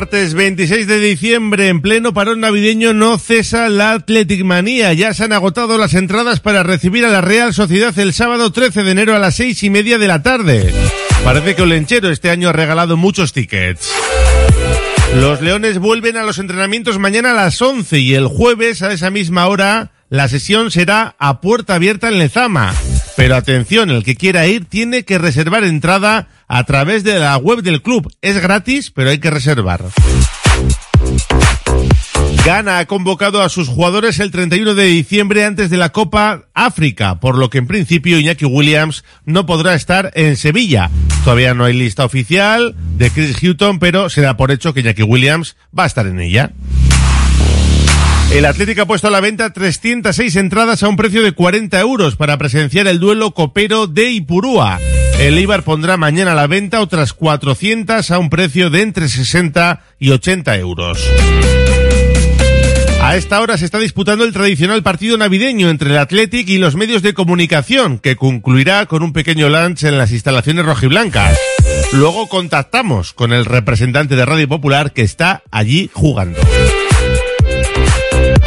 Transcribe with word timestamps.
Martes 0.00 0.32
26 0.32 0.86
de 0.86 0.98
diciembre, 0.98 1.68
en 1.68 1.82
pleno 1.82 2.14
parón 2.14 2.40
navideño, 2.40 2.94
no 2.94 3.18
cesa 3.18 3.68
la 3.68 3.92
Athletic 3.92 4.44
Manía. 4.44 4.94
Ya 4.94 5.12
se 5.12 5.24
han 5.24 5.34
agotado 5.34 5.76
las 5.76 5.92
entradas 5.92 6.40
para 6.40 6.62
recibir 6.62 7.04
a 7.04 7.10
la 7.10 7.20
Real 7.20 7.52
Sociedad 7.52 7.96
el 7.98 8.14
sábado 8.14 8.50
13 8.50 8.82
de 8.82 8.92
enero 8.92 9.14
a 9.14 9.18
las 9.18 9.34
seis 9.34 9.62
y 9.62 9.68
media 9.68 9.98
de 9.98 10.08
la 10.08 10.22
tarde. 10.22 10.72
Parece 11.22 11.54
que 11.54 11.60
Olenchero 11.60 12.08
este 12.08 12.30
año 12.30 12.48
ha 12.48 12.54
regalado 12.54 12.96
muchos 12.96 13.34
tickets. 13.34 13.92
Los 15.16 15.42
Leones 15.42 15.78
vuelven 15.78 16.16
a 16.16 16.22
los 16.22 16.38
entrenamientos 16.38 16.98
mañana 16.98 17.32
a 17.32 17.34
las 17.34 17.60
11 17.60 17.98
y 17.98 18.14
el 18.14 18.26
jueves 18.26 18.80
a 18.80 18.94
esa 18.94 19.10
misma 19.10 19.48
hora 19.48 19.90
la 20.08 20.28
sesión 20.28 20.70
será 20.70 21.14
a 21.18 21.42
puerta 21.42 21.74
abierta 21.74 22.08
en 22.08 22.18
Lezama. 22.18 22.72
Pero 23.20 23.36
atención, 23.36 23.90
el 23.90 24.02
que 24.02 24.16
quiera 24.16 24.46
ir 24.46 24.64
tiene 24.64 25.04
que 25.04 25.18
reservar 25.18 25.62
entrada 25.64 26.28
a 26.48 26.64
través 26.64 27.04
de 27.04 27.18
la 27.18 27.36
web 27.36 27.60
del 27.60 27.82
club. 27.82 28.10
Es 28.22 28.40
gratis, 28.40 28.90
pero 28.90 29.10
hay 29.10 29.18
que 29.18 29.28
reservar. 29.28 29.84
Ghana 32.46 32.78
ha 32.78 32.86
convocado 32.86 33.42
a 33.42 33.50
sus 33.50 33.68
jugadores 33.68 34.20
el 34.20 34.30
31 34.30 34.74
de 34.74 34.84
diciembre 34.84 35.44
antes 35.44 35.68
de 35.68 35.76
la 35.76 35.90
Copa 35.90 36.46
África, 36.54 37.20
por 37.20 37.36
lo 37.36 37.50
que 37.50 37.58
en 37.58 37.66
principio 37.66 38.18
Iñaki 38.18 38.46
Williams 38.46 39.04
no 39.26 39.44
podrá 39.44 39.74
estar 39.74 40.12
en 40.14 40.38
Sevilla. 40.38 40.88
Todavía 41.22 41.52
no 41.52 41.66
hay 41.66 41.74
lista 41.74 42.06
oficial 42.06 42.74
de 42.96 43.10
Chris 43.10 43.36
Hutton, 43.42 43.80
pero 43.80 44.08
se 44.08 44.22
da 44.22 44.38
por 44.38 44.50
hecho 44.50 44.72
que 44.72 44.80
Iñaki 44.80 45.02
Williams 45.02 45.56
va 45.78 45.82
a 45.82 45.88
estar 45.88 46.06
en 46.06 46.20
ella. 46.20 46.52
El 48.32 48.44
Atlético 48.44 48.82
ha 48.82 48.86
puesto 48.86 49.08
a 49.08 49.10
la 49.10 49.20
venta 49.20 49.52
306 49.52 50.36
entradas 50.36 50.82
a 50.82 50.88
un 50.88 50.96
precio 50.96 51.22
de 51.22 51.32
40 51.32 51.80
euros 51.80 52.16
para 52.16 52.38
presenciar 52.38 52.86
el 52.86 53.00
duelo 53.00 53.32
copero 53.32 53.88
de 53.88 54.10
Ipurúa. 54.10 54.78
El 55.18 55.38
Ibar 55.38 55.64
pondrá 55.64 55.96
mañana 55.96 56.32
a 56.32 56.36
la 56.36 56.46
venta 56.46 56.80
otras 56.80 57.12
400 57.12 58.08
a 58.10 58.18
un 58.18 58.30
precio 58.30 58.70
de 58.70 58.82
entre 58.82 59.08
60 59.08 59.82
y 59.98 60.10
80 60.10 60.56
euros. 60.58 61.10
A 63.02 63.16
esta 63.16 63.40
hora 63.40 63.58
se 63.58 63.64
está 63.64 63.78
disputando 63.78 64.24
el 64.24 64.32
tradicional 64.32 64.82
partido 64.82 65.16
navideño 65.16 65.68
entre 65.68 65.90
el 65.90 65.98
Athletic 65.98 66.48
y 66.50 66.58
los 66.58 66.76
medios 66.76 67.02
de 67.02 67.14
comunicación, 67.14 67.98
que 67.98 68.14
concluirá 68.14 68.86
con 68.86 69.02
un 69.02 69.12
pequeño 69.12 69.48
lunch 69.48 69.84
en 69.84 69.98
las 69.98 70.12
instalaciones 70.12 70.64
rojiblancas. 70.64 71.36
Luego 71.92 72.28
contactamos 72.28 73.12
con 73.12 73.32
el 73.32 73.44
representante 73.44 74.14
de 74.14 74.24
Radio 74.24 74.48
Popular 74.48 74.92
que 74.92 75.02
está 75.02 75.42
allí 75.50 75.90
jugando. 75.92 76.38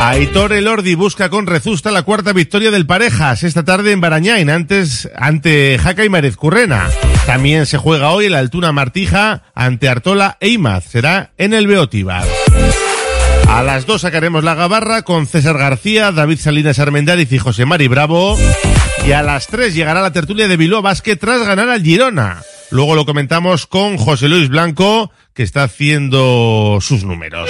Aitor 0.05 0.51
Elordi 0.51 0.95
busca 0.95 1.29
con 1.29 1.47
Rezusta 1.47 1.89
la 1.89 2.03
cuarta 2.03 2.33
victoria 2.33 2.71
del 2.71 2.85
Parejas 2.85 3.43
esta 3.43 3.63
tarde 3.63 3.93
en 3.93 4.01
Barañain, 4.01 4.49
antes 4.49 5.09
ante 5.15 5.79
Jaca 5.81 6.03
y 6.03 6.09
Marez 6.09 6.35
Currena. 6.35 6.89
También 7.25 7.65
se 7.65 7.77
juega 7.77 8.11
hoy 8.11 8.25
el 8.25 8.35
Altuna 8.35 8.73
Martija 8.73 9.43
ante 9.55 9.87
Artola 9.87 10.37
e 10.41 10.49
Imaz. 10.49 10.83
Será 10.89 11.31
en 11.37 11.53
el 11.53 11.67
Beotíbar. 11.67 12.25
A 13.47 13.63
las 13.63 13.85
dos 13.85 14.01
sacaremos 14.01 14.43
la 14.43 14.55
gabarra 14.55 15.03
con 15.03 15.25
César 15.25 15.57
García, 15.57 16.11
David 16.11 16.39
Salinas 16.39 16.79
Armendáriz 16.79 17.31
y 17.31 17.37
José 17.37 17.65
Mari 17.65 17.87
Bravo. 17.87 18.37
Y 19.07 19.13
a 19.13 19.23
las 19.23 19.47
tres 19.47 19.73
llegará 19.73 20.01
la 20.01 20.11
tertulia 20.11 20.49
de 20.49 20.57
Bilbao 20.57 20.81
Basket 20.81 21.15
tras 21.15 21.45
ganar 21.45 21.69
al 21.69 21.81
Girona. 21.81 22.41
Luego 22.71 22.95
lo 22.95 23.05
comentamos 23.05 23.67
con 23.67 23.95
José 23.95 24.27
Luis 24.27 24.49
Blanco, 24.49 25.11
que 25.33 25.43
está 25.43 25.63
haciendo 25.63 26.79
sus 26.81 27.05
números. 27.05 27.49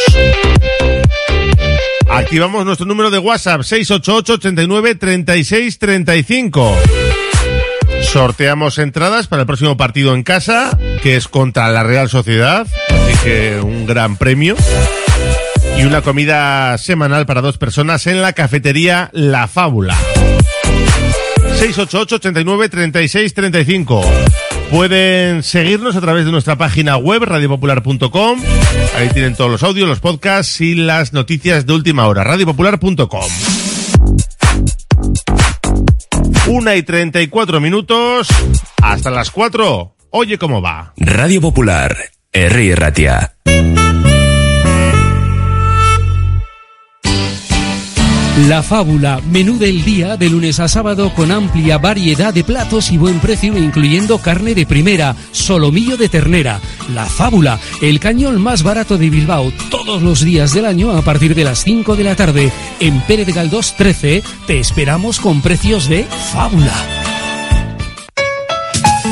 Activamos 2.14 2.64
nuestro 2.64 2.86
número 2.86 3.10
de 3.10 3.18
WhatsApp 3.18 3.64
688 3.64 4.34
89 4.34 4.96
36 4.96 5.80
35. 5.80 6.78
Sorteamos 8.04 8.78
entradas 8.78 9.26
para 9.28 9.42
el 9.42 9.48
próximo 9.48 9.76
partido 9.78 10.14
en 10.14 10.22
casa, 10.22 10.78
que 11.02 11.16
es 11.16 11.28
contra 11.28 11.70
la 11.70 11.82
Real 11.82 12.10
Sociedad, 12.10 12.68
así 12.90 13.18
que 13.24 13.60
un 13.64 13.88
gran 13.88 14.18
premio. 14.18 14.56
Y 15.80 15.86
una 15.86 16.04
comida 16.04 16.78
semanal 16.78 17.26
para 17.26 17.42
dos 17.42 17.58
personas 17.58 18.06
en 18.06 18.22
la 18.22 18.34
cafetería 18.34 19.10
La 19.12 19.48
Fábula. 19.48 19.98
688 21.56 22.16
89 22.18 22.70
36 22.70 23.34
35. 23.34 24.04
Pueden 24.74 25.44
seguirnos 25.44 25.96
a 25.96 26.02
través 26.02 26.26
de 26.26 26.32
nuestra 26.32 26.58
página 26.58 26.98
web 26.98 27.22
radiopopular.com. 27.22 28.42
Ahí 28.98 29.08
tienen 29.10 29.36
todos 29.36 29.52
los 29.52 29.62
audios, 29.62 29.88
los 29.88 30.00
podcasts 30.00 30.62
y 30.62 30.74
las 30.74 31.14
noticias 31.14 31.68
de 31.68 31.74
última 31.74 32.08
hora. 32.08 32.24
radiopopular.com. 32.24 33.32
Una 36.48 36.76
y 36.76 36.82
treinta 36.82 37.22
y 37.22 37.28
cuatro 37.28 37.62
minutos. 37.62 38.30
Hasta 38.82 39.12
las 39.12 39.30
cuatro. 39.30 39.96
Oye 40.10 40.40
cómo 40.40 40.60
va. 40.60 40.94
Radio 40.98 41.40
Popular, 41.40 41.96
Herri 42.32 42.74
Ratia. 42.74 43.36
La 48.36 48.64
Fábula, 48.64 49.22
menú 49.30 49.60
del 49.60 49.86
día 49.86 50.18
de 50.18 50.28
lunes 50.28 50.60
a 50.60 50.68
sábado 50.68 51.14
con 51.14 51.32
amplia 51.32 51.78
variedad 51.78 52.34
de 52.34 52.44
platos 52.44 52.92
y 52.92 52.98
buen 52.98 53.20
precio 53.20 53.56
incluyendo 53.56 54.18
carne 54.18 54.56
de 54.56 54.66
primera, 54.66 55.16
solomillo 55.32 55.98
de 55.98 56.10
ternera. 56.10 56.60
La 56.96 57.06
Fábula, 57.06 57.60
el 57.80 58.00
cañón 58.00 58.42
más 58.42 58.64
barato 58.64 58.98
de 58.98 59.12
Bilbao 59.12 59.54
todos 59.70 60.02
los 60.02 60.22
días 60.22 60.52
del 60.52 60.66
año 60.66 60.98
a 60.98 61.04
partir 61.04 61.36
de 61.36 61.44
las 61.44 61.64
5 61.64 61.96
de 61.96 62.04
la 62.04 62.16
tarde. 62.16 62.52
En 62.80 63.02
Pérez 63.02 63.28
Galdós 63.36 63.76
13 63.78 64.24
te 64.48 64.60
esperamos 64.60 65.20
con 65.20 65.44
precios 65.44 65.88
de 65.88 66.04
Fábula. 66.32 66.74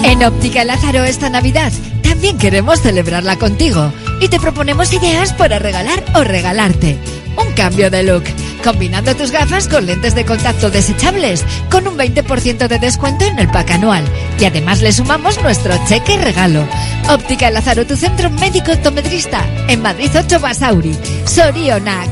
En 0.03 0.23
Óptica 0.23 0.63
Lázaro 0.63 1.03
esta 1.03 1.29
Navidad 1.29 1.71
también 2.01 2.39
queremos 2.39 2.81
celebrarla 2.81 3.37
contigo 3.37 3.93
y 4.19 4.29
te 4.29 4.39
proponemos 4.39 4.91
ideas 4.93 5.31
para 5.33 5.59
regalar 5.59 6.03
o 6.15 6.23
regalarte. 6.23 6.97
Un 7.37 7.53
cambio 7.53 7.89
de 7.89 8.03
look, 8.03 8.23
combinando 8.63 9.15
tus 9.15 9.31
gafas 9.31 9.67
con 9.67 9.85
lentes 9.85 10.15
de 10.15 10.25
contacto 10.25 10.69
desechables, 10.69 11.43
con 11.69 11.87
un 11.87 11.97
20% 11.97 12.67
de 12.67 12.79
descuento 12.79 13.25
en 13.25 13.39
el 13.39 13.49
pack 13.49 13.71
anual. 13.71 14.03
Y 14.39 14.45
además 14.45 14.81
le 14.81 14.91
sumamos 14.91 15.41
nuestro 15.41 15.73
cheque 15.87 16.17
regalo. 16.17 16.67
Óptica 17.09 17.49
Lázaro, 17.49 17.85
tu 17.85 17.95
centro 17.95 18.29
médico 18.29 18.71
optometrista, 18.71 19.45
en 19.67 19.81
Madrid 19.81 20.11
8 20.15 20.39
Basauri, 20.39 20.97
Sorionac. 21.25 22.11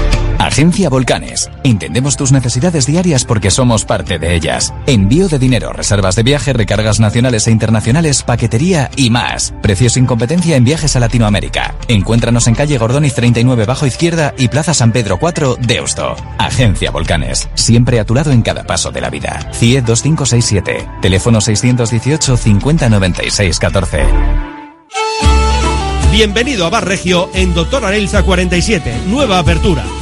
Agencia 0.51 0.89
Volcanes. 0.89 1.49
Entendemos 1.63 2.17
tus 2.17 2.33
necesidades 2.33 2.85
diarias 2.85 3.23
porque 3.23 3.49
somos 3.49 3.85
parte 3.85 4.19
de 4.19 4.35
ellas. 4.35 4.73
Envío 4.85 5.29
de 5.29 5.39
dinero, 5.39 5.71
reservas 5.71 6.17
de 6.17 6.23
viaje, 6.23 6.51
recargas 6.51 6.99
nacionales 6.99 7.47
e 7.47 7.51
internacionales, 7.51 8.21
paquetería 8.23 8.91
y 8.97 9.11
más. 9.11 9.53
Precios 9.61 9.93
sin 9.93 10.05
competencia 10.05 10.57
en 10.57 10.65
viajes 10.65 10.97
a 10.97 10.99
Latinoamérica. 10.99 11.73
Encuéntranos 11.87 12.49
en 12.49 12.55
calle 12.55 12.77
Gordoniz 12.77 13.13
39 13.13 13.65
bajo 13.65 13.85
izquierda 13.85 14.33
y 14.37 14.49
Plaza 14.49 14.73
San 14.73 14.91
Pedro 14.91 15.19
4, 15.19 15.55
Deusto. 15.61 16.17
Agencia 16.37 16.91
Volcanes. 16.91 17.47
Siempre 17.53 18.01
a 18.01 18.05
tu 18.05 18.13
lado 18.13 18.33
en 18.33 18.41
cada 18.41 18.65
paso 18.65 18.91
de 18.91 18.99
la 18.99 19.09
vida. 19.09 19.49
CIE 19.53 19.81
2567. 19.81 20.85
Teléfono 21.01 21.39
618 21.39 22.35
5096 22.35 23.57
14. 23.57 24.05
Bienvenido 26.11 26.65
a 26.65 26.69
Bar 26.69 26.85
Regio 26.85 27.29
en 27.33 27.53
Doctor 27.53 27.85
Arelza 27.85 28.23
47, 28.23 29.03
nueva 29.07 29.39
apertura. 29.39 29.85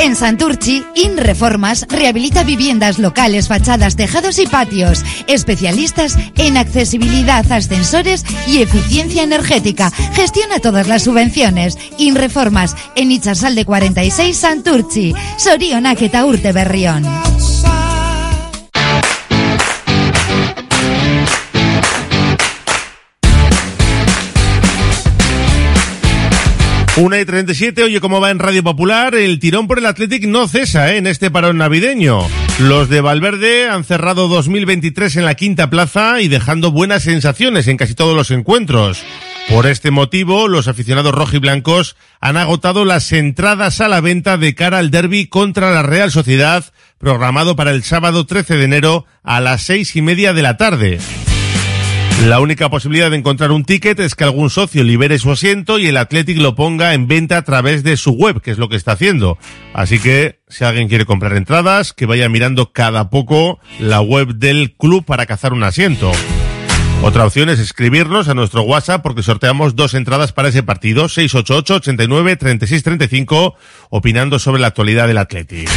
En 0.00 0.16
Santurchi, 0.16 0.82
InReformas 0.94 1.86
rehabilita 1.90 2.42
viviendas 2.42 2.98
locales, 2.98 3.48
fachadas, 3.48 3.96
tejados 3.96 4.38
y 4.38 4.46
patios. 4.46 5.04
Especialistas 5.26 6.16
en 6.38 6.56
accesibilidad, 6.56 7.44
ascensores 7.52 8.24
y 8.46 8.62
eficiencia 8.62 9.22
energética. 9.22 9.90
Gestiona 10.14 10.58
todas 10.58 10.88
las 10.88 11.02
subvenciones. 11.02 11.76
InReformas 11.98 12.76
en 12.96 13.12
Ichasalde 13.12 13.66
46 13.66 14.34
Santurchi. 14.34 15.14
Sorionak 15.36 16.00
eta 16.00 16.24
berrión. 16.24 17.04
Una 27.00 27.18
y 27.18 27.24
37, 27.24 27.82
oye, 27.82 27.98
¿cómo 27.98 28.20
va 28.20 28.30
en 28.30 28.38
Radio 28.38 28.62
Popular? 28.62 29.14
El 29.14 29.38
tirón 29.38 29.66
por 29.66 29.78
el 29.78 29.86
Athletic 29.86 30.26
no 30.26 30.46
cesa 30.46 30.92
¿eh? 30.92 30.98
en 30.98 31.06
este 31.06 31.30
parón 31.30 31.56
navideño. 31.56 32.20
Los 32.58 32.90
de 32.90 33.00
Valverde 33.00 33.70
han 33.70 33.84
cerrado 33.84 34.28
2023 34.28 35.16
en 35.16 35.24
la 35.24 35.34
quinta 35.34 35.70
plaza 35.70 36.20
y 36.20 36.28
dejando 36.28 36.72
buenas 36.72 37.04
sensaciones 37.04 37.68
en 37.68 37.78
casi 37.78 37.94
todos 37.94 38.14
los 38.14 38.30
encuentros. 38.30 39.02
Por 39.48 39.66
este 39.66 39.90
motivo, 39.90 40.46
los 40.46 40.68
aficionados 40.68 41.14
rojiblancos 41.14 41.96
han 42.20 42.36
agotado 42.36 42.84
las 42.84 43.10
entradas 43.12 43.80
a 43.80 43.88
la 43.88 44.02
venta 44.02 44.36
de 44.36 44.54
cara 44.54 44.76
al 44.76 44.90
derby 44.90 45.26
contra 45.26 45.70
la 45.70 45.82
Real 45.82 46.10
Sociedad, 46.10 46.66
programado 46.98 47.56
para 47.56 47.70
el 47.70 47.82
sábado 47.82 48.26
13 48.26 48.58
de 48.58 48.64
enero 48.64 49.06
a 49.22 49.40
las 49.40 49.62
seis 49.62 49.96
y 49.96 50.02
media 50.02 50.34
de 50.34 50.42
la 50.42 50.58
tarde. 50.58 50.98
La 52.26 52.38
única 52.38 52.68
posibilidad 52.68 53.10
de 53.10 53.16
encontrar 53.16 53.50
un 53.50 53.64
ticket 53.64 53.98
es 53.98 54.14
que 54.14 54.24
algún 54.24 54.50
socio 54.50 54.84
libere 54.84 55.18
su 55.18 55.32
asiento 55.32 55.78
y 55.78 55.86
el 55.86 55.96
Athletic 55.96 56.38
lo 56.38 56.54
ponga 56.54 56.92
en 56.92 57.08
venta 57.08 57.38
a 57.38 57.42
través 57.42 57.82
de 57.82 57.96
su 57.96 58.12
web, 58.12 58.42
que 58.42 58.50
es 58.50 58.58
lo 58.58 58.68
que 58.68 58.76
está 58.76 58.92
haciendo. 58.92 59.38
Así 59.72 59.98
que, 59.98 60.40
si 60.48 60.64
alguien 60.64 60.88
quiere 60.88 61.06
comprar 61.06 61.34
entradas, 61.34 61.94
que 61.94 62.04
vaya 62.04 62.28
mirando 62.28 62.72
cada 62.72 63.08
poco 63.08 63.58
la 63.78 64.02
web 64.02 64.34
del 64.34 64.76
club 64.76 65.04
para 65.04 65.24
cazar 65.24 65.54
un 65.54 65.64
asiento. 65.64 66.12
Otra 67.02 67.24
opción 67.24 67.48
es 67.48 67.58
escribirnos 67.58 68.28
a 68.28 68.34
nuestro 68.34 68.62
WhatsApp 68.62 69.02
porque 69.02 69.22
sorteamos 69.22 69.74
dos 69.74 69.94
entradas 69.94 70.32
para 70.32 70.50
ese 70.50 70.62
partido, 70.62 71.08
688 71.08 71.76
89 71.76 72.36
36 72.36 72.82
35, 72.82 73.54
opinando 73.88 74.38
sobre 74.38 74.60
la 74.60 74.66
actualidad 74.66 75.08
del 75.08 75.16
Athletic. 75.16 75.70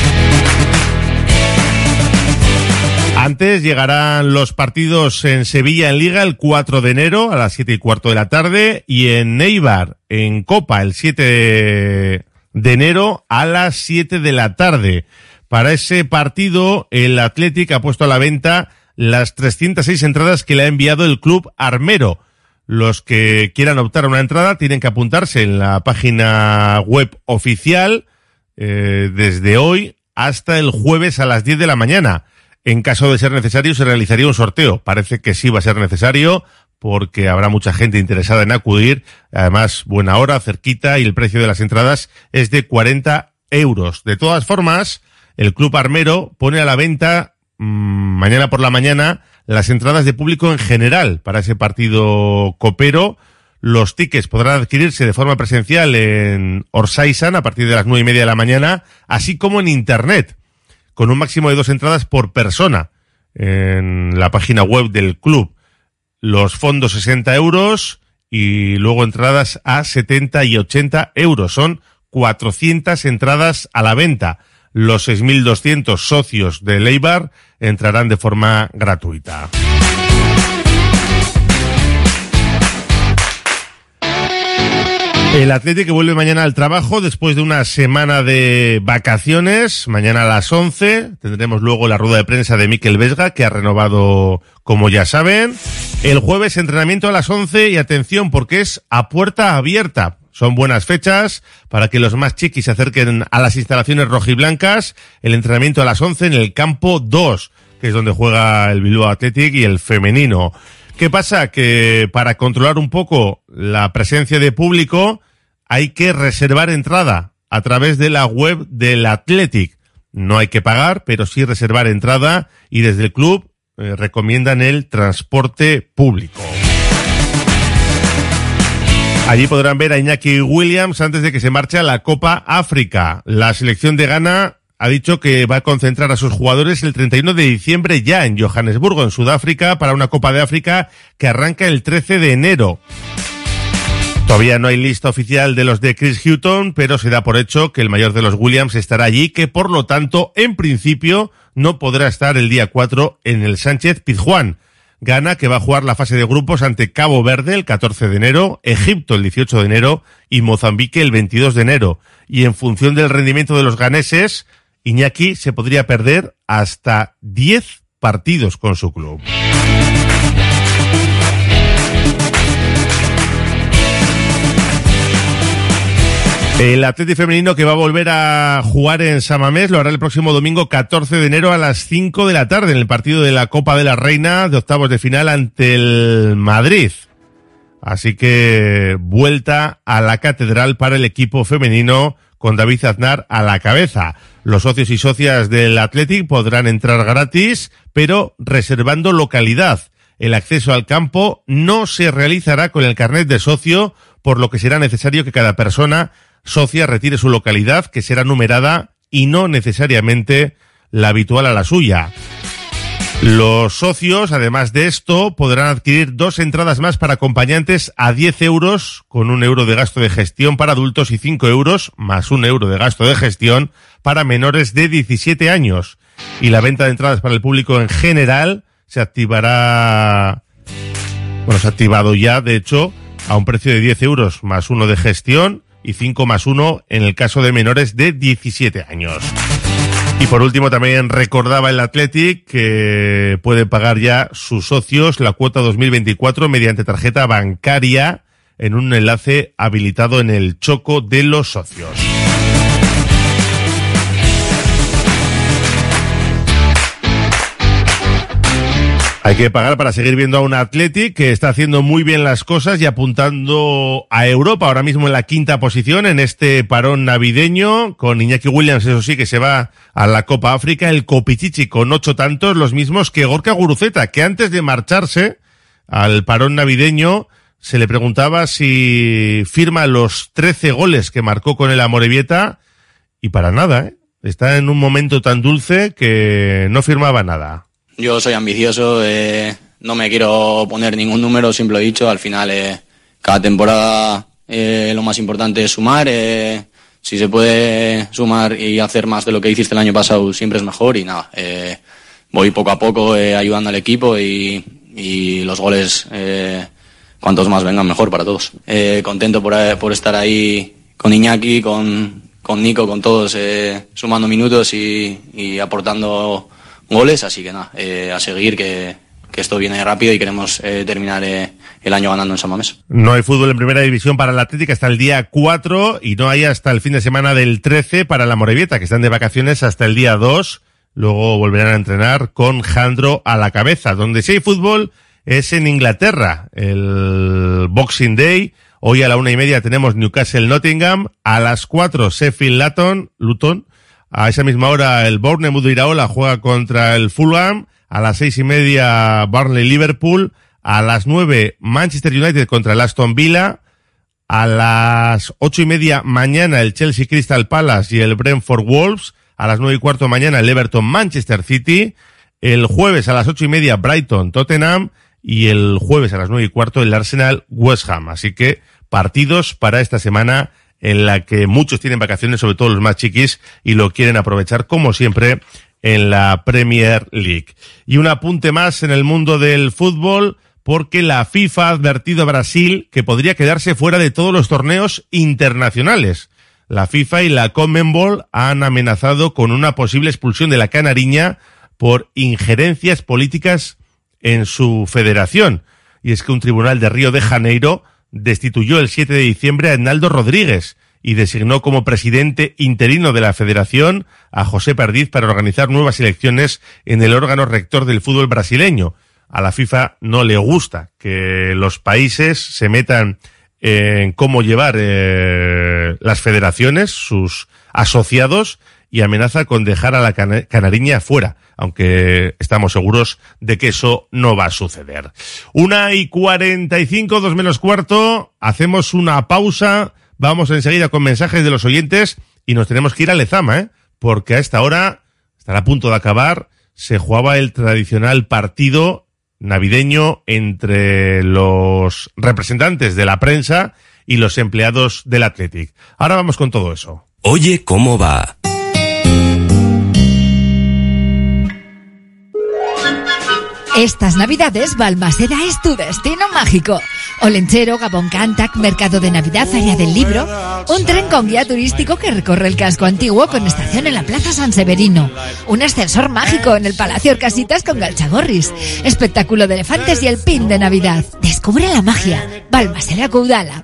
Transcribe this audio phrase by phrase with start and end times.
[3.24, 7.72] Antes llegarán los partidos en Sevilla en Liga el 4 de enero a las 7
[7.72, 13.46] y cuarto de la tarde y en Neibar en Copa el 7 de enero a
[13.46, 15.06] las 7 de la tarde.
[15.48, 20.64] Para ese partido el Athletic ha puesto a la venta las 306 entradas que le
[20.64, 22.20] ha enviado el club armero.
[22.68, 28.06] Los que quieran optar a una entrada tienen que apuntarse en la página web oficial
[28.58, 32.26] eh, desde hoy hasta el jueves a las 10 de la mañana.
[32.66, 34.80] En caso de ser necesario, se realizaría un sorteo.
[34.80, 36.44] Parece que sí va a ser necesario
[36.80, 39.04] porque habrá mucha gente interesada en acudir.
[39.32, 44.04] Además, buena hora, cerquita y el precio de las entradas es de 40 euros.
[44.04, 45.02] De todas formas,
[45.38, 47.66] el Club Armero pone a la venta mmm,
[48.18, 53.18] mañana por la mañana las entradas de público en general para ese partido copero.
[53.60, 58.06] Los tickets podrán adquirirse de forma presencial en Orsaisan a partir de las nueve y
[58.06, 60.38] media de la mañana, así como en Internet
[60.94, 62.92] con un máximo de dos entradas por persona
[63.36, 65.56] en la página web del club.
[66.22, 71.54] Los fondos 60 euros y luego entradas a 70 y 80 euros.
[71.54, 74.40] Son 400 entradas a la venta.
[74.72, 79.50] Los 6.200 socios de Leibar entrarán de forma gratuita.
[85.34, 89.88] El Atlético vuelve mañana al trabajo después de una semana de vacaciones.
[89.88, 93.50] Mañana a las 11 tendremos luego la rueda de prensa de Miquel Vesga, que ha
[93.50, 95.56] renovado, como ya saben.
[96.04, 100.20] El jueves entrenamiento a las 11 y atención porque es a puerta abierta.
[100.32, 104.96] Son buenas fechas para que los más chiquis se acerquen a las instalaciones rojiblancas.
[105.24, 109.10] El entrenamiento a las 11 en el campo 2, que es donde juega el Bilbao
[109.10, 110.54] Athletic y el femenino.
[110.98, 111.48] ¿Qué pasa?
[111.50, 115.22] Que para controlar un poco la presencia de público
[115.68, 119.78] hay que reservar entrada a través de la web del Athletic.
[120.12, 124.88] No hay que pagar, pero sí reservar entrada y desde el club eh, recomiendan el
[124.88, 126.40] transporte público.
[129.28, 133.24] Allí podrán ver a Iñaki Williams antes de que se marche a la Copa África.
[133.26, 137.34] La selección de Ghana ha dicho que va a concentrar a sus jugadores el 31
[137.34, 141.84] de diciembre ya en Johannesburgo, en Sudáfrica, para una Copa de África que arranca el
[141.84, 142.80] 13 de enero.
[144.28, 147.72] Todavía no hay lista oficial de los de Chris Hutton, pero se da por hecho
[147.72, 151.78] que el mayor de los Williams estará allí, que por lo tanto, en principio, no
[151.78, 154.58] podrá estar el día 4 en el Sánchez Pizjuán.
[155.02, 158.16] Gana que va a jugar la fase de grupos ante Cabo Verde el 14 de
[158.16, 162.00] enero, Egipto el 18 de enero y Mozambique el 22 de enero.
[162.28, 164.48] Y en función del rendimiento de los ganeses,
[164.84, 169.22] Iñaki se podría perder hasta 10 partidos con su club.
[176.60, 180.34] El Atlético femenino que va a volver a jugar en Samamés lo hará el próximo
[180.34, 183.48] domingo 14 de enero a las 5 de la tarde en el partido de la
[183.48, 186.92] Copa de la Reina de octavos de final ante el Madrid.
[187.82, 193.60] Así que vuelta a la catedral para el equipo femenino con David Aznar a la
[193.60, 194.16] cabeza.
[194.44, 199.82] Los socios y socias del Athletic podrán entrar gratis, pero reservando localidad.
[200.20, 204.60] El acceso al campo no se realizará con el carnet de socio, por lo que
[204.60, 206.12] será necesario que cada persona
[206.44, 210.58] socia retire su localidad, que será numerada y no necesariamente
[210.92, 212.12] la habitual a la suya.
[213.24, 219.06] Los socios, además de esto, podrán adquirir dos entradas más para acompañantes a 10 euros,
[219.08, 222.68] con un euro de gasto de gestión para adultos y 5 euros, más un euro
[222.68, 223.72] de gasto de gestión
[224.04, 225.98] para menores de 17 años.
[226.40, 230.44] Y la venta de entradas para el público en general se activará,
[231.46, 232.94] bueno, se ha activado ya, de hecho,
[233.28, 237.04] a un precio de 10 euros más uno de gestión y 5 más 1 en
[237.04, 239.18] el caso de menores de 17 años.
[240.20, 245.60] Y por último también recordaba el Athletic que puede pagar ya sus socios la cuota
[245.60, 248.24] 2024 mediante tarjeta bancaria
[248.58, 252.13] en un enlace habilitado en el choco de los socios.
[259.26, 262.44] Hay que pagar para seguir viendo a un Athletic que está haciendo muy bien las
[262.44, 267.96] cosas y apuntando a Europa ahora mismo en la quinta posición en este parón navideño
[267.96, 271.94] con Iñaki Williams, eso sí, que se va a la Copa África, el Copichichi con
[271.94, 275.40] ocho tantos, los mismos que Gorka Guruceta, que antes de marcharse
[275.88, 281.80] al parón navideño se le preguntaba si firma los trece goles que marcó con el
[281.80, 282.60] Amorebieta
[283.22, 283.96] y para nada, ¿eh?
[284.22, 287.68] Está en un momento tan dulce que no firmaba nada.
[287.98, 292.20] Yo soy ambicioso, eh, no me quiero poner ningún número, siempre lo he dicho, al
[292.20, 292.80] final eh,
[293.22, 296.66] cada temporada eh, lo más importante es sumar, eh,
[297.02, 300.58] si se puede sumar y hacer más de lo que hiciste el año pasado siempre
[300.58, 301.78] es mejor y nada, eh,
[302.32, 304.64] voy poco a poco eh, ayudando al equipo y,
[304.96, 306.08] y los goles
[307.20, 308.52] cuantos más vengan mejor para todos.
[308.68, 314.28] Eh, contento por, por estar ahí con Iñaki, con, con Nico, con todos, eh, sumando
[314.28, 316.50] minutos y, y aportando
[316.94, 318.96] goles, así que nada, eh, a seguir que,
[319.36, 322.84] esto viene rápido y queremos eh, terminar eh, el año ganando en San Mamés.
[322.88, 326.30] No hay fútbol en primera división para la Atlética hasta el día 4 y no
[326.30, 329.64] hay hasta el fin de semana del 13 para la Morevieta, que están de vacaciones
[329.64, 330.62] hasta el día 2.
[330.94, 333.96] Luego volverán a entrenar con Jandro a la cabeza.
[333.96, 334.92] Donde sí hay fútbol
[335.26, 338.54] es en Inglaterra, el Boxing Day.
[338.82, 341.08] Hoy a la una y media tenemos Newcastle Nottingham.
[341.24, 343.66] A las 4 Sheffield Luton, Luton.
[344.16, 347.66] A esa misma hora el Bournemouth de Iraola juega contra el Fulham.
[347.90, 350.34] A las seis y media Burnley Liverpool.
[350.62, 353.62] A las nueve Manchester United contra el Aston Villa.
[354.28, 359.16] A las ocho y media mañana el Chelsea Crystal Palace y el Brentford Wolves.
[359.36, 361.96] A las nueve y cuarto mañana el Everton Manchester City.
[362.40, 364.92] El jueves a las ocho y media Brighton Tottenham.
[365.24, 368.10] Y el jueves a las nueve y cuarto el Arsenal West Ham.
[368.10, 370.52] Así que partidos para esta semana
[370.84, 374.68] en la que muchos tienen vacaciones, sobre todo los más chiquis, y lo quieren aprovechar
[374.68, 375.40] como siempre
[375.82, 377.48] en la Premier League.
[377.86, 382.26] Y un apunte más en el mundo del fútbol, porque la FIFA ha advertido a
[382.26, 386.30] Brasil que podría quedarse fuera de todos los torneos internacionales.
[386.68, 391.40] La FIFA y la Conmebol han amenazado con una posible expulsión de la Canariña
[391.78, 393.78] por injerencias políticas
[394.20, 395.64] en su federación.
[396.02, 399.74] Y es que un tribunal de Río de Janeiro destituyó el 7 de diciembre a
[399.74, 405.70] Hernaldo Rodríguez y designó como presidente interino de la federación a José Perdiz para organizar
[405.70, 408.94] nuevas elecciones en el órgano rector del fútbol brasileño.
[409.28, 413.18] A la FIFA no le gusta que los países se metan
[413.60, 418.60] en cómo llevar eh, las federaciones, sus asociados,
[418.92, 421.36] y amenaza con dejar a la Canariña fuera.
[421.58, 425.12] Aunque estamos seguros de que eso no va a suceder.
[425.54, 431.44] Una y cuarenta y cinco, dos menos cuarto, hacemos una pausa, vamos enseguida con mensajes
[431.44, 433.70] de los oyentes y nos tenemos que ir a Lezama, ¿eh?
[434.00, 435.04] porque a esta hora,
[435.38, 439.08] estará a punto de acabar, se jugaba el tradicional partido
[439.40, 443.74] navideño entre los representantes de la prensa
[444.06, 445.74] y los empleados del Athletic.
[445.98, 447.06] Ahora vamos con todo eso.
[447.22, 448.38] Oye, ¿cómo va?
[453.76, 456.80] Estas navidades Balmaseda es tu destino mágico.
[457.22, 460.28] Olenchero, Gabón Cantac, Mercado de Navidad, Área del Libro.
[460.70, 464.32] Un tren con guía turístico que recorre el casco antiguo con estación en la Plaza
[464.32, 465.10] San Severino.
[465.48, 468.54] Un ascensor mágico en el Palacio Orcasitas con Galchagorris.
[468.84, 471.04] Espectáculo de elefantes y el pin de Navidad.
[471.22, 472.46] Descubre la magia.
[472.52, 473.64] Balmaseda Caudala.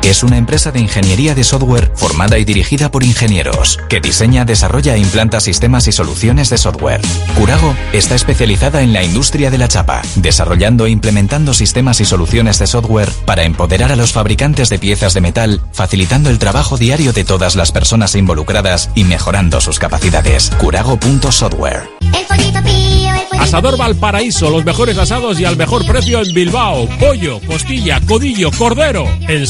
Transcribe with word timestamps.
es 0.03 0.23
una 0.23 0.37
empresa 0.37 0.71
de 0.71 0.79
ingeniería 0.79 1.35
de 1.35 1.43
software 1.43 1.91
formada 1.95 2.37
y 2.37 2.45
dirigida 2.45 2.91
por 2.91 3.03
ingenieros 3.03 3.79
que 3.89 3.99
diseña, 3.99 4.45
desarrolla 4.45 4.95
e 4.95 4.99
implanta 4.99 5.39
sistemas 5.39 5.87
y 5.87 5.91
soluciones 5.91 6.49
de 6.49 6.57
software. 6.57 7.01
Curago 7.37 7.75
está 7.93 8.15
especializada 8.15 8.81
en 8.81 8.93
la 8.93 9.03
industria 9.03 9.51
de 9.51 9.57
la 9.57 9.67
chapa, 9.67 10.01
desarrollando 10.15 10.85
e 10.85 10.89
implementando 10.89 11.53
sistemas 11.53 12.01
y 12.01 12.05
soluciones 12.05 12.59
de 12.59 12.67
software 12.67 13.11
para 13.25 13.43
empoderar 13.43 13.91
a 13.91 13.95
los 13.95 14.11
fabricantes 14.11 14.69
de 14.69 14.79
piezas 14.79 15.13
de 15.13 15.21
metal, 15.21 15.61
facilitando 15.71 16.29
el 16.29 16.39
trabajo 16.39 16.77
diario 16.77 17.13
de 17.13 17.23
todas 17.23 17.55
las 17.55 17.71
personas 17.71 18.15
involucradas 18.15 18.89
y 18.95 19.03
mejorando 19.03 19.61
sus 19.61 19.79
capacidades. 19.79 20.51
Curago.software. 20.57 21.89
Asador 23.39 23.75
Valparaíso, 23.75 24.49
los 24.49 24.63
mejores 24.63 24.97
asados 24.97 25.39
y 25.39 25.45
al 25.45 25.57
mejor 25.57 25.85
precio 25.85 26.21
en 26.21 26.33
Bilbao. 26.33 26.87
Pollo, 26.99 27.41
costilla, 27.47 27.99
codillo, 28.07 28.51
cordero. 28.51 29.05
En 29.27 29.47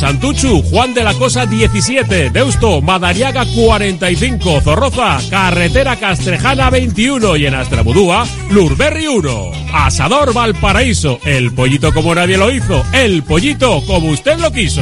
Juan 0.49 0.95
de 0.95 1.03
la 1.03 1.13
Cosa 1.13 1.45
17. 1.45 2.31
Deusto, 2.31 2.81
Madariaga 2.81 3.45
45. 3.45 4.61
Zorroza, 4.61 5.19
Carretera 5.29 5.97
Castrejana 5.97 6.71
21. 6.71 7.35
Y 7.37 7.45
en 7.45 7.53
Astrabudúa, 7.53 8.25
Lurberri 8.49 9.05
1. 9.05 9.51
Asador 9.71 10.33
Valparaíso, 10.33 11.19
el 11.25 11.53
pollito 11.53 11.93
como 11.93 12.15
nadie 12.15 12.37
lo 12.37 12.51
hizo. 12.51 12.83
El 12.91 13.21
pollito 13.21 13.83
como 13.85 14.09
usted 14.09 14.39
lo 14.39 14.51
quiso. 14.51 14.81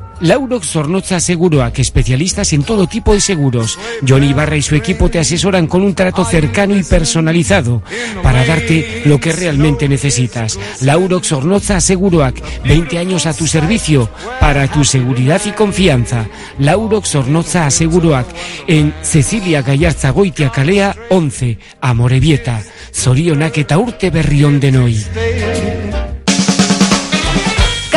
Laurox 0.21 0.67
Zornoza 0.67 1.19
Seguroac, 1.19 1.79
especialistas 1.79 2.53
en 2.53 2.63
todo 2.63 2.87
tipo 2.87 3.13
de 3.13 3.21
seguros. 3.21 3.77
Johnny 4.07 4.29
Ibarra 4.29 4.55
y 4.55 4.61
su 4.61 4.75
equipo 4.75 5.09
te 5.09 5.19
asesoran 5.19 5.67
con 5.67 5.81
un 5.81 5.95
trato 5.95 6.23
cercano 6.25 6.75
y 6.77 6.83
personalizado 6.83 7.81
para 8.21 8.45
darte 8.45 9.01
lo 9.05 9.19
que 9.19 9.33
realmente 9.33 9.89
necesitas. 9.89 10.59
Laurox 10.81 11.29
Zornoza 11.29 11.81
Seguroac, 11.81 12.41
20 12.63 12.97
años 12.97 13.25
a 13.25 13.33
tu 13.33 13.47
servicio 13.47 14.09
para 14.39 14.67
tu 14.67 14.83
seguridad 14.83 15.41
y 15.45 15.51
confianza. 15.51 16.27
Laurox 16.59 17.09
Zornoza 17.09 17.69
Seguroac, 17.71 18.27
en 18.67 18.93
Cecilia 19.01 19.61
Gallarza 19.61 20.11
Goitia 20.11 20.49
Calea 20.49 20.95
11, 21.09 21.57
Amorebieta. 21.81 22.61
Zorionak 22.93 23.57
eta 23.57 23.77
urte 23.77 24.09
berrión 24.09 24.59
de 24.59 24.71
Noi. 24.71 25.80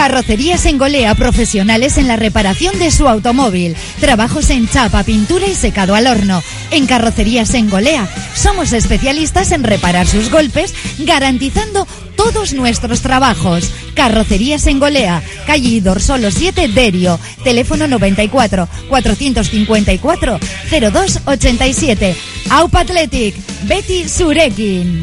Carrocerías 0.05 0.67
en 0.67 0.77
Golea, 0.77 1.15
profesionales 1.15 1.97
en 1.97 2.09
la 2.09 2.17
reparación 2.17 2.79
de 2.79 2.91
su 2.91 3.09
automóvil. 3.09 3.75
Trabajos 4.01 4.51
en 4.51 4.69
chapa, 4.69 5.03
pintura 5.03 5.47
y 5.47 5.55
secado 5.55 5.95
al 5.95 6.07
horno. 6.07 6.43
En 6.71 6.85
Carrocerías 6.85 7.55
en 7.55 7.71
Golea, 7.71 8.07
somos 8.35 8.75
especialistas 8.75 9.51
en 9.51 9.65
reparar 9.65 10.07
sus 10.07 10.31
golpes, 10.31 10.75
garantizando 10.99 11.87
todos 12.17 12.53
nuestros 12.53 13.01
trabajos. 13.01 13.71
Carrocerías 13.95 14.67
en 14.67 14.79
Golea, 14.79 15.23
calle 15.47 15.81
Dorsolo 15.81 16.31
7, 16.31 16.69
Derio. 16.69 17.19
Teléfono 17.43 17.89
94 17.89 18.69
454 18.91 20.39
0287. 20.69 22.15
Aupa 22.51 22.81
Athletic, 22.81 23.37
Betty 23.63 24.07
Surekin. 24.07 25.03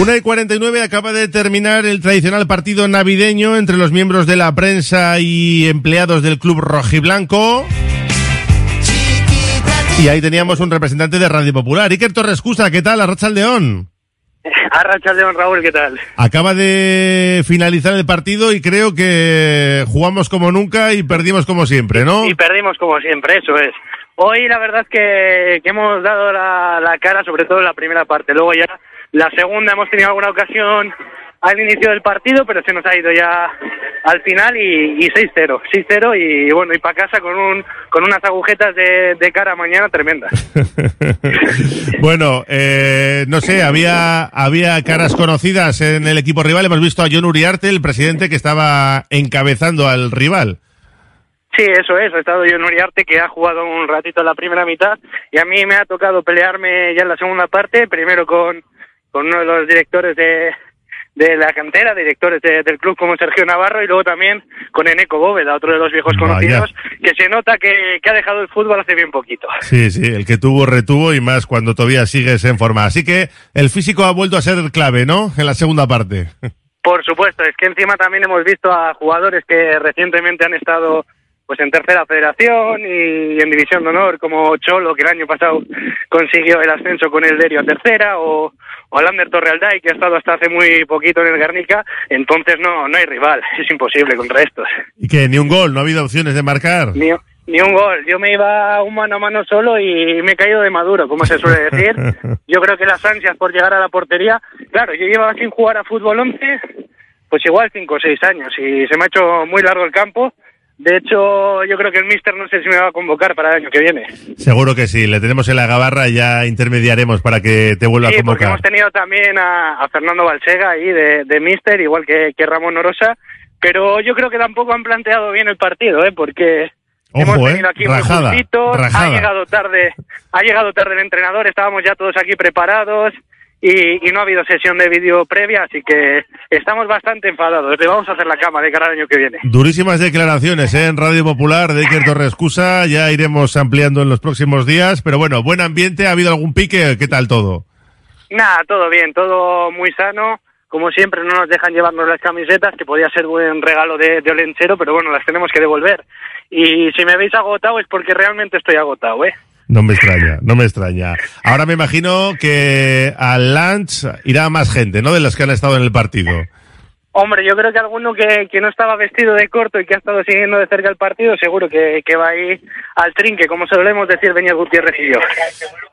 Una 0.00 0.16
y 0.16 0.22
49 0.22 0.82
acaba 0.82 1.12
de 1.12 1.28
terminar 1.28 1.84
el 1.84 2.00
tradicional 2.00 2.46
partido 2.46 2.88
navideño 2.88 3.58
entre 3.58 3.76
los 3.76 3.92
miembros 3.92 4.26
de 4.26 4.34
la 4.34 4.54
prensa 4.54 5.20
y 5.20 5.68
empleados 5.68 6.22
del 6.22 6.38
club 6.38 6.58
rojiblanco. 6.60 7.66
Y 10.02 10.08
ahí 10.08 10.22
teníamos 10.22 10.58
un 10.60 10.70
representante 10.70 11.18
de 11.18 11.28
Radio 11.28 11.52
Popular. 11.52 11.90
Iker 11.90 12.14
Torres 12.14 12.40
Cusa, 12.40 12.70
¿qué 12.70 12.80
tal? 12.80 13.02
Arracha 13.02 13.28
León. 13.28 13.88
Arracha 14.70 15.12
León 15.12 15.34
Raúl, 15.36 15.60
¿qué 15.60 15.70
tal? 15.70 16.00
Acaba 16.16 16.54
de 16.54 17.42
finalizar 17.46 17.92
el 17.92 18.06
partido 18.06 18.54
y 18.54 18.62
creo 18.62 18.94
que 18.94 19.84
jugamos 19.86 20.30
como 20.30 20.50
nunca 20.50 20.94
y 20.94 21.02
perdimos 21.02 21.44
como 21.44 21.66
siempre, 21.66 22.06
¿no? 22.06 22.24
Y 22.24 22.34
perdimos 22.34 22.78
como 22.78 22.98
siempre, 23.00 23.36
eso 23.36 23.54
es. 23.56 23.74
Hoy 24.16 24.48
la 24.48 24.58
verdad 24.58 24.80
es 24.80 24.88
que, 24.88 25.60
que 25.62 25.68
hemos 25.68 26.02
dado 26.02 26.32
la, 26.32 26.80
la 26.80 26.96
cara, 26.96 27.22
sobre 27.22 27.44
todo 27.44 27.58
en 27.58 27.64
la 27.64 27.74
primera 27.74 28.06
parte. 28.06 28.32
Luego 28.32 28.54
ya 28.54 28.64
la 29.12 29.30
segunda 29.30 29.72
hemos 29.72 29.90
tenido 29.90 30.08
alguna 30.08 30.30
ocasión 30.30 30.92
al 31.40 31.58
inicio 31.58 31.90
del 31.90 32.02
partido, 32.02 32.44
pero 32.44 32.62
se 32.62 32.72
nos 32.72 32.84
ha 32.84 32.96
ido 32.96 33.10
ya 33.12 33.50
al 34.04 34.20
final 34.22 34.56
y, 34.56 35.04
y 35.04 35.10
6-0. 35.10 35.60
6-0 35.72 36.16
y 36.18 36.52
bueno, 36.52 36.72
y 36.74 36.78
para 36.78 36.94
casa 36.94 37.20
con, 37.20 37.34
un, 37.34 37.64
con 37.88 38.04
unas 38.04 38.22
agujetas 38.22 38.74
de, 38.74 39.16
de 39.18 39.32
cara 39.32 39.56
mañana 39.56 39.88
tremendas. 39.88 40.30
bueno, 42.00 42.44
eh, 42.46 43.24
no 43.28 43.40
sé, 43.40 43.62
había, 43.62 44.24
había 44.24 44.82
caras 44.84 45.16
conocidas 45.16 45.80
en 45.80 46.06
el 46.06 46.18
equipo 46.18 46.42
rival. 46.42 46.66
Hemos 46.66 46.80
visto 46.80 47.02
a 47.02 47.08
John 47.10 47.24
Uriarte, 47.24 47.68
el 47.68 47.82
presidente 47.82 48.28
que 48.28 48.36
estaba 48.36 49.04
encabezando 49.10 49.88
al 49.88 50.10
rival. 50.10 50.58
Sí, 51.56 51.64
eso 51.64 51.98
es. 51.98 52.12
Ha 52.14 52.20
estado 52.20 52.44
John 52.48 52.62
Uriarte, 52.62 53.04
que 53.04 53.18
ha 53.18 53.28
jugado 53.28 53.64
un 53.64 53.88
ratito 53.88 54.20
en 54.20 54.26
la 54.26 54.34
primera 54.34 54.64
mitad, 54.64 54.98
y 55.32 55.38
a 55.38 55.44
mí 55.44 55.64
me 55.66 55.74
ha 55.76 55.84
tocado 55.84 56.22
pelearme 56.22 56.94
ya 56.94 57.02
en 57.02 57.08
la 57.08 57.16
segunda 57.16 57.48
parte, 57.48 57.88
primero 57.88 58.24
con, 58.24 58.62
con 59.10 59.26
uno 59.26 59.40
de 59.40 59.44
los 59.44 59.66
directores 59.68 60.14
de, 60.16 60.50
de 61.14 61.36
la 61.36 61.52
cantera, 61.52 61.94
directores 61.94 62.40
de- 62.42 62.62
del 62.62 62.78
club 62.78 62.96
como 62.96 63.16
Sergio 63.16 63.44
Navarro, 63.44 63.82
y 63.82 63.86
luego 63.86 64.04
también 64.04 64.42
con 64.72 64.86
Eneco 64.88 65.18
Bóveda, 65.18 65.54
otro 65.56 65.72
de 65.72 65.78
los 65.78 65.92
viejos 65.92 66.12
Vaya. 66.18 66.26
conocidos, 66.60 66.74
que 67.02 67.10
se 67.22 67.28
nota 67.28 67.58
que, 67.58 67.98
que 68.02 68.10
ha 68.10 68.14
dejado 68.14 68.40
el 68.42 68.48
fútbol 68.48 68.80
hace 68.80 68.94
bien 68.94 69.10
poquito. 69.10 69.48
Sí, 69.60 69.90
sí, 69.90 70.04
el 70.14 70.24
que 70.24 70.38
tuvo 70.38 70.66
retuvo 70.66 71.12
y 71.14 71.20
más 71.20 71.46
cuando 71.46 71.74
todavía 71.74 72.06
sigues 72.06 72.44
en 72.44 72.58
forma. 72.58 72.84
Así 72.84 73.04
que 73.04 73.28
el 73.54 73.68
físico 73.70 74.04
ha 74.04 74.12
vuelto 74.12 74.36
a 74.36 74.42
ser 74.42 74.56
clave, 74.72 75.06
¿no? 75.06 75.32
En 75.36 75.46
la 75.46 75.54
segunda 75.54 75.86
parte. 75.86 76.28
Por 76.82 77.04
supuesto, 77.04 77.42
es 77.42 77.54
que 77.58 77.66
encima 77.66 77.94
también 77.96 78.24
hemos 78.24 78.42
visto 78.42 78.72
a 78.72 78.94
jugadores 78.94 79.44
que 79.46 79.78
recientemente 79.78 80.46
han 80.46 80.54
estado 80.54 81.04
pues 81.50 81.58
en 81.58 81.70
tercera 81.72 82.06
federación 82.06 82.80
y 82.80 83.42
en 83.42 83.50
división 83.50 83.82
de 83.82 83.88
honor, 83.88 84.20
como 84.20 84.56
Cholo, 84.58 84.94
que 84.94 85.02
el 85.02 85.08
año 85.08 85.26
pasado 85.26 85.60
consiguió 86.08 86.60
el 86.62 86.70
ascenso 86.70 87.10
con 87.10 87.24
el 87.24 87.36
Derio 87.38 87.58
a 87.58 87.64
tercera, 87.64 88.20
o, 88.20 88.52
o 88.88 88.98
Alander 89.00 89.28
Torrealday, 89.28 89.80
que 89.80 89.88
ha 89.90 89.94
estado 89.94 90.14
hasta 90.14 90.34
hace 90.34 90.48
muy 90.48 90.84
poquito 90.84 91.22
en 91.22 91.34
el 91.34 91.40
Guernica, 91.40 91.84
entonces 92.08 92.54
no, 92.60 92.86
no 92.86 92.96
hay 92.96 93.04
rival, 93.04 93.40
es 93.58 93.68
imposible 93.68 94.14
contra 94.14 94.42
estos. 94.42 94.64
Y 94.96 95.08
que 95.08 95.28
ni 95.28 95.38
un 95.38 95.48
gol, 95.48 95.74
no 95.74 95.80
ha 95.80 95.82
habido 95.82 96.04
opciones 96.04 96.36
de 96.36 96.42
marcar. 96.44 96.94
Ni, 96.94 97.10
ni 97.48 97.60
un 97.60 97.74
gol, 97.74 97.98
yo 98.06 98.20
me 98.20 98.32
iba 98.32 98.80
un 98.84 98.94
mano 98.94 99.16
a 99.16 99.18
mano 99.18 99.42
solo 99.42 99.76
y 99.76 100.22
me 100.22 100.30
he 100.30 100.36
caído 100.36 100.60
de 100.60 100.70
maduro, 100.70 101.08
como 101.08 101.24
se 101.24 101.36
suele 101.36 101.68
decir. 101.68 101.96
Yo 102.46 102.60
creo 102.60 102.78
que 102.78 102.86
las 102.86 103.04
ansias 103.04 103.36
por 103.36 103.52
llegar 103.52 103.74
a 103.74 103.80
la 103.80 103.88
portería, 103.88 104.40
claro, 104.70 104.94
yo 104.94 105.04
llevaba 105.04 105.34
sin 105.34 105.50
jugar 105.50 105.78
a 105.78 105.84
fútbol 105.84 106.20
11, 106.20 106.38
pues 107.28 107.42
igual 107.44 107.70
5 107.72 107.92
o 107.92 107.98
6 107.98 108.22
años 108.22 108.52
y 108.56 108.86
se 108.86 108.96
me 108.96 109.02
ha 109.02 109.06
hecho 109.06 109.46
muy 109.46 109.62
largo 109.62 109.84
el 109.84 109.90
campo. 109.90 110.32
De 110.82 110.96
hecho, 110.96 111.62
yo 111.64 111.76
creo 111.76 111.92
que 111.92 111.98
el 111.98 112.06
míster 112.06 112.34
no 112.34 112.48
sé 112.48 112.62
si 112.62 112.68
me 112.70 112.78
va 112.78 112.86
a 112.88 112.92
convocar 112.92 113.34
para 113.34 113.50
el 113.50 113.56
año 113.56 113.70
que 113.70 113.80
viene. 113.80 114.06
Seguro 114.38 114.74
que 114.74 114.86
sí, 114.86 115.06
le 115.06 115.20
tenemos 115.20 115.46
en 115.50 115.56
la 115.56 115.66
gabarra 115.66 116.08
y 116.08 116.14
ya 116.14 116.46
intermediaremos 116.46 117.20
para 117.20 117.42
que 117.42 117.76
te 117.78 117.86
vuelva 117.86 118.08
Sí, 118.08 118.14
a 118.14 118.22
porque 118.24 118.44
convocar. 118.44 118.48
hemos 118.48 118.62
tenido 118.62 118.90
también 118.90 119.38
a, 119.38 119.74
a 119.74 119.88
Fernando 119.88 120.24
Balsega 120.24 120.70
ahí 120.70 120.86
de, 120.86 121.24
de 121.26 121.40
míster, 121.40 121.82
igual 121.82 122.06
que, 122.06 122.32
que 122.34 122.46
Ramón 122.46 122.78
Orosa, 122.78 123.18
pero 123.60 124.00
yo 124.00 124.14
creo 124.14 124.30
que 124.30 124.38
tampoco 124.38 124.72
han 124.72 124.82
planteado 124.82 125.32
bien 125.32 125.48
el 125.48 125.58
partido, 125.58 126.02
¿eh? 126.02 126.12
porque 126.12 126.70
hemos 127.12 127.36
Ojo, 127.36 127.48
¿eh? 127.48 127.52
venido 127.52 127.68
aquí 127.68 127.86
muy 127.86 127.98
Rajada, 127.98 128.30
justitos, 128.30 128.76
ha 128.94 129.10
llegado 129.10 129.44
tarde, 129.44 129.94
ha 130.32 130.40
llegado 130.42 130.72
tarde 130.72 130.94
el 130.94 131.00
entrenador, 131.00 131.46
estábamos 131.46 131.82
ya 131.84 131.94
todos 131.94 132.16
aquí 132.16 132.32
preparados 132.36 133.12
y, 133.60 134.08
y 134.08 134.12
no 134.12 134.20
ha 134.20 134.22
habido 134.22 134.44
sesión 134.44 134.78
de 134.78 134.88
vídeo 134.88 135.26
previa, 135.26 135.64
así 135.64 135.82
que 135.82 136.24
estamos 136.48 136.86
bastante 136.86 137.28
enfadados. 137.28 137.78
Le 137.78 137.86
vamos 137.86 138.08
a 138.08 138.12
hacer 138.12 138.26
la 138.26 138.36
cama 138.36 138.62
de 138.62 138.72
cara 138.72 138.86
al 138.86 138.92
año 138.92 139.06
que 139.06 139.18
viene. 139.18 139.38
Durísimas 139.42 140.00
declaraciones 140.00 140.72
¿eh? 140.74 140.86
en 140.86 140.96
Radio 140.96 141.24
Popular 141.24 141.72
de 141.72 141.82
Iker 141.82 142.04
Torrescusa, 142.04 142.86
ya 142.86 143.10
iremos 143.10 143.56
ampliando 143.56 144.02
en 144.02 144.08
los 144.08 144.20
próximos 144.20 144.66
días, 144.66 145.02
pero 145.02 145.18
bueno, 145.18 145.42
buen 145.42 145.60
ambiente, 145.60 146.06
¿ha 146.06 146.12
habido 146.12 146.30
algún 146.30 146.54
pique? 146.54 146.96
¿Qué 146.98 147.08
tal 147.08 147.28
todo? 147.28 147.64
Nada, 148.30 148.60
todo 148.66 148.88
bien, 148.88 149.12
todo 149.12 149.70
muy 149.70 149.92
sano. 149.92 150.40
Como 150.68 150.92
siempre, 150.92 151.24
no 151.24 151.30
nos 151.30 151.48
dejan 151.48 151.74
llevarnos 151.74 152.06
las 152.06 152.20
camisetas, 152.20 152.76
que 152.76 152.84
podía 152.84 153.10
ser 153.10 153.26
buen 153.26 153.60
regalo 153.60 153.98
de, 153.98 154.20
de 154.20 154.30
Olenchero, 154.30 154.78
pero 154.78 154.92
bueno, 154.92 155.10
las 155.10 155.26
tenemos 155.26 155.50
que 155.52 155.58
devolver. 155.58 156.04
Y 156.48 156.92
si 156.92 157.04
me 157.04 157.16
veis 157.16 157.34
agotado 157.34 157.80
es 157.80 157.88
porque 157.88 158.14
realmente 158.14 158.56
estoy 158.56 158.76
agotado, 158.76 159.24
¿eh? 159.24 159.34
No 159.70 159.84
me 159.84 159.94
extraña, 159.94 160.40
no 160.42 160.56
me 160.56 160.64
extraña. 160.64 161.14
Ahora 161.44 161.64
me 161.64 161.74
imagino 161.74 162.32
que 162.40 163.14
al 163.16 163.54
lunch 163.54 164.04
irá 164.24 164.50
más 164.50 164.72
gente, 164.72 165.00
¿no? 165.00 165.12
De 165.12 165.20
las 165.20 165.36
que 165.36 165.44
han 165.44 165.50
estado 165.50 165.76
en 165.76 165.84
el 165.84 165.92
partido. 165.92 166.32
Hombre, 167.12 167.44
yo 167.48 167.54
creo 167.56 167.72
que 167.72 167.78
alguno 167.78 168.12
que, 168.12 168.48
que 168.50 168.60
no 168.60 168.68
estaba 168.68 168.96
vestido 168.96 169.34
de 169.34 169.48
corto 169.48 169.78
y 169.78 169.86
que 169.86 169.94
ha 169.94 169.98
estado 169.98 170.24
siguiendo 170.24 170.58
de 170.58 170.66
cerca 170.66 170.88
el 170.88 170.96
partido, 170.96 171.36
seguro 171.36 171.68
que, 171.68 172.02
que 172.04 172.16
va 172.16 172.30
ahí 172.30 172.60
al 172.96 173.14
trinque, 173.14 173.46
como 173.46 173.68
solemos 173.68 174.08
decir 174.08 174.32
Beñat 174.32 174.56
Gutiérrez 174.56 174.94
y 174.98 175.14
yo. 175.14 175.20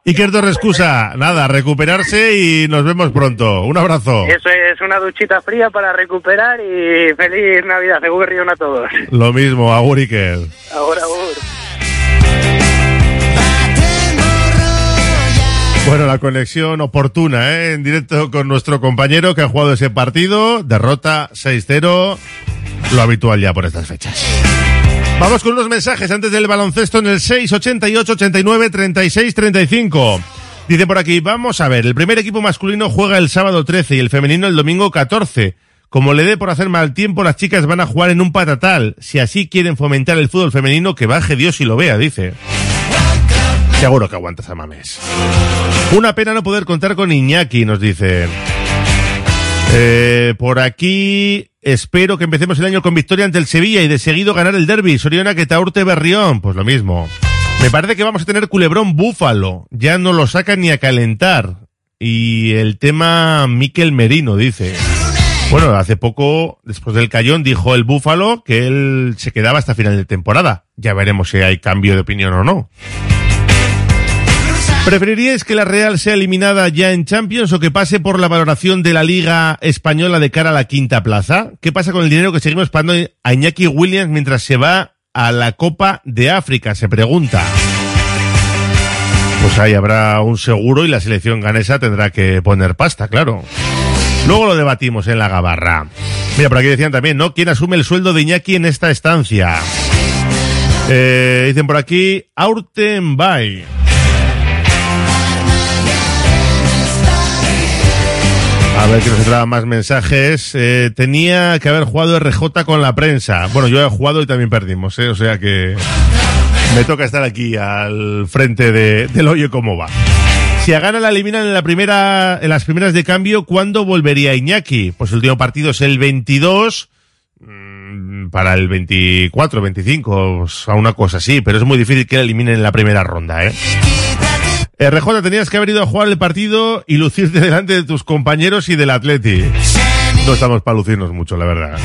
Iker 0.06 0.32
Torrescusa, 0.32 1.14
nada, 1.16 1.48
recuperarse 1.48 2.36
y 2.36 2.68
nos 2.68 2.84
vemos 2.84 3.12
pronto. 3.12 3.62
Un 3.62 3.78
abrazo. 3.78 4.26
Eso 4.26 4.50
es 4.50 4.82
una 4.82 4.98
duchita 4.98 5.40
fría 5.42 5.70
para 5.70 5.94
recuperar 5.94 6.60
y 6.62 7.14
feliz 7.16 7.64
Navidad, 7.64 8.00
seguro 8.02 8.26
a 8.52 8.56
todos. 8.56 8.90
Lo 9.12 9.32
mismo, 9.34 9.72
agur 9.72 10.00
Iker. 10.00 10.40
Ahora, 10.74 11.02
ahora. 11.04 11.87
Bueno, 15.88 16.06
la 16.06 16.18
conexión 16.18 16.82
oportuna, 16.82 17.50
¿eh? 17.54 17.74
En 17.74 17.82
directo 17.82 18.30
con 18.30 18.50
nuestro 18.50 18.82
compañero 18.82 19.34
que 19.34 19.42
ha 19.42 19.48
jugado 19.48 19.72
ese 19.72 19.90
partido. 19.90 20.62
Derrota 20.62 21.30
6-0. 21.34 22.18
Lo 22.94 23.02
habitual 23.02 23.40
ya 23.40 23.54
por 23.54 23.66
estas 23.66 23.88
fechas. 23.88 24.22
Vamos 25.18 25.44
con 25.44 25.54
unos 25.54 25.70
mensajes 25.70 26.12
antes 26.12 26.30
del 26.30 26.46
baloncesto 26.46 27.00
en 27.00 27.08
el 27.08 27.22
688 27.22 28.14
89 28.14 28.70
36 28.70 29.34
35. 29.34 30.22
Dice 30.68 30.86
por 30.86 30.98
aquí, 30.98 31.22
vamos 31.22 31.62
a 31.62 31.70
ver, 31.70 31.86
el 31.86 31.96
primer 31.96 32.20
equipo 32.20 32.42
masculino 32.42 32.90
juega 32.90 33.18
el 33.18 33.30
sábado 33.30 33.64
13 33.64 33.96
y 33.96 34.00
el 34.00 34.10
femenino 34.10 34.48
el 34.48 34.58
domingo 34.58 34.92
14. 34.92 35.56
Como 35.88 36.14
le 36.14 36.26
dé 36.26 36.36
por 36.36 36.50
hacer 36.50 36.68
mal 36.68 36.94
tiempo, 36.94 37.24
las 37.24 37.38
chicas 37.38 37.66
van 37.66 37.80
a 37.80 37.86
jugar 37.88 38.10
en 38.10 38.20
un 38.20 38.34
patatal. 38.34 38.98
Si 39.00 39.20
así 39.20 39.48
quieren 39.48 39.78
fomentar 39.78 40.18
el 40.18 40.28
fútbol 40.28 40.52
femenino, 40.52 40.96
que 40.96 41.06
baje 41.06 41.38
Dios 41.38 41.62
y 41.62 41.66
lo 41.66 41.78
vea, 41.78 41.98
dice. 41.98 42.34
Seguro 43.80 44.10
que 44.10 44.16
aguantas 44.16 44.50
a 44.50 44.56
mames. 44.56 45.00
Una 45.96 46.16
pena 46.16 46.34
no 46.34 46.44
poder 46.44 46.66
contar 46.66 46.96
con 46.96 47.12
Iñaki, 47.12 47.64
nos 47.64 47.80
dice. 47.80 48.28
Eh, 49.74 50.34
por 50.38 50.60
aquí 50.60 51.52
espero 51.62 52.18
que 52.18 52.24
empecemos 52.24 52.58
el 52.58 52.66
año 52.66 52.82
con 52.82 52.96
victoria 52.96 53.26
ante 53.26 53.38
el 53.38 53.46
Sevilla 53.46 53.82
y 53.84 53.88
de 53.88 54.00
seguido 54.00 54.34
ganar 54.34 54.56
el 54.56 54.66
derby. 54.66 54.98
Soriona 54.98 55.36
que 55.36 55.46
Taurte 55.46 55.84
Berrión, 55.84 56.42
pues 56.42 56.56
lo 56.56 56.64
mismo. 56.64 57.08
Me 57.62 57.70
parece 57.70 57.96
que 57.96 58.04
vamos 58.04 58.24
a 58.24 58.26
tener 58.26 58.48
culebrón 58.48 58.96
búfalo. 58.96 59.68
Ya 59.70 59.98
no 59.98 60.12
lo 60.12 60.26
sacan 60.26 60.62
ni 60.62 60.72
a 60.72 60.80
calentar. 60.80 61.68
Y 62.00 62.54
el 62.54 62.80
tema 62.80 63.48
Miquel 63.48 63.92
Merino, 63.92 64.36
dice. 64.38 64.76
Bueno, 65.52 65.72
hace 65.76 65.98
poco, 65.98 66.60
después 66.64 66.96
del 66.96 67.10
Cayón, 67.10 67.44
dijo 67.44 67.74
el 67.74 67.84
búfalo 67.84 68.44
que 68.44 68.68
él 68.68 69.16
se 69.18 69.32
quedaba 69.32 69.60
hasta 69.60 69.76
final 69.76 69.96
de 69.96 70.06
temporada. 70.06 70.66
Ya 70.76 70.94
veremos 70.94 71.30
si 71.30 71.38
hay 71.38 71.60
cambio 71.60 71.94
de 71.94 72.02
opinión 72.02 72.34
o 72.34 72.44
no. 72.44 72.70
¿Preferiríais 74.88 75.44
que 75.44 75.54
la 75.54 75.66
Real 75.66 76.00
sea 76.00 76.14
eliminada 76.14 76.70
ya 76.70 76.94
en 76.94 77.04
Champions 77.04 77.52
o 77.52 77.60
que 77.60 77.72
pase 77.72 78.00
por 78.00 78.22
la 78.22 78.30
valoración 78.30 78.84
de 78.84 78.94
la 78.94 79.04
Liga 79.04 79.58
Española 79.60 80.18
de 80.18 80.32
cara 80.32 80.52
a 80.52 80.54
la 80.54 80.64
quinta 80.64 81.04
plaza? 81.04 81.52
¿Qué 81.60 81.74
pasa 81.74 81.92
con 81.92 82.06
el 82.06 82.10
dinero 82.10 82.32
que 82.32 82.40
seguimos 82.40 82.70
pagando 82.70 82.94
a 83.22 83.34
Iñaki 83.34 83.68
Williams 83.68 84.10
mientras 84.10 84.44
se 84.44 84.56
va 84.56 84.94
a 85.14 85.34
la 85.34 85.52
Copa 85.52 86.02
de 86.06 86.32
África? 86.32 86.74
Se 86.74 86.88
pregunta. 86.88 87.44
Pues 89.42 89.60
ahí 89.60 89.74
habrá 89.74 90.22
un 90.22 90.38
seguro 90.38 90.86
y 90.86 90.88
la 90.88 91.02
selección 91.02 91.42
ganesa 91.42 91.80
tendrá 91.80 92.12
que 92.12 92.42
poner 92.42 92.76
pasta, 92.76 93.10
claro. 93.10 93.44
Luego 94.26 94.46
lo 94.46 94.56
debatimos 94.56 95.08
en 95.08 95.20
la 95.20 95.28
gabarra. 95.28 95.88
Mira, 96.38 96.48
por 96.48 96.60
aquí 96.60 96.68
decían 96.68 96.94
también, 96.94 97.18
¿no? 97.18 97.34
¿Quién 97.34 97.50
asume 97.50 97.76
el 97.76 97.84
sueldo 97.84 98.14
de 98.14 98.22
Iñaki 98.22 98.56
en 98.56 98.64
esta 98.64 98.90
estancia? 98.90 99.58
Eh, 100.88 101.44
dicen 101.48 101.68
por 101.68 101.76
aquí, 101.76 102.24
Aurtenbay. 102.38 103.66
A 108.78 108.86
ver 108.86 109.02
que 109.02 109.10
nos 109.10 109.20
entraban 109.20 109.50
más 109.50 109.66
mensajes. 109.66 110.52
Eh, 110.54 110.92
tenía 110.96 111.58
que 111.60 111.70
haber 111.70 111.84
jugado 111.84 112.20
RJ 112.20 112.64
con 112.64 112.82
la 112.82 112.94
prensa. 112.94 113.48
Bueno, 113.48 113.68
yo 113.68 113.86
he 113.86 113.90
jugado 113.90 114.22
y 114.22 114.28
también 114.28 114.50
perdimos, 114.50 114.98
¿eh? 115.00 115.10
O 115.10 115.16
sea 115.16 115.40
que 115.40 115.76
me 116.76 116.84
toca 116.84 117.04
estar 117.04 117.24
aquí 117.24 117.56
al 117.56 118.28
frente 118.28 118.72
de, 118.72 119.08
del 119.08 119.28
hoyo 119.28 119.50
cómo 119.50 119.78
va. 119.78 119.88
Si 120.64 120.74
a 120.74 120.80
Gana 120.80 121.00
la 121.00 121.10
eliminan 121.10 121.48
en 121.48 121.54
la 121.54 121.64
primera, 121.64 122.40
en 122.42 122.50
las 122.50 122.66
primeras 122.66 122.94
de 122.94 123.04
cambio, 123.04 123.46
¿cuándo 123.46 123.84
volvería 123.84 124.36
Iñaki? 124.36 124.92
Pues 124.92 125.12
el 125.12 125.18
último 125.18 125.38
partido 125.38 125.72
es 125.72 125.82
el 125.82 125.98
22, 125.98 126.90
mm, 127.40 128.28
para 128.30 128.54
el 128.54 128.68
24, 128.68 129.62
25, 129.62 130.42
o 130.42 130.48
sea, 130.48 130.76
una 130.76 130.94
cosa 130.94 131.18
así, 131.18 131.42
pero 131.42 131.58
es 131.58 131.64
muy 131.64 131.78
difícil 131.78 132.06
que 132.06 132.18
la 132.18 132.24
eliminen 132.24 132.56
en 132.56 132.64
la 132.64 132.72
primera 132.72 133.04
ronda, 133.04 133.46
¿eh? 133.46 133.54
RJ, 134.80 135.24
tenías 135.24 135.50
que 135.50 135.58
haber 135.58 135.70
ido 135.70 135.82
a 135.82 135.88
jugar 135.88 136.08
el 136.08 136.20
partido 136.20 136.84
y 136.86 136.98
lucirte 136.98 137.40
delante 137.40 137.74
de 137.74 137.84
tus 137.84 138.04
compañeros 138.04 138.70
y 138.70 138.76
del 138.76 138.92
Atleti. 138.92 139.44
No 140.28 140.34
estamos 140.34 140.62
para 140.62 140.78
lucirnos 140.78 141.12
mucho, 141.12 141.36
la 141.36 141.46
verdad. 141.46 141.80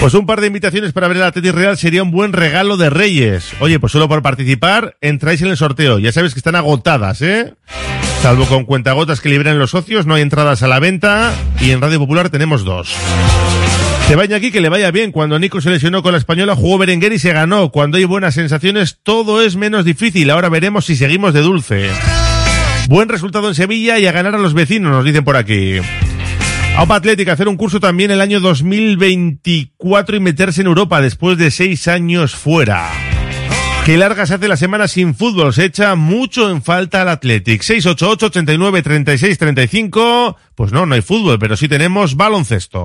Pues 0.00 0.14
un 0.14 0.26
par 0.26 0.40
de 0.40 0.48
invitaciones 0.48 0.92
para 0.92 1.06
ver 1.06 1.18
el 1.18 1.22
Atleti 1.22 1.52
Real 1.52 1.78
sería 1.78 2.02
un 2.02 2.10
buen 2.10 2.32
regalo 2.32 2.76
de 2.76 2.90
Reyes. 2.90 3.52
Oye, 3.60 3.78
pues 3.78 3.92
solo 3.92 4.08
por 4.08 4.20
participar 4.20 4.96
entráis 5.00 5.42
en 5.42 5.48
el 5.48 5.56
sorteo. 5.56 6.00
Ya 6.00 6.10
sabes 6.10 6.34
que 6.34 6.40
están 6.40 6.56
agotadas, 6.56 7.22
¿eh? 7.22 7.54
Salvo 8.20 8.46
con 8.46 8.64
cuentagotas 8.64 9.20
que 9.20 9.28
liberen 9.28 9.60
los 9.60 9.70
socios, 9.70 10.04
no 10.04 10.14
hay 10.14 10.22
entradas 10.22 10.64
a 10.64 10.66
la 10.66 10.80
venta 10.80 11.32
y 11.60 11.70
en 11.70 11.80
Radio 11.80 12.00
Popular 12.00 12.30
tenemos 12.30 12.64
dos. 12.64 12.96
Te 14.12 14.16
vaya 14.16 14.36
aquí 14.36 14.52
que 14.52 14.60
le 14.60 14.68
vaya 14.68 14.90
bien. 14.90 15.10
Cuando 15.10 15.38
Nico 15.38 15.62
se 15.62 15.70
lesionó 15.70 16.02
con 16.02 16.12
la 16.12 16.18
española, 16.18 16.54
jugó 16.54 16.76
Berenguer 16.76 17.14
y 17.14 17.18
se 17.18 17.32
ganó. 17.32 17.70
Cuando 17.70 17.96
hay 17.96 18.04
buenas 18.04 18.34
sensaciones, 18.34 18.98
todo 19.02 19.40
es 19.40 19.56
menos 19.56 19.86
difícil. 19.86 20.28
Ahora 20.28 20.50
veremos 20.50 20.84
si 20.84 20.96
seguimos 20.96 21.32
de 21.32 21.40
dulce. 21.40 21.88
Buen 22.90 23.08
resultado 23.08 23.48
en 23.48 23.54
Sevilla 23.54 23.98
y 23.98 24.04
a 24.04 24.12
ganar 24.12 24.34
a 24.34 24.38
los 24.38 24.52
vecinos, 24.52 24.92
nos 24.92 25.06
dicen 25.06 25.24
por 25.24 25.38
aquí. 25.38 25.76
Aupa 26.76 26.96
Atlética, 26.96 27.32
hacer 27.32 27.48
un 27.48 27.56
curso 27.56 27.80
también 27.80 28.10
el 28.10 28.20
año 28.20 28.40
2024 28.40 30.16
y 30.16 30.20
meterse 30.20 30.60
en 30.60 30.66
Europa 30.66 31.00
después 31.00 31.38
de 31.38 31.50
seis 31.50 31.88
años 31.88 32.34
fuera. 32.34 32.90
Qué 33.86 33.96
larga 33.96 34.26
se 34.26 34.34
hace 34.34 34.46
la 34.46 34.58
semana 34.58 34.88
sin 34.88 35.14
fútbol, 35.14 35.54
se 35.54 35.64
echa 35.64 35.94
mucho 35.94 36.50
en 36.50 36.60
falta 36.60 37.00
al 37.00 37.08
Athletic. 37.08 37.62
688 37.62 38.26
89 38.26 38.82
36 38.82 39.38
35. 39.38 40.36
Pues 40.54 40.70
no, 40.70 40.84
no 40.84 40.94
hay 40.94 41.00
fútbol, 41.00 41.38
pero 41.38 41.56
sí 41.56 41.66
tenemos 41.66 42.14
baloncesto. 42.14 42.84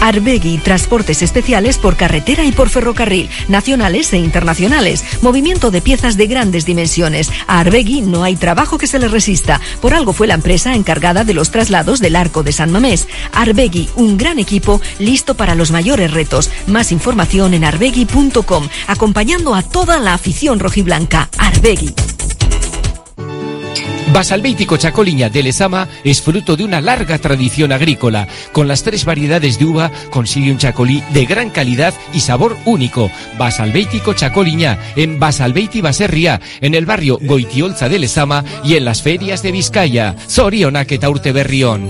Arbegui, 0.00 0.58
transportes 0.58 1.22
especiales 1.22 1.78
por 1.78 1.96
carretera 1.96 2.44
y 2.44 2.52
por 2.52 2.68
ferrocarril, 2.68 3.28
nacionales 3.48 4.12
e 4.12 4.18
internacionales, 4.18 5.04
movimiento 5.22 5.70
de 5.70 5.80
piezas 5.80 6.16
de 6.16 6.26
grandes 6.26 6.64
dimensiones. 6.64 7.30
A 7.46 7.60
Arbegui 7.60 8.00
no 8.02 8.24
hay 8.24 8.36
trabajo 8.36 8.78
que 8.78 8.86
se 8.86 8.98
le 8.98 9.08
resista. 9.08 9.60
Por 9.80 9.94
algo 9.94 10.12
fue 10.12 10.26
la 10.26 10.34
empresa 10.34 10.74
encargada 10.74 11.24
de 11.24 11.34
los 11.34 11.50
traslados 11.50 12.00
del 12.00 12.16
arco 12.16 12.42
de 12.42 12.52
San 12.52 12.70
Mamés. 12.70 13.08
Arbegui, 13.32 13.88
un 13.96 14.16
gran 14.16 14.38
equipo 14.38 14.80
listo 14.98 15.34
para 15.34 15.54
los 15.54 15.70
mayores 15.70 16.12
retos. 16.12 16.50
Más 16.66 16.92
información 16.92 17.54
en 17.54 17.64
arbegui.com, 17.64 18.68
acompañando 18.86 19.54
a 19.54 19.62
toda 19.62 19.98
la 19.98 20.14
afición 20.14 20.58
rojiblanca. 20.60 21.28
Arbegui. 21.38 21.94
Basalbéitico 24.12 24.76
Chacoliña 24.76 25.28
de 25.28 25.42
Lezama 25.42 25.88
es 26.02 26.22
fruto 26.22 26.56
de 26.56 26.64
una 26.64 26.80
larga 26.80 27.18
tradición 27.18 27.72
agrícola. 27.72 28.26
Con 28.52 28.66
las 28.66 28.82
tres 28.82 29.04
variedades 29.04 29.58
de 29.58 29.66
uva 29.66 29.90
consigue 30.10 30.50
un 30.50 30.58
chacolí 30.58 31.02
de 31.12 31.26
gran 31.26 31.50
calidad 31.50 31.94
y 32.12 32.20
sabor 32.20 32.56
único. 32.64 33.10
Basalbéitico 33.38 34.14
Chacoliña 34.14 34.78
en 34.96 35.18
Basalbeiti 35.18 35.80
Baserria, 35.80 36.40
en 36.60 36.74
el 36.74 36.86
barrio 36.86 37.18
Goitiolza 37.20 37.88
de 37.88 37.98
Lezama 37.98 38.44
y 38.64 38.74
en 38.74 38.84
las 38.84 39.02
ferias 39.02 39.42
de 39.42 39.52
Vizcaya. 39.52 40.16
Zorionak 40.28 40.90
eta 40.92 41.10
urte 41.10 41.32
berrión. 41.32 41.88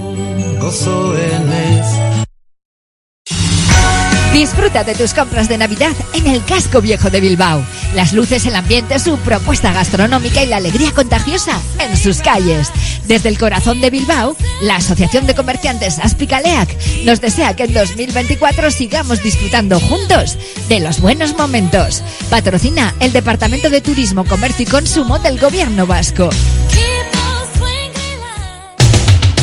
Disfruta 4.38 4.84
de 4.84 4.94
tus 4.94 5.14
compras 5.14 5.48
de 5.48 5.58
Navidad 5.58 5.90
en 6.14 6.28
el 6.28 6.44
casco 6.44 6.80
viejo 6.80 7.10
de 7.10 7.20
Bilbao. 7.20 7.60
Las 7.96 8.12
luces, 8.12 8.46
el 8.46 8.54
ambiente, 8.54 9.00
su 9.00 9.18
propuesta 9.18 9.72
gastronómica 9.72 10.44
y 10.44 10.46
la 10.46 10.58
alegría 10.58 10.92
contagiosa 10.92 11.60
en 11.80 11.96
sus 11.96 12.20
calles. 12.20 12.70
Desde 13.08 13.30
el 13.30 13.36
corazón 13.36 13.80
de 13.80 13.90
Bilbao, 13.90 14.36
la 14.62 14.76
Asociación 14.76 15.26
de 15.26 15.34
Comerciantes 15.34 15.98
Aspicaleac 15.98 16.68
nos 17.04 17.20
desea 17.20 17.56
que 17.56 17.64
en 17.64 17.74
2024 17.74 18.70
sigamos 18.70 19.24
disfrutando 19.24 19.80
juntos 19.80 20.38
de 20.68 20.78
los 20.78 21.00
buenos 21.00 21.36
momentos. 21.36 22.04
Patrocina 22.30 22.94
el 23.00 23.12
Departamento 23.12 23.70
de 23.70 23.80
Turismo, 23.80 24.24
Comercio 24.24 24.62
y 24.62 24.70
Consumo 24.70 25.18
del 25.18 25.40
Gobierno 25.40 25.84
Vasco. 25.84 26.30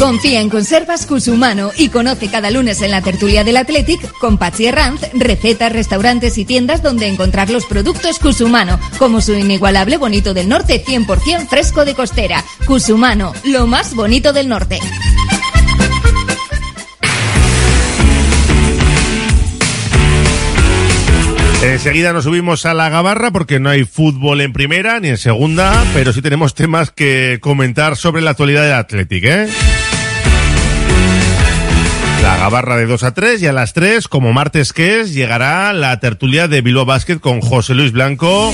Confía 0.00 0.40
en 0.40 0.48
Conservas 0.48 1.04
Cusumano 1.04 1.72
y 1.76 1.90
conoce 1.90 2.30
cada 2.30 2.50
lunes 2.50 2.80
en 2.80 2.90
la 2.90 3.02
tertulia 3.02 3.44
del 3.44 3.58
Athletic 3.58 4.00
con 4.18 4.38
Patsy 4.38 4.64
Herranz 4.64 5.02
recetas, 5.12 5.70
restaurantes 5.70 6.38
y 6.38 6.46
tiendas 6.46 6.82
donde 6.82 7.06
encontrar 7.06 7.50
los 7.50 7.66
productos 7.66 8.18
Cusumano, 8.18 8.80
como 8.98 9.20
su 9.20 9.34
inigualable 9.34 9.98
bonito 9.98 10.32
del 10.32 10.48
norte 10.48 10.82
100% 10.82 11.48
fresco 11.48 11.84
de 11.84 11.94
costera. 11.94 12.42
Cusumano, 12.64 13.34
lo 13.44 13.66
más 13.66 13.94
bonito 13.94 14.32
del 14.32 14.48
norte. 14.48 14.78
Enseguida 21.62 22.14
nos 22.14 22.24
subimos 22.24 22.64
a 22.64 22.72
la 22.72 22.88
gabarra 22.88 23.32
porque 23.32 23.60
no 23.60 23.68
hay 23.68 23.84
fútbol 23.84 24.40
en 24.40 24.54
primera 24.54 24.98
ni 24.98 25.08
en 25.08 25.18
segunda, 25.18 25.84
pero 25.92 26.14
sí 26.14 26.22
tenemos 26.22 26.54
temas 26.54 26.90
que 26.90 27.36
comentar 27.42 27.96
sobre 27.96 28.22
la 28.22 28.30
actualidad 28.30 28.62
del 28.62 28.72
Athletic, 28.72 29.24
¿eh? 29.24 29.48
La 32.22 32.36
gabarra 32.36 32.76
de 32.76 32.86
2 32.86 33.02
a 33.02 33.14
3 33.14 33.42
y 33.42 33.46
a 33.46 33.52
las 33.52 33.72
3, 33.72 34.06
como 34.08 34.32
martes 34.32 34.72
que 34.72 35.00
es, 35.00 35.14
llegará 35.14 35.72
la 35.72 35.98
tertulia 36.00 36.48
de 36.48 36.60
Bilbao 36.60 36.84
Basket 36.84 37.18
con 37.18 37.40
José 37.40 37.74
Luis 37.74 37.92
Blanco. 37.92 38.52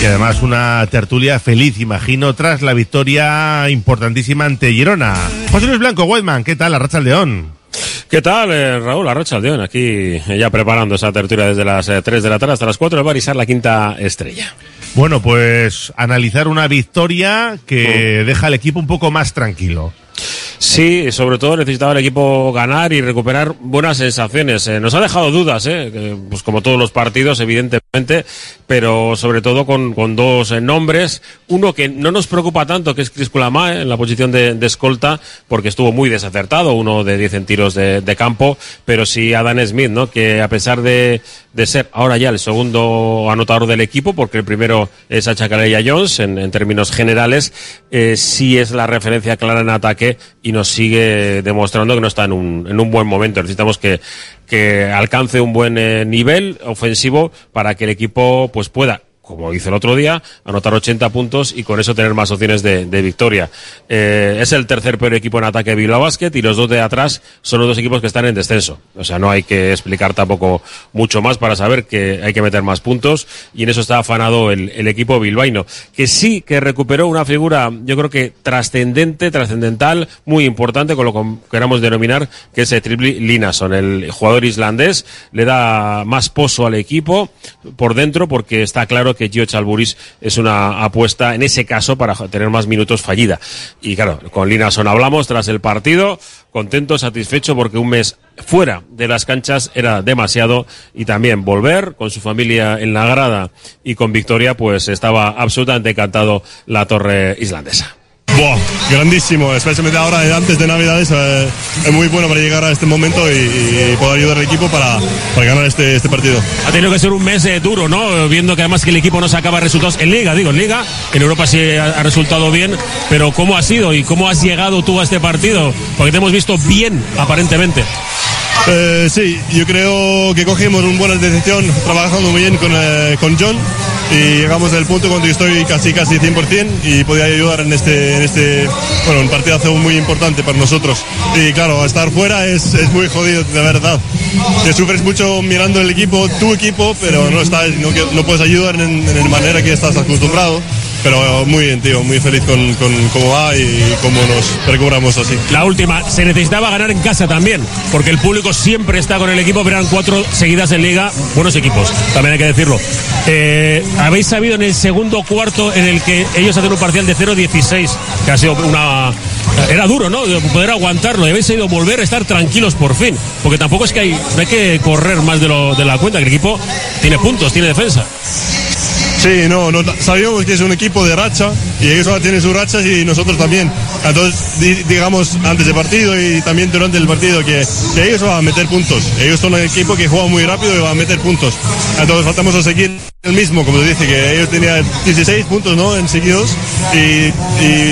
Y 0.00 0.04
además 0.04 0.42
una 0.42 0.86
tertulia 0.90 1.38
feliz, 1.38 1.80
imagino, 1.80 2.34
tras 2.34 2.62
la 2.62 2.74
victoria 2.74 3.68
importantísima 3.70 4.44
ante 4.44 4.72
Girona. 4.72 5.14
José 5.50 5.66
Luis 5.66 5.78
Blanco, 5.78 6.04
Whiteman, 6.04 6.44
¿qué 6.44 6.56
tal? 6.56 6.72
La 6.72 6.78
Racha 6.78 7.00
León. 7.00 7.60
¿Qué 8.10 8.20
tal, 8.22 8.50
eh, 8.50 8.80
Raúl 8.80 9.06
Arrocha 9.08 9.36
Aldeón? 9.36 9.60
Aquí 9.60 10.18
ya 10.36 10.50
preparando 10.50 10.96
esa 10.96 11.12
tertulia 11.12 11.46
desde 11.46 11.64
las 11.64 11.88
eh, 11.88 12.02
3 12.02 12.24
de 12.24 12.28
la 12.28 12.40
tarde 12.40 12.54
hasta 12.54 12.66
las 12.66 12.76
4 12.76 12.96
del 12.96 13.04
Barisar, 13.04 13.36
la 13.36 13.46
quinta 13.46 13.94
estrella. 14.00 14.52
Bueno, 14.94 15.22
pues 15.22 15.92
analizar 15.96 16.48
una 16.48 16.66
victoria 16.66 17.56
que 17.66 18.24
deja 18.26 18.48
al 18.48 18.54
equipo 18.54 18.80
un 18.80 18.88
poco 18.88 19.12
más 19.12 19.32
tranquilo. 19.32 19.92
Sí, 20.60 21.10
sobre 21.10 21.38
todo 21.38 21.56
necesitaba 21.56 21.92
el 21.92 21.98
equipo 21.98 22.52
ganar 22.52 22.92
y 22.92 23.00
recuperar 23.00 23.54
buenas 23.60 23.96
sensaciones. 23.96 24.66
Eh, 24.66 24.78
nos 24.78 24.92
ha 24.92 25.00
dejado 25.00 25.30
dudas, 25.30 25.66
eh, 25.66 26.14
pues 26.28 26.42
como 26.42 26.60
todos 26.60 26.78
los 26.78 26.90
partidos, 26.90 27.40
evidentemente, 27.40 28.26
pero 28.66 29.16
sobre 29.16 29.40
todo 29.40 29.64
con, 29.64 29.94
con 29.94 30.16
dos 30.16 30.50
eh, 30.50 30.60
nombres. 30.60 31.22
Uno 31.48 31.72
que 31.72 31.88
no 31.88 32.12
nos 32.12 32.26
preocupa 32.26 32.66
tanto, 32.66 32.94
que 32.94 33.00
es 33.00 33.10
Chris 33.10 33.30
Kulamae, 33.30 33.80
en 33.80 33.88
la 33.88 33.96
posición 33.96 34.32
de, 34.32 34.58
escolta, 34.60 35.18
porque 35.48 35.68
estuvo 35.68 35.92
muy 35.92 36.10
desacertado, 36.10 36.74
uno 36.74 37.04
de 37.04 37.16
10 37.16 37.34
en 37.34 37.46
tiros 37.46 37.72
de, 37.72 38.02
de 38.02 38.16
campo, 38.16 38.58
pero 38.84 39.06
sí 39.06 39.32
Adam 39.32 39.66
Smith, 39.66 39.90
¿no? 39.90 40.10
Que 40.10 40.42
a 40.42 40.48
pesar 40.48 40.82
de, 40.82 41.22
de 41.52 41.66
ser 41.66 41.88
ahora 41.92 42.16
ya 42.16 42.28
el 42.28 42.38
segundo 42.38 43.28
anotador 43.30 43.66
del 43.66 43.80
equipo, 43.80 44.12
porque 44.12 44.38
el 44.38 44.44
primero 44.44 44.88
es 45.08 45.26
a 45.28 45.34
Chacarella 45.34 45.80
Jones 45.84 46.20
en, 46.20 46.38
en, 46.38 46.50
términos 46.50 46.92
generales, 46.92 47.52
eh, 47.90 48.16
sí 48.16 48.58
es 48.58 48.70
la 48.70 48.86
referencia 48.86 49.36
clara 49.36 49.60
en 49.60 49.70
ataque 49.70 50.16
y 50.42 50.52
nos 50.52 50.68
sigue 50.68 51.42
demostrando 51.42 51.94
que 51.94 52.00
no 52.00 52.08
está 52.08 52.24
en 52.24 52.32
un, 52.32 52.66
en 52.68 52.78
un 52.78 52.90
buen 52.90 53.06
momento. 53.06 53.42
Necesitamos 53.42 53.78
que, 53.78 54.00
que 54.46 54.84
alcance 54.84 55.40
un 55.40 55.52
buen 55.52 55.76
eh, 55.78 56.04
nivel 56.04 56.58
ofensivo 56.64 57.32
para 57.52 57.74
que 57.74 57.84
el 57.84 57.90
equipo 57.90 58.50
pues 58.52 58.68
pueda 58.68 59.02
como 59.30 59.52
hizo 59.54 59.68
el 59.68 59.74
otro 59.74 59.96
día, 59.96 60.22
anotar 60.44 60.74
80 60.74 61.08
puntos 61.10 61.54
y 61.56 61.62
con 61.62 61.80
eso 61.80 61.94
tener 61.94 62.14
más 62.14 62.30
opciones 62.30 62.62
de, 62.62 62.84
victoria. 63.00 63.48
Eh, 63.88 64.38
es 64.40 64.52
el 64.52 64.66
tercer 64.66 64.98
peor 64.98 65.14
equipo 65.14 65.38
en 65.38 65.44
ataque 65.44 65.70
de 65.70 65.76
Bilbao 65.76 66.00
Basket 66.00 66.30
y 66.34 66.42
los 66.42 66.56
dos 66.56 66.68
de 66.68 66.80
atrás 66.80 67.22
son 67.42 67.60
los 67.60 67.68
dos 67.68 67.78
equipos 67.78 68.00
que 68.00 68.06
están 68.06 68.26
en 68.26 68.34
descenso. 68.34 68.78
O 68.96 69.04
sea, 69.04 69.18
no 69.18 69.30
hay 69.30 69.42
que 69.42 69.70
explicar 69.72 70.12
tampoco 70.14 70.62
mucho 70.92 71.22
más 71.22 71.38
para 71.38 71.56
saber 71.56 71.84
que 71.84 72.20
hay 72.22 72.32
que 72.32 72.42
meter 72.42 72.62
más 72.62 72.80
puntos 72.80 73.26
y 73.54 73.62
en 73.62 73.70
eso 73.70 73.80
está 73.80 73.98
afanado 73.98 74.50
el, 74.50 74.70
el 74.70 74.88
equipo 74.88 75.18
bilbaíno, 75.20 75.66
que 75.94 76.06
sí 76.06 76.42
que 76.42 76.60
recuperó 76.60 77.06
una 77.06 77.24
figura, 77.24 77.70
yo 77.84 77.96
creo 77.96 78.10
que 78.10 78.32
trascendente, 78.42 79.30
trascendental, 79.30 80.08
muy 80.24 80.44
importante, 80.44 80.96
con 80.96 81.04
lo 81.04 81.12
que 81.12 81.24
queramos 81.50 81.80
denominar, 81.80 82.28
que 82.54 82.62
es 82.62 82.70
Tripli 82.82 83.20
Linason, 83.20 83.74
el 83.74 84.10
jugador 84.10 84.44
islandés, 84.44 85.04
le 85.32 85.44
da 85.44 86.04
más 86.04 86.28
pozo 86.28 86.66
al 86.66 86.74
equipo 86.74 87.30
por 87.76 87.94
dentro 87.94 88.28
porque 88.28 88.62
está 88.62 88.86
claro 88.86 89.14
que 89.14 89.19
Gio 89.28 89.44
Chalburis 89.44 89.96
es 90.20 90.38
una 90.38 90.84
apuesta 90.84 91.34
en 91.34 91.42
ese 91.42 91.64
caso 91.64 91.96
para 91.96 92.14
tener 92.14 92.50
más 92.50 92.66
minutos 92.66 93.02
fallida. 93.02 93.40
Y 93.80 93.96
claro, 93.96 94.20
con 94.30 94.48
Linason 94.48 94.88
hablamos 94.88 95.26
tras 95.26 95.48
el 95.48 95.60
partido, 95.60 96.18
contento, 96.50 96.98
satisfecho 96.98 97.54
porque 97.54 97.78
un 97.78 97.90
mes 97.90 98.16
fuera 98.38 98.82
de 98.90 99.08
las 99.08 99.26
canchas 99.26 99.70
era 99.74 100.02
demasiado 100.02 100.66
y 100.94 101.04
también 101.04 101.44
volver 101.44 101.94
con 101.96 102.10
su 102.10 102.20
familia 102.20 102.80
en 102.80 102.94
la 102.94 103.06
grada 103.06 103.50
y 103.84 103.94
con 103.94 104.12
victoria 104.12 104.56
pues 104.56 104.88
estaba 104.88 105.28
absolutamente 105.28 105.90
encantado 105.90 106.42
la 106.66 106.86
torre 106.86 107.36
islandesa. 107.38 107.99
Buah, 108.40 108.56
grandísimo, 108.90 109.52
especialmente 109.52 109.98
ahora 109.98 110.34
antes 110.34 110.58
de 110.58 110.66
Navidades, 110.66 111.10
eh, 111.12 111.46
es 111.84 111.92
muy 111.92 112.08
bueno 112.08 112.26
para 112.26 112.40
llegar 112.40 112.64
a 112.64 112.70
este 112.70 112.86
momento 112.86 113.30
y, 113.30 113.34
y 113.34 113.96
poder 113.98 114.16
ayudar 114.16 114.38
al 114.38 114.44
equipo 114.44 114.66
para, 114.68 114.98
para 115.34 115.46
ganar 115.46 115.66
este, 115.66 115.96
este, 115.96 116.08
partido. 116.08 116.40
Ha 116.66 116.72
tenido 116.72 116.90
que 116.90 116.98
ser 116.98 117.12
un 117.12 117.22
mes 117.22 117.44
eh, 117.44 117.60
duro, 117.60 117.86
¿no? 117.86 118.30
Viendo 118.30 118.56
que 118.56 118.62
además 118.62 118.82
que 118.82 118.88
el 118.90 118.96
equipo 118.96 119.20
no 119.20 119.28
sacaba 119.28 119.60
resultados 119.60 119.98
en 120.00 120.10
Liga, 120.10 120.34
digo, 120.34 120.48
en 120.48 120.56
Liga, 120.56 120.86
en 121.12 121.20
Europa 121.20 121.46
sí 121.46 121.60
ha, 121.76 121.90
ha 121.90 122.02
resultado 122.02 122.50
bien, 122.50 122.74
pero 123.10 123.30
¿cómo 123.30 123.58
ha 123.58 123.62
sido 123.62 123.92
y 123.92 124.04
cómo 124.04 124.26
has 124.26 124.40
llegado 124.40 124.82
tú 124.82 125.00
a 125.00 125.04
este 125.04 125.20
partido? 125.20 125.74
Porque 125.98 126.10
te 126.10 126.16
hemos 126.16 126.32
visto 126.32 126.56
bien, 126.56 127.04
aparentemente. 127.18 127.84
Eh, 128.68 129.08
sí, 129.10 129.38
yo 129.50 129.66
creo 129.66 130.34
que 130.34 130.46
cogimos 130.46 130.82
una 130.82 130.98
buena 130.98 131.14
decisión 131.16 131.70
trabajando 131.84 132.30
muy 132.30 132.40
bien 132.40 132.56
con, 132.56 132.72
eh, 132.74 133.18
con 133.20 133.36
John 133.38 133.58
y 134.10 134.38
llegamos 134.38 134.72
al 134.72 134.86
punto 134.86 135.08
cuando 135.08 135.28
estoy 135.28 135.64
casi 135.64 135.92
casi 135.92 136.18
100% 136.18 136.68
y 136.84 137.04
podía 137.04 137.24
ayudar 137.24 137.60
en 137.60 137.72
este, 137.72 138.16
en 138.16 138.22
este 138.22 138.68
bueno, 139.06 139.20
un 139.20 139.82
muy 139.82 139.96
importante 139.96 140.42
para 140.42 140.58
nosotros. 140.58 141.04
Y 141.36 141.52
claro, 141.52 141.84
estar 141.84 142.10
fuera 142.10 142.46
es, 142.46 142.74
es 142.74 142.90
muy 142.92 143.08
jodido, 143.08 143.44
de 143.44 143.62
verdad. 143.62 144.00
Te 144.64 144.72
sufres 144.72 145.02
mucho 145.02 145.42
mirando 145.42 145.80
el 145.80 145.90
equipo, 145.90 146.28
tu 146.40 146.52
equipo, 146.54 146.96
pero 147.00 147.30
no, 147.30 147.40
estás, 147.40 147.68
no, 147.76 147.90
no 148.12 148.24
puedes 148.24 148.40
ayudar 148.40 148.74
en, 148.76 149.08
en 149.08 149.18
la 149.18 149.28
manera 149.28 149.62
que 149.62 149.72
estás 149.72 149.96
acostumbrado. 149.96 150.60
Pero 151.02 151.46
muy 151.46 151.64
bien, 151.64 151.80
tío, 151.80 152.02
muy 152.02 152.20
feliz 152.20 152.42
con, 152.44 152.74
cómo 153.12 153.30
va 153.30 153.56
y 153.56 153.94
cómo 154.02 154.20
nos 154.26 154.66
recuperamos 154.66 155.16
así. 155.16 155.34
La 155.50 155.64
última, 155.64 156.08
se 156.08 156.24
necesitaba 156.24 156.70
ganar 156.70 156.90
en 156.90 156.98
casa 156.98 157.26
también, 157.26 157.62
porque 157.90 158.10
el 158.10 158.18
público 158.18 158.52
siempre 158.52 158.98
está 158.98 159.18
con 159.18 159.30
el 159.30 159.38
equipo, 159.38 159.64
pero 159.64 159.78
eran 159.78 159.88
cuatro 159.90 160.22
seguidas 160.32 160.72
en 160.72 160.82
liga, 160.82 161.10
buenos 161.34 161.56
equipos, 161.56 161.90
también 162.12 162.34
hay 162.34 162.38
que 162.38 162.46
decirlo. 162.46 162.78
Eh, 163.26 163.84
Habéis 163.98 164.26
sabido 164.26 164.54
en 164.56 164.62
el 164.62 164.74
segundo 164.74 165.22
cuarto 165.22 165.72
en 165.72 165.86
el 165.86 166.02
que 166.02 166.26
ellos 166.36 166.56
hacen 166.56 166.72
un 166.72 166.78
parcial 166.78 167.06
de 167.06 167.16
0-16, 167.16 167.90
que 168.24 168.30
ha 168.30 168.36
sido 168.38 168.54
una... 168.54 169.12
Era 169.70 169.86
duro, 169.86 170.10
¿no? 170.10 170.22
Poder 170.52 170.70
aguantarlo, 170.70 171.26
y 171.26 171.30
habéis 171.30 171.48
ido 171.50 171.66
volver 171.68 172.00
a 172.00 172.02
estar 172.02 172.24
tranquilos 172.24 172.74
por 172.74 172.94
fin, 172.94 173.16
porque 173.42 173.58
tampoco 173.58 173.84
es 173.84 173.92
que 173.92 174.00
hay, 174.00 174.10
no 174.10 174.40
hay 174.40 174.46
que 174.46 174.80
correr 174.82 175.16
más 175.22 175.40
de, 175.40 175.48
de 175.48 175.84
la 175.84 175.98
cuenta, 175.98 176.18
que 176.18 176.24
el 176.24 176.28
equipo 176.28 176.58
tiene 177.00 177.18
puntos, 177.18 177.52
tiene 177.52 177.68
defensa. 177.68 178.04
Sí, 179.20 179.48
no, 179.50 179.70
no, 179.70 179.82
sabíamos 179.98 180.46
que 180.46 180.54
es 180.54 180.62
un 180.62 180.72
equipo 180.72 181.04
de 181.04 181.14
racha 181.14 181.52
y 181.78 181.88
ellos 181.88 182.06
ahora 182.06 182.22
tienen 182.22 182.40
sus 182.40 182.54
rachas 182.54 182.86
y 182.86 183.04
nosotros 183.04 183.36
también. 183.36 183.70
Entonces, 184.02 184.58
di, 184.60 184.74
digamos 184.84 185.36
antes 185.44 185.66
del 185.66 185.74
partido 185.74 186.18
y 186.18 186.40
también 186.40 186.72
durante 186.72 186.96
el 186.96 187.06
partido 187.06 187.44
que, 187.44 187.62
que, 187.94 188.02
ellos 188.02 188.22
van 188.22 188.38
a 188.38 188.40
meter 188.40 188.66
puntos. 188.66 189.04
Ellos 189.20 189.38
son 189.38 189.52
un 189.52 189.60
equipo 189.60 189.94
que 189.94 190.08
juega 190.08 190.26
muy 190.26 190.46
rápido 190.46 190.74
y 190.74 190.80
va 190.80 190.92
a 190.92 190.94
meter 190.94 191.18
puntos. 191.18 191.54
Entonces, 192.00 192.24
faltamos 192.24 192.54
a 192.54 192.62
seguir 192.62 192.98
el 193.22 193.34
mismo, 193.34 193.66
como 193.66 193.78
te 193.80 193.88
dice, 193.88 194.06
que 194.06 194.34
ellos 194.34 194.48
tenían 194.48 194.82
16 195.04 195.44
puntos 195.44 195.76
¿no? 195.76 195.94
en 195.94 196.08
seguidos 196.08 196.56
y, 196.94 197.30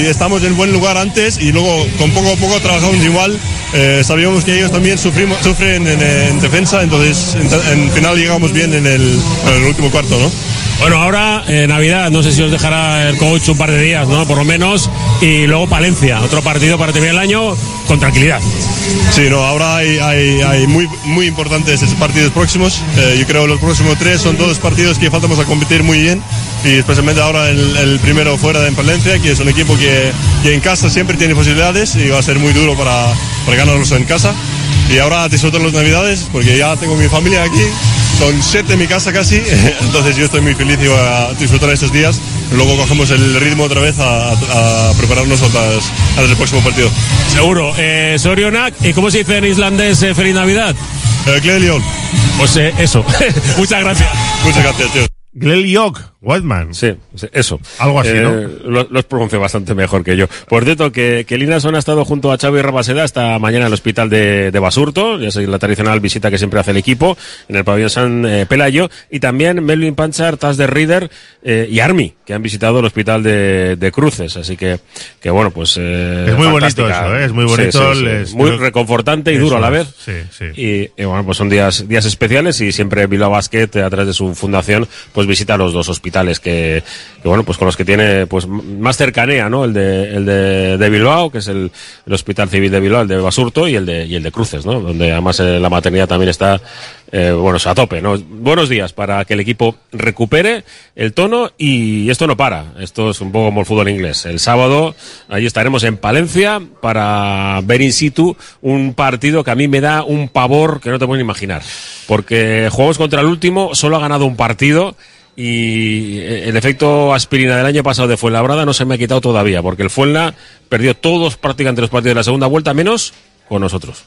estamos 0.06 0.42
en 0.42 0.56
buen 0.56 0.72
lugar 0.72 0.96
antes 0.96 1.38
y 1.38 1.52
luego 1.52 1.86
con 1.98 2.10
poco 2.12 2.32
a 2.32 2.36
poco 2.36 2.58
trabajamos 2.60 2.96
igual. 3.04 3.38
Eh, 3.74 4.02
sabíamos 4.02 4.42
que 4.42 4.56
ellos 4.56 4.72
también 4.72 4.96
sufrimos, 4.96 5.38
sufren 5.42 5.86
en, 5.86 6.00
en 6.00 6.40
defensa, 6.40 6.82
entonces 6.82 7.36
en, 7.70 7.90
final 7.92 8.16
llegamos 8.16 8.52
bien 8.52 8.72
en 8.72 8.86
el, 8.86 9.20
en 9.46 9.54
el 9.54 9.64
último 9.64 9.90
cuarto, 9.90 10.18
¿no? 10.18 10.30
Bueno, 10.80 10.96
ahora 10.96 11.44
eh, 11.48 11.66
Navidad, 11.68 12.10
no 12.10 12.22
sé 12.22 12.32
si 12.32 12.40
os 12.40 12.50
dejará 12.50 13.08
el 13.08 13.18
coach 13.18 13.48
un 13.48 13.58
par 13.58 13.70
de 13.70 13.82
días, 13.82 14.06
¿no? 14.08 14.26
Por 14.26 14.38
lo 14.38 14.44
menos. 14.44 14.88
Y 15.20 15.46
luego 15.46 15.66
Palencia, 15.68 16.22
otro 16.22 16.40
partido 16.40 16.78
para 16.78 16.92
terminar 16.92 17.16
el 17.16 17.20
año 17.20 17.56
con 17.88 17.98
tranquilidad. 17.98 18.40
Sí, 19.11 19.22
no, 19.31 19.42
ahora 19.44 19.77
hay, 19.77 20.66
muy, 20.68 20.87
muy 21.07 21.27
importantes 21.27 21.83
partidos 21.98 22.31
próximos. 22.33 22.83
Eh, 22.96 23.16
yo 23.18 23.27
creo 23.27 23.42
que 23.42 23.48
los 23.48 23.61
próximos 23.61 23.98
tres 23.98 24.20
son 24.20 24.37
todos 24.37 24.59
partidos 24.59 24.98
que 24.98 25.11
faltamos 25.11 25.38
a 25.38 25.44
competir 25.44 25.83
muy 25.83 26.01
bien. 26.01 26.22
Y 26.64 26.74
especialmente 26.74 27.20
ahora 27.22 27.48
el, 27.48 27.77
el 27.77 27.98
primero 28.01 28.37
fuera 28.37 28.61
de 28.61 28.70
Palencia, 28.72 29.18
que 29.18 29.33
es 29.33 29.40
un 29.40 29.48
equipo 29.48 29.77
que, 29.77 30.12
que, 30.42 30.55
en 30.55 30.61
casa 30.61 30.90
siempre 30.90 31.16
tiene 31.16 31.35
posibilidades 31.35 31.96
y 31.96 32.09
va 32.09 32.18
a 32.18 32.22
ser 32.22 32.38
muy 32.38 32.53
duro 32.53 32.77
para, 32.77 33.12
para 33.46 33.57
ganarlos 33.57 33.90
en 33.92 34.05
casa. 34.05 34.35
Y 34.92 34.98
ahora 34.98 35.29
disfrutar 35.29 35.61
las 35.61 35.72
navidades 35.72 36.29
porque 36.31 36.57
ya 36.59 36.77
tengo 36.77 36.94
mi 36.96 37.09
familia 37.09 37.42
aquí 37.42 37.64
son 38.18 38.42
siete 38.42 38.72
en 38.72 38.81
mi 38.81 38.88
casa 38.88 39.12
casi, 39.12 39.37
entonces 39.81 40.16
yo 40.16 40.24
estoy 40.24 40.40
muy 40.40 40.55
feliz 40.55 40.77
y 40.83 40.88
voy 40.88 40.98
a 40.98 41.33
disfrutar 41.38 41.70
estos 41.70 41.92
días. 41.92 42.20
Luego 42.52 42.76
cogemos 42.76 43.11
el 43.11 43.38
ritmo 43.40 43.64
otra 43.64 43.80
vez 43.80 43.98
a, 43.98 44.30
a, 44.32 44.90
a 44.90 44.92
prepararnos 44.94 45.40
para 45.40 45.72
el 46.24 46.37
próximo 46.37 46.62
partido. 46.62 46.90
Seguro. 47.32 47.72
Eh, 47.76 48.16
Sorionak, 48.18 48.74
¿y 48.82 48.92
cómo 48.92 49.11
se 49.11 49.18
dice 49.18 49.37
en 49.38 49.44
islandés 49.44 50.02
eh, 50.02 50.14
Feliz 50.14 50.34
Navidad? 50.34 50.74
Eh, 51.26 51.40
Glelion. 51.42 51.82
Pues 52.38 52.56
eh, 52.56 52.72
eso. 52.78 53.04
Muchas 53.58 53.80
gracias. 53.80 54.08
Muchas 54.44 54.62
gracias, 54.62 54.92
tío. 54.92 55.06
Gleliok, 55.32 56.00
Whiteman. 56.20 56.74
Sí, 56.74 56.96
eso. 57.33 57.61
Algo 57.78 58.00
así, 58.00 58.11
eh, 58.11 58.22
¿no? 58.22 58.70
Lo, 58.70 58.88
los 58.90 59.04
pronuncio 59.04 59.38
bastante 59.38 59.72
mejor 59.76 60.02
que 60.02 60.16
yo. 60.16 60.26
Por 60.48 60.64
cierto, 60.64 60.90
que, 60.90 61.24
que 61.28 61.38
Linason 61.38 61.76
ha 61.76 61.78
estado 61.78 62.04
junto 62.04 62.33
a 62.33 62.38
Xavi 62.38 62.61
Rabaseda 62.61 63.04
esta 63.04 63.38
mañana 63.38 63.66
en 63.66 63.68
el 63.68 63.72
hospital 63.74 64.11
de, 64.11 64.50
de 64.50 64.59
Basurto, 64.59 65.20
ya 65.20 65.31
sabéis, 65.31 65.48
la 65.48 65.61
tradicional 65.61 66.00
visita 66.00 66.28
que 66.28 66.37
siempre 66.38 66.59
hace 66.59 66.72
el 66.72 66.76
equipo, 66.76 67.16
en 67.48 67.54
el 67.54 67.64
pabellón 67.64 67.90
San 67.90 68.26
eh, 68.26 68.46
Pelayo, 68.46 68.90
y 69.12 69.20
también 69.20 69.64
Melvin 69.64 69.94
Panchar, 69.94 70.38
Taz 70.38 70.57
de 70.57 70.66
Reader 70.66 71.09
eh, 71.44 71.68
y 71.70 71.78
Army, 71.78 72.14
que 72.26 72.35
han 72.35 72.42
visitado 72.42 72.81
el 72.81 72.87
hospital 72.87 73.22
de, 73.22 73.76
de 73.76 73.92
Cruces. 73.92 74.37
Así 74.37 74.57
que, 74.57 74.81
que 75.20 75.31
bueno, 75.31 75.52
pues... 75.52 75.76
Eh, 75.78 76.26
es 76.31 76.37
muy 76.37 76.48
bonito 76.48 76.88
eso, 76.88 77.16
¿eh? 77.16 77.26
es 77.26 77.33
muy 77.33 77.44
bonito. 77.44 77.94
Sí, 77.94 78.00
sí, 78.00 78.00
sí. 78.00 78.04
Les, 78.04 78.35
muy 78.35 78.50
reconfortante 78.50 79.33
y 79.33 79.37
eso 79.37 79.44
duro 79.44 79.59
a 79.59 79.61
la 79.61 79.70
vez. 79.70 79.87
Sí, 80.04 80.14
sí. 80.37 80.46
Y, 80.57 81.00
y, 81.00 81.04
bueno, 81.04 81.24
pues 81.24 81.38
son 81.38 81.48
días, 81.48 81.87
días 81.87 82.07
especiales 82.07 82.61
y 82.61 82.72
siempre 82.72 83.07
Bilbao 83.07 83.31
Basket, 83.31 83.68
a 83.76 83.88
través 83.88 84.09
de 84.09 84.14
su 84.14 84.35
fundación, 84.35 84.88
pues 85.12 85.28
visita 85.28 85.57
los 85.57 85.72
dos 85.72 85.88
hospitales 85.88 86.07
que, 86.40 86.82
bueno, 87.24 87.44
pues 87.44 87.58
con 87.58 87.66
los 87.66 87.76
que 87.76 87.84
tiene 87.84 88.26
pues 88.26 88.46
más 88.46 88.96
cercanía, 88.96 89.48
¿no? 89.48 89.64
El 89.64 89.72
de, 89.72 90.16
el 90.16 90.24
de, 90.78 90.90
Bilbao, 90.90 91.30
que 91.30 91.38
es 91.38 91.48
el, 91.48 91.70
Hospital 92.10 92.48
Civil 92.48 92.70
de 92.70 92.80
Bilbao, 92.80 93.02
el 93.02 93.08
de 93.08 93.16
Basurto 93.16 93.68
y 93.68 93.74
el 93.74 93.86
de, 93.86 94.06
y 94.06 94.14
el 94.14 94.22
de 94.22 94.32
Cruces, 94.32 94.64
¿no? 94.64 94.80
Donde 94.80 95.12
además 95.12 95.40
eh, 95.40 95.58
la 95.58 95.68
maternidad 95.68 96.08
también 96.08 96.30
está, 96.30 96.60
eh, 97.12 97.30
bueno, 97.30 97.58
a 97.64 97.74
tope, 97.74 98.00
¿no? 98.00 98.18
Buenos 98.18 98.68
días 98.68 98.92
para 98.92 99.24
que 99.24 99.34
el 99.34 99.40
equipo 99.40 99.76
recupere 99.92 100.64
el 100.96 101.12
tono 101.12 101.52
y 101.58 102.08
esto 102.10 102.26
no 102.26 102.36
para. 102.36 102.72
Esto 102.80 103.10
es 103.10 103.20
un 103.20 103.32
poco 103.32 103.46
como 103.46 103.60
el 103.60 103.66
fútbol 103.66 103.88
inglés. 103.88 104.26
El 104.26 104.38
sábado 104.40 104.94
allí 105.28 105.46
estaremos 105.46 105.84
en 105.84 105.96
Palencia 105.96 106.60
para 106.80 107.60
ver 107.64 107.82
in 107.82 107.92
situ 107.92 108.36
un 108.62 108.94
partido 108.94 109.44
que 109.44 109.50
a 109.50 109.54
mí 109.54 109.68
me 109.68 109.80
da 109.80 110.02
un 110.02 110.28
pavor 110.28 110.80
que 110.80 110.90
no 110.90 110.98
te 110.98 111.06
pueden 111.06 111.24
imaginar. 111.24 111.62
Porque 112.06 112.68
jugamos 112.70 112.98
contra 112.98 113.20
el 113.20 113.26
último, 113.26 113.74
solo 113.74 113.96
ha 113.96 114.00
ganado 114.00 114.26
un 114.26 114.36
partido 114.36 114.96
y 115.40 116.18
el 116.18 116.57
efecto 116.57 117.14
aspirina 117.14 117.57
del 117.57 117.66
año 117.66 117.85
pasado 117.85 118.09
de 118.09 118.16
Fuenlabrada 118.16 118.66
no 118.66 118.74
se 118.74 118.85
me 118.85 118.96
ha 118.96 118.98
quitado 118.98 119.20
todavía, 119.20 119.62
porque 119.62 119.85
el 119.85 119.90
Fuenla 119.90 120.35
perdió 120.68 120.96
todos 120.96 121.36
prácticamente 121.36 121.80
los 121.80 121.91
partidos 121.91 122.11
de 122.11 122.18
la 122.18 122.24
segunda 122.24 122.49
vuelta, 122.49 122.74
menos 122.74 123.14
con 123.49 123.61
nosotros. 123.61 124.03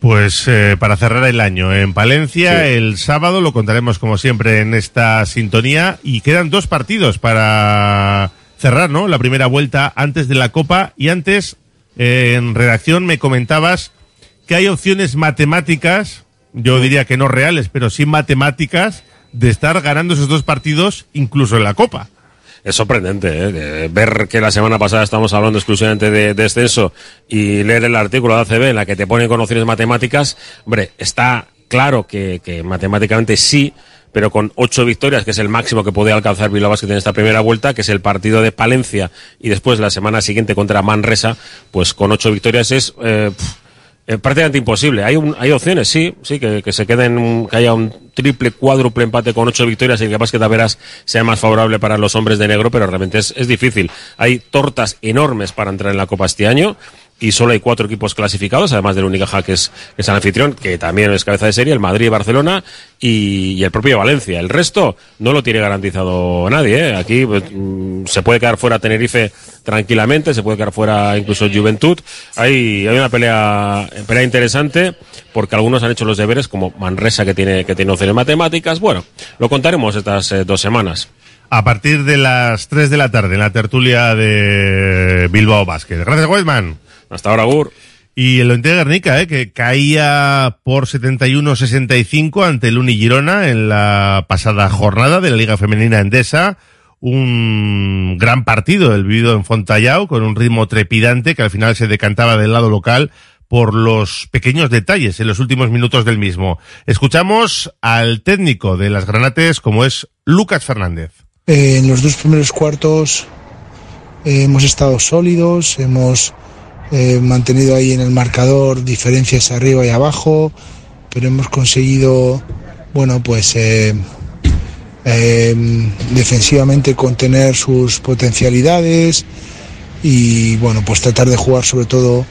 Pues 0.00 0.48
eh, 0.48 0.76
para 0.76 0.96
cerrar 0.96 1.22
el 1.22 1.40
año 1.40 1.72
en 1.72 1.94
Palencia, 1.94 2.64
sí. 2.64 2.72
el 2.72 2.98
sábado 2.98 3.40
lo 3.40 3.52
contaremos 3.52 4.00
como 4.00 4.18
siempre 4.18 4.58
en 4.58 4.74
esta 4.74 5.24
sintonía 5.26 6.00
y 6.02 6.20
quedan 6.20 6.50
dos 6.50 6.66
partidos 6.66 7.18
para 7.18 8.32
cerrar, 8.58 8.90
¿no? 8.90 9.06
La 9.06 9.20
primera 9.20 9.46
vuelta 9.46 9.92
antes 9.94 10.26
de 10.26 10.34
la 10.34 10.48
Copa 10.48 10.94
y 10.96 11.10
antes 11.10 11.58
eh, 11.96 12.34
en 12.36 12.56
redacción 12.56 13.06
me 13.06 13.20
comentabas 13.20 13.92
que 14.48 14.56
hay 14.56 14.66
opciones 14.66 15.14
matemáticas 15.14 16.26
yo 16.58 16.80
diría 16.80 17.04
que 17.04 17.18
no 17.18 17.28
reales, 17.28 17.68
pero 17.68 17.90
sí 17.90 18.06
matemáticas 18.06 19.04
de 19.36 19.50
estar 19.50 19.80
ganando 19.82 20.14
esos 20.14 20.28
dos 20.28 20.42
partidos 20.42 21.06
incluso 21.12 21.56
en 21.56 21.64
la 21.64 21.74
Copa. 21.74 22.08
Es 22.64 22.74
sorprendente 22.74 23.28
¿eh? 23.30 23.88
Ver 23.92 24.26
que 24.28 24.40
la 24.40 24.50
semana 24.50 24.78
pasada 24.78 25.04
estamos 25.04 25.32
hablando 25.32 25.58
exclusivamente 25.58 26.10
de 26.10 26.34
descenso 26.34 26.92
y 27.28 27.62
leer 27.62 27.84
el 27.84 27.94
artículo 27.94 28.34
de 28.34 28.40
ACB 28.40 28.62
en 28.70 28.76
la 28.76 28.86
que 28.86 28.96
te 28.96 29.06
ponen 29.06 29.28
con 29.28 29.40
opciones 29.40 29.66
matemáticas. 29.66 30.36
Hombre, 30.64 30.90
está 30.98 31.46
claro 31.68 32.06
que, 32.06 32.62
matemáticamente 32.64 33.36
sí, 33.36 33.72
pero 34.10 34.30
con 34.30 34.52
ocho 34.56 34.84
victorias, 34.84 35.24
que 35.24 35.32
es 35.32 35.38
el 35.38 35.50
máximo 35.50 35.84
que 35.84 35.92
puede 35.92 36.12
alcanzar 36.12 36.50
Bilbao 36.50 36.70
Basket 36.70 36.90
en 36.90 36.96
esta 36.96 37.12
primera 37.12 37.40
vuelta, 37.40 37.74
que 37.74 37.82
es 37.82 37.88
el 37.90 38.00
partido 38.00 38.40
de 38.40 38.52
Palencia 38.52 39.10
y 39.38 39.50
después 39.50 39.78
la 39.78 39.90
semana 39.90 40.22
siguiente 40.22 40.54
contra 40.54 40.82
Manresa, 40.82 41.36
pues 41.70 41.92
con 41.92 42.10
ocho 42.10 42.32
victorias 42.32 42.72
es 42.72 42.94
eh, 43.02 43.30
eh, 44.06 44.18
prácticamente 44.18 44.58
imposible. 44.58 45.02
Hay, 45.02 45.16
un, 45.16 45.34
hay 45.38 45.50
opciones, 45.50 45.88
sí, 45.88 46.14
sí, 46.22 46.38
que, 46.38 46.62
que 46.62 46.72
se 46.72 46.86
queden, 46.86 47.48
que 47.48 47.56
haya 47.56 47.74
un 47.74 47.92
triple, 48.14 48.52
cuádruple 48.52 49.04
empate 49.04 49.34
con 49.34 49.48
ocho 49.48 49.66
victorias 49.66 50.00
y 50.00 50.08
que 50.08 50.16
Basket 50.16 50.38
Taveras 50.38 50.78
sea 51.04 51.24
más 51.24 51.40
favorable 51.40 51.78
para 51.78 51.98
los 51.98 52.14
hombres 52.14 52.38
de 52.38 52.48
negro, 52.48 52.70
pero 52.70 52.86
realmente 52.86 53.18
es, 53.18 53.34
es 53.36 53.48
difícil. 53.48 53.90
Hay 54.16 54.38
tortas 54.38 54.96
enormes 55.02 55.52
para 55.52 55.70
entrar 55.70 55.90
en 55.90 55.98
la 55.98 56.06
Copa 56.06 56.26
este 56.26 56.46
año 56.46 56.76
y 57.18 57.32
solo 57.32 57.52
hay 57.52 57.60
cuatro 57.60 57.86
equipos 57.86 58.14
clasificados, 58.14 58.72
además 58.72 58.94
del 58.94 59.06
Unicaja 59.06 59.42
que 59.42 59.52
es, 59.52 59.70
que 59.94 60.02
es 60.02 60.08
el 60.08 60.14
anfitrión, 60.14 60.52
que 60.52 60.76
también 60.76 61.12
es 61.12 61.24
cabeza 61.24 61.46
de 61.46 61.52
serie, 61.52 61.72
el 61.72 61.80
Madrid 61.80 62.10
Barcelona 62.10 62.62
y, 63.00 63.52
y 63.52 63.64
el 63.64 63.70
propio 63.70 63.98
Valencia. 63.98 64.38
El 64.38 64.50
resto 64.50 64.96
no 65.18 65.32
lo 65.32 65.42
tiene 65.42 65.60
garantizado 65.60 66.48
nadie. 66.50 66.90
¿eh? 66.90 66.96
Aquí 66.96 67.24
pues, 67.24 67.44
mm, 67.50 68.04
se 68.06 68.22
puede 68.22 68.38
quedar 68.38 68.58
fuera 68.58 68.78
Tenerife 68.78 69.32
tranquilamente, 69.62 70.34
se 70.34 70.42
puede 70.42 70.58
quedar 70.58 70.72
fuera 70.72 71.16
incluso 71.16 71.48
Juventud. 71.48 71.98
Hay, 72.36 72.86
hay 72.86 72.96
una 72.98 73.08
pelea, 73.08 73.88
pelea 74.06 74.22
interesante 74.22 74.94
porque 75.32 75.54
algunos 75.54 75.82
han 75.82 75.92
hecho 75.92 76.04
los 76.04 76.18
deberes, 76.18 76.48
como 76.48 76.74
Manresa 76.78 77.24
que 77.24 77.34
tiene, 77.34 77.64
que 77.64 77.74
tiene 77.74 77.92
opciones 77.92 78.14
matemáticas. 78.14 78.78
Bueno, 78.78 79.04
lo 79.38 79.48
contaremos 79.48 79.96
estas 79.96 80.32
eh, 80.32 80.44
dos 80.44 80.60
semanas. 80.60 81.08
A 81.48 81.62
partir 81.64 82.04
de 82.04 82.16
las 82.16 82.68
3 82.68 82.90
de 82.90 82.96
la 82.96 83.10
tarde 83.10 83.34
en 83.34 83.40
la 83.40 83.52
tertulia 83.52 84.14
de 84.14 85.28
Bilbao 85.30 85.64
Basket. 85.64 85.98
Gracias, 85.98 86.26
Weidman. 86.26 86.85
Hasta 87.10 87.30
ahora, 87.30 87.44
Gur. 87.44 87.72
Y 88.14 88.40
el 88.40 88.50
Ointe 88.50 88.70
de 88.70 88.76
Guernica, 88.76 89.20
eh, 89.20 89.26
que 89.26 89.52
caía 89.52 90.58
por 90.62 90.86
71-65 90.86 92.46
ante 92.46 92.68
el 92.68 92.78
Uni 92.78 92.96
Girona 92.96 93.48
en 93.48 93.68
la 93.68 94.24
pasada 94.26 94.70
jornada 94.70 95.20
de 95.20 95.30
la 95.30 95.36
Liga 95.36 95.58
Femenina 95.58 96.00
Endesa. 96.00 96.56
Un 96.98 98.16
gran 98.18 98.44
partido, 98.44 98.94
el 98.94 99.04
vivido 99.04 99.34
en 99.34 99.44
Fontallao, 99.44 100.08
con 100.08 100.22
un 100.22 100.34
ritmo 100.34 100.66
trepidante 100.66 101.34
que 101.34 101.42
al 101.42 101.50
final 101.50 101.76
se 101.76 101.88
decantaba 101.88 102.38
del 102.38 102.54
lado 102.54 102.70
local 102.70 103.10
por 103.48 103.74
los 103.74 104.28
pequeños 104.30 104.70
detalles 104.70 105.20
en 105.20 105.26
los 105.26 105.38
últimos 105.38 105.70
minutos 105.70 106.06
del 106.06 106.18
mismo. 106.18 106.58
Escuchamos 106.86 107.74
al 107.82 108.22
técnico 108.22 108.78
de 108.78 108.88
las 108.88 109.06
Granates, 109.06 109.60
como 109.60 109.84
es 109.84 110.08
Lucas 110.24 110.64
Fernández. 110.64 111.12
Eh, 111.46 111.76
en 111.78 111.88
los 111.88 112.02
dos 112.02 112.16
primeros 112.16 112.50
cuartos 112.50 113.26
eh, 114.24 114.44
hemos 114.44 114.64
estado 114.64 114.98
sólidos, 114.98 115.78
hemos 115.78 116.34
eh, 116.92 117.20
mantenido 117.22 117.74
ahí 117.74 117.92
en 117.92 118.00
el 118.00 118.10
marcador 118.10 118.84
diferencias 118.84 119.50
arriba 119.50 119.84
y 119.84 119.90
abajo, 119.90 120.52
pero 121.10 121.28
hemos 121.28 121.48
conseguido, 121.48 122.42
bueno, 122.94 123.22
pues 123.22 123.56
eh, 123.56 123.94
eh, 125.04 125.54
defensivamente 126.12 126.94
contener 126.94 127.54
sus 127.54 128.00
potencialidades 128.00 129.24
y, 130.02 130.56
bueno, 130.56 130.82
pues 130.84 131.00
tratar 131.00 131.28
de 131.28 131.36
jugar 131.36 131.64
sobre 131.64 131.86
todo 131.86 132.26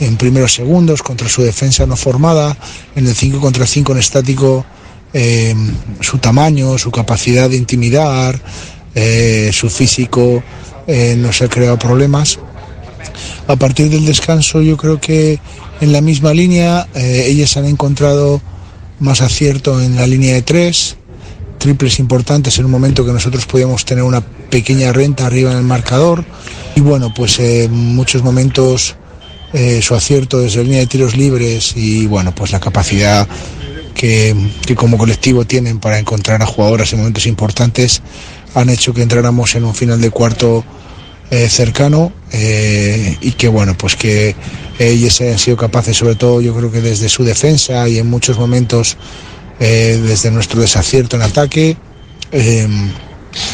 en 0.00 0.16
primeros 0.16 0.54
segundos 0.54 1.02
contra 1.02 1.28
su 1.28 1.42
defensa 1.42 1.86
no 1.86 1.96
formada, 1.96 2.56
en 2.96 3.06
el 3.06 3.14
5 3.14 3.40
contra 3.40 3.66
5 3.66 3.92
en 3.92 3.98
estático 3.98 4.64
eh, 5.12 5.54
su 6.00 6.18
tamaño, 6.18 6.78
su 6.78 6.90
capacidad 6.90 7.50
de 7.50 7.56
intimidar, 7.56 8.40
eh, 8.94 9.50
su 9.52 9.68
físico 9.68 10.42
eh, 10.86 11.14
nos 11.16 11.42
ha 11.42 11.48
creado 11.48 11.78
problemas. 11.78 12.38
A 13.46 13.56
partir 13.56 13.90
del 13.90 14.06
descanso 14.06 14.62
yo 14.62 14.76
creo 14.76 15.00
que 15.00 15.38
en 15.80 15.92
la 15.92 16.00
misma 16.00 16.32
línea 16.32 16.86
eh, 16.94 17.26
ellas 17.28 17.56
han 17.56 17.64
encontrado 17.64 18.40
más 18.98 19.22
acierto 19.22 19.80
en 19.80 19.96
la 19.96 20.06
línea 20.06 20.34
de 20.34 20.42
tres, 20.42 20.96
triples 21.58 21.98
importantes 21.98 22.58
en 22.58 22.66
un 22.66 22.70
momento 22.70 23.04
que 23.04 23.12
nosotros 23.12 23.46
podíamos 23.46 23.84
tener 23.84 24.04
una 24.04 24.20
pequeña 24.20 24.92
renta 24.92 25.26
arriba 25.26 25.52
en 25.52 25.58
el 25.58 25.64
marcador. 25.64 26.24
Y 26.76 26.80
bueno 26.80 27.12
pues 27.14 27.38
eh, 27.38 27.64
en 27.64 27.94
muchos 27.94 28.22
momentos 28.22 28.96
eh, 29.52 29.80
su 29.82 29.94
acierto 29.94 30.38
desde 30.38 30.58
la 30.58 30.64
línea 30.64 30.80
de 30.80 30.86
tiros 30.86 31.16
libres 31.16 31.72
y 31.76 32.06
bueno 32.06 32.32
pues 32.34 32.52
la 32.52 32.60
capacidad 32.60 33.26
que, 33.94 34.36
que 34.64 34.76
como 34.76 34.96
colectivo 34.96 35.44
tienen 35.44 35.80
para 35.80 35.98
encontrar 35.98 36.40
a 36.40 36.46
jugadoras 36.46 36.92
en 36.92 37.00
momentos 37.00 37.26
importantes 37.26 38.00
han 38.54 38.70
hecho 38.70 38.94
que 38.94 39.02
entráramos 39.02 39.54
en 39.56 39.64
un 39.64 39.74
final 39.74 40.00
de 40.00 40.10
cuarto 40.10 40.64
eh, 41.30 41.48
cercano 41.48 42.12
eh, 42.32 43.16
y 43.20 43.32
que 43.32 43.48
bueno 43.48 43.76
pues 43.76 43.96
que 43.96 44.34
ellos 44.78 45.20
hayan 45.20 45.38
sido 45.38 45.56
capaces 45.56 45.96
sobre 45.96 46.16
todo 46.16 46.40
yo 46.40 46.54
creo 46.54 46.72
que 46.72 46.80
desde 46.80 47.08
su 47.08 47.24
defensa 47.24 47.88
y 47.88 47.98
en 47.98 48.08
muchos 48.08 48.38
momentos 48.38 48.96
eh, 49.60 50.00
desde 50.02 50.30
nuestro 50.30 50.60
desacierto 50.60 51.16
en 51.16 51.22
ataque 51.22 51.76
eh, 52.32 52.66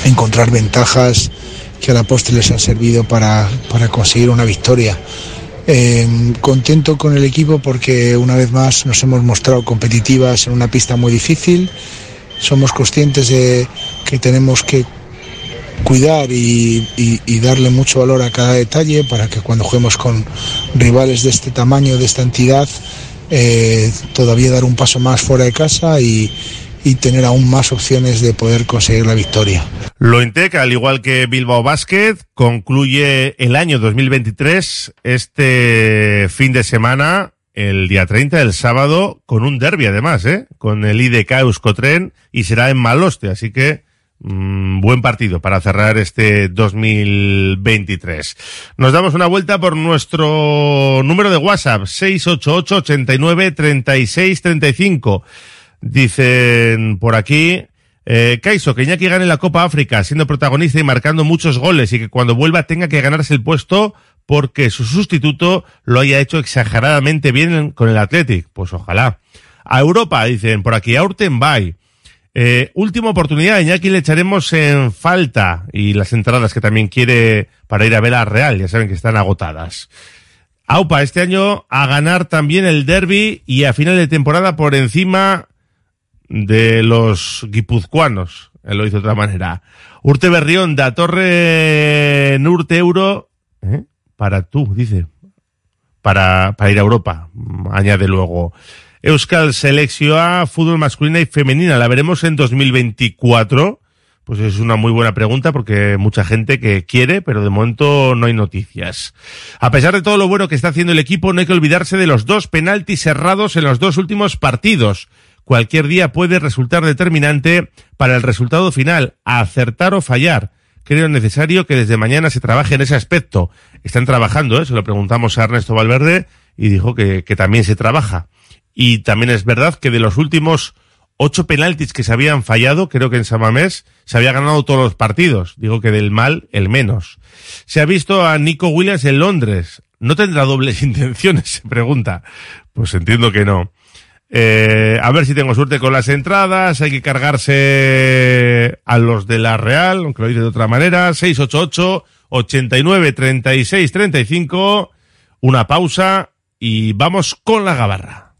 encontrar 0.05 0.51
ventajas 0.51 1.31
que 1.81 1.91
a 1.91 1.95
la 1.95 2.05
postre 2.05 2.35
les 2.35 2.51
han 2.51 2.59
servido 2.59 3.05
para, 3.05 3.49
para 3.68 3.89
conseguir 3.89 4.31
una 4.31 4.45
victoria. 4.45 4.99
Eh, 5.66 6.07
contento 6.41 6.97
con 6.97 7.16
el 7.16 7.24
equipo 7.24 7.59
porque 7.59 8.16
una 8.16 8.37
vez 8.37 8.53
más 8.53 8.87
nos 8.87 9.03
hemos 9.03 9.22
mostrado 9.24 9.64
competitivas 9.64 10.47
en 10.47 10.53
una 10.53 10.70
pista 10.70 10.97
muy 10.97 11.12
difícil. 11.12 11.70
Somos 12.39 12.72
conscientes 12.72 13.29
de 13.29 13.66
que 14.05 14.18
tenemos 14.18 14.62
que 14.62 14.85
cuidar 15.85 16.31
y, 16.31 16.87
y- 16.97 17.20
y 17.27 17.41
darle 17.41 17.70
mucho 17.70 18.01
valor 18.01 18.22
a 18.22 18.31
cada 18.31 18.55
detalle 18.55 19.05
para 19.05 19.29
que 19.29 19.41
cuando 19.41 19.64
juguemos 19.64 19.97
con 19.97 20.24
rivales 20.74 21.22
de 21.22 21.31
este 21.31 21.51
tamaño, 21.51 21.97
de 21.97 22.05
esta 22.05 22.22
entidad, 22.22 22.68
eh, 23.31 23.91
todavía 24.12 24.51
dar 24.51 24.64
un 24.64 24.77
paso 24.77 24.99
más 25.01 25.20
fuera 25.22 25.45
de 25.45 25.53
casa 25.53 26.01
y, 26.01 26.31
y 26.85 26.95
tener 26.97 27.24
aún 27.24 27.49
más 27.51 27.72
opciones 27.72 28.20
de 28.20 28.33
poder 28.35 28.66
conseguir 28.66 29.07
la 29.07 29.14
victoria. 29.14 29.64
Lointec, 29.99 30.55
al 30.57 30.72
igual 30.72 31.01
que 31.03 31.27
Bilbao 31.27 31.62
Basket, 31.62 32.16
concluye 32.35 33.35
el 33.43 33.57
año 33.57 33.79
2023 33.79 34.93
este 35.03 36.29
fin 36.31 36.53
de 36.53 36.62
semana, 36.62 37.33
el 37.55 37.89
día 37.89 38.07
30, 38.07 38.41
el 38.43 38.53
sábado, 38.53 39.22
con 39.27 39.43
un 39.45 39.59
derby 39.59 39.87
además, 39.87 40.24
¿eh? 40.27 40.47
Con 40.59 40.85
el 40.85 41.01
IDK 41.01 41.31
Euskotren 41.41 42.12
y 42.31 42.45
será 42.45 42.70
en 42.70 42.77
Maloste, 42.77 43.29
así 43.31 43.51
que 43.51 43.86
mm, 44.20 44.80
buen 44.80 45.02
partido 45.02 45.40
para 45.40 45.60
cerrar 45.60 45.98
este 45.98 46.48
2023. 46.48 48.36
Nos 48.76 48.92
damos 48.92 49.14
una 49.14 49.26
vuelta 49.26 49.58
por 49.60 49.76
nuestro 49.76 51.02
número 51.04 51.30
de 51.30 51.36
WhatsApp, 51.36 51.86
688 51.86 52.76
89 52.76 53.52
36 53.52 54.42
35. 54.42 55.22
Dicen 55.80 56.98
por 56.98 57.14
aquí, 57.14 57.66
eh, 58.06 58.38
Kaiso, 58.42 58.74
que 58.74 58.84
gane 58.84 59.26
la 59.26 59.36
Copa 59.36 59.64
África 59.64 60.04
siendo 60.04 60.26
protagonista 60.26 60.78
y 60.78 60.84
marcando 60.84 61.24
muchos 61.24 61.58
goles 61.58 61.92
y 61.92 61.98
que 61.98 62.08
cuando 62.08 62.36
vuelva 62.36 62.62
tenga 62.62 62.88
que 62.88 63.00
ganarse 63.00 63.34
el 63.34 63.42
puesto 63.42 63.94
porque 64.26 64.70
su 64.70 64.84
sustituto 64.84 65.64
lo 65.84 66.00
haya 66.00 66.20
hecho 66.20 66.38
exageradamente 66.38 67.32
bien 67.32 67.70
con 67.70 67.88
el 67.88 67.98
Athletic. 67.98 68.48
Pues 68.52 68.72
ojalá. 68.72 69.18
A 69.64 69.80
Europa, 69.80 70.24
dicen 70.24 70.62
por 70.62 70.74
aquí, 70.74 70.94
a 70.96 71.02
Urtenbay. 71.02 71.74
Eh, 72.39 72.70
última 72.74 73.09
oportunidad, 73.09 73.61
Iñaki 73.61 73.89
le 73.89 73.97
echaremos 73.97 74.53
en 74.53 74.93
falta 74.93 75.64
y 75.72 75.95
las 75.95 76.12
entradas 76.12 76.53
que 76.53 76.61
también 76.61 76.89
quiere 76.89 77.49
para 77.66 77.87
ir 77.87 77.95
a 77.95 78.01
ver 78.03 78.12
a 78.12 78.26
Real, 78.26 78.59
ya 78.59 78.68
saben 78.68 78.89
que 78.89 78.95
están 78.95 79.16
agotadas. 79.16 79.89
Aupa, 80.66 81.01
este 81.01 81.22
año 81.22 81.64
a 81.70 81.87
ganar 81.87 82.26
también 82.26 82.66
el 82.66 82.84
derby 82.84 83.43
y 83.47 83.64
a 83.64 83.72
final 83.72 83.97
de 83.97 84.07
temporada 84.07 84.55
por 84.55 84.74
encima 84.74 85.49
de 86.28 86.82
los 86.82 87.47
guipuzcoanos. 87.49 88.51
Él 88.64 88.76
lo 88.76 88.87
hizo 88.87 88.97
de 88.97 89.09
otra 89.09 89.14
manera. 89.14 89.62
Urte 90.03 90.28
Berrión, 90.28 90.76
da 90.76 90.95
Torre 90.95 92.37
Nurte 92.39 92.76
Euro, 92.76 93.30
¿eh? 93.62 93.84
para 94.14 94.43
tú, 94.43 94.74
dice, 94.74 95.07
para, 96.03 96.53
para 96.59 96.70
ir 96.70 96.76
a 96.76 96.82
Europa, 96.82 97.30
mm, 97.32 97.68
añade 97.72 98.07
luego. 98.07 98.53
Euskal 99.07 99.54
Selección 99.54 100.48
fútbol 100.48 100.78
masculina 100.78 101.20
y 101.20 101.26
femenina, 101.26 101.78
¿la 101.78 101.86
veremos 101.86 102.24
en 102.24 102.34
2024? 102.34 103.80
Pues 104.24 104.40
es 104.40 104.59
una 104.59 104.74
muy 104.74 104.90
buena 104.90 105.14
pregunta 105.14 105.52
porque 105.52 105.96
mucha 105.96 106.24
gente 106.24 106.59
que 106.59 106.84
quiere, 106.84 107.22
pero 107.22 107.44
de 107.44 107.48
momento 107.48 108.16
no 108.16 108.26
hay 108.26 108.32
noticias. 108.32 109.14
A 109.61 109.70
pesar 109.70 109.94
de 109.94 110.02
todo 110.02 110.16
lo 110.16 110.26
bueno 110.26 110.48
que 110.48 110.57
está 110.57 110.68
haciendo 110.68 110.92
el 110.92 110.98
equipo, 110.98 111.32
no 111.32 111.38
hay 111.38 111.46
que 111.46 111.52
olvidarse 111.52 111.96
de 111.96 112.09
los 112.09 112.26
dos 112.26 112.48
penaltis 112.48 113.02
cerrados 113.02 113.54
en 113.54 113.62
los 113.62 113.78
dos 113.78 113.96
últimos 113.96 114.36
partidos. 114.36 115.07
Cualquier 115.44 115.86
día 115.86 116.11
puede 116.11 116.40
resultar 116.40 116.84
determinante 116.84 117.70
para 117.96 118.16
el 118.16 118.22
resultado 118.22 118.72
final, 118.72 119.14
acertar 119.24 119.94
o 119.94 120.00
fallar. 120.00 120.50
Creo 120.82 121.09
necesario 121.09 121.64
que 121.64 121.76
desde 121.76 121.96
mañana 121.96 122.28
se 122.28 122.40
trabaje 122.40 122.74
en 122.74 122.80
ese 122.80 122.96
aspecto. 122.96 123.50
Están 123.84 124.04
trabajando, 124.04 124.61
¿eh? 124.61 124.66
se 124.66 124.74
lo 124.74 124.82
preguntamos 124.82 125.38
a 125.38 125.44
Ernesto 125.44 125.74
Valverde 125.74 126.26
y 126.57 126.70
dijo 126.70 126.96
que, 126.96 127.22
que 127.22 127.36
también 127.36 127.62
se 127.62 127.76
trabaja. 127.76 128.26
Y 128.79 128.99
también 128.99 129.31
es 129.31 129.47
verdad 129.47 129.74
que 129.74 129.91
de 129.91 129.99
los 130.01 130.18
últimos 130.18 130.74
ocho 131.16 131.47
penaltis 131.47 131.95
que 131.95 132.05
se 132.05 132.12
habían 132.12 132.43
fallado, 132.43 132.91
creo 132.91 133.09
que 133.09 133.16
en 133.16 133.24
Samamés 133.24 133.87
se 134.05 134.18
había 134.18 134.33
ganado 134.33 134.66
todos 134.66 134.81
los 134.81 134.95
partidos. 134.95 135.55
Digo 135.57 135.81
que 135.81 135.91
del 135.91 136.11
mal, 136.11 136.47
el 136.53 136.68
menos. 136.68 137.18
Se 137.64 137.81
ha 137.81 137.87
visto 137.87 138.27
a 138.27 138.37
Nico 138.39 138.68
Williams 138.68 139.07
en 139.07 139.18
Londres. 139.18 139.83
¿No 139.99 140.14
tendrá 140.14 140.45
dobles 140.45 140.83
intenciones? 140.83 141.49
Se 141.49 141.68
pregunta. 141.68 142.22
Pues 142.74 142.93
entiendo 142.93 143.33
que 143.33 143.47
no. 143.47 143.72
Eh, 144.29 144.99
a 145.03 145.11
ver 145.11 145.24
si 145.24 145.35
tengo 145.35 145.55
suerte 145.55 145.79
con 145.79 145.95
las 145.95 146.09
entradas. 146.09 146.83
Hay 146.83 146.91
que 146.91 147.01
cargarse 147.01 148.81
a 148.85 148.99
los 148.99 149.27
de 149.27 149.39
la 149.39 149.57
Real, 149.57 150.01
aunque 150.01 150.20
lo 150.20 150.29
dice 150.29 150.41
de 150.41 150.47
otra 150.49 150.68
manera. 150.68 151.14
688 151.14 152.05
89 152.29 153.12
36 153.12 153.91
35. 153.91 154.91
Una 155.41 155.66
pausa 155.66 156.33
y 156.59 156.93
vamos 156.93 157.37
con 157.43 157.64
la 157.64 157.74
gabarra. 157.74 158.26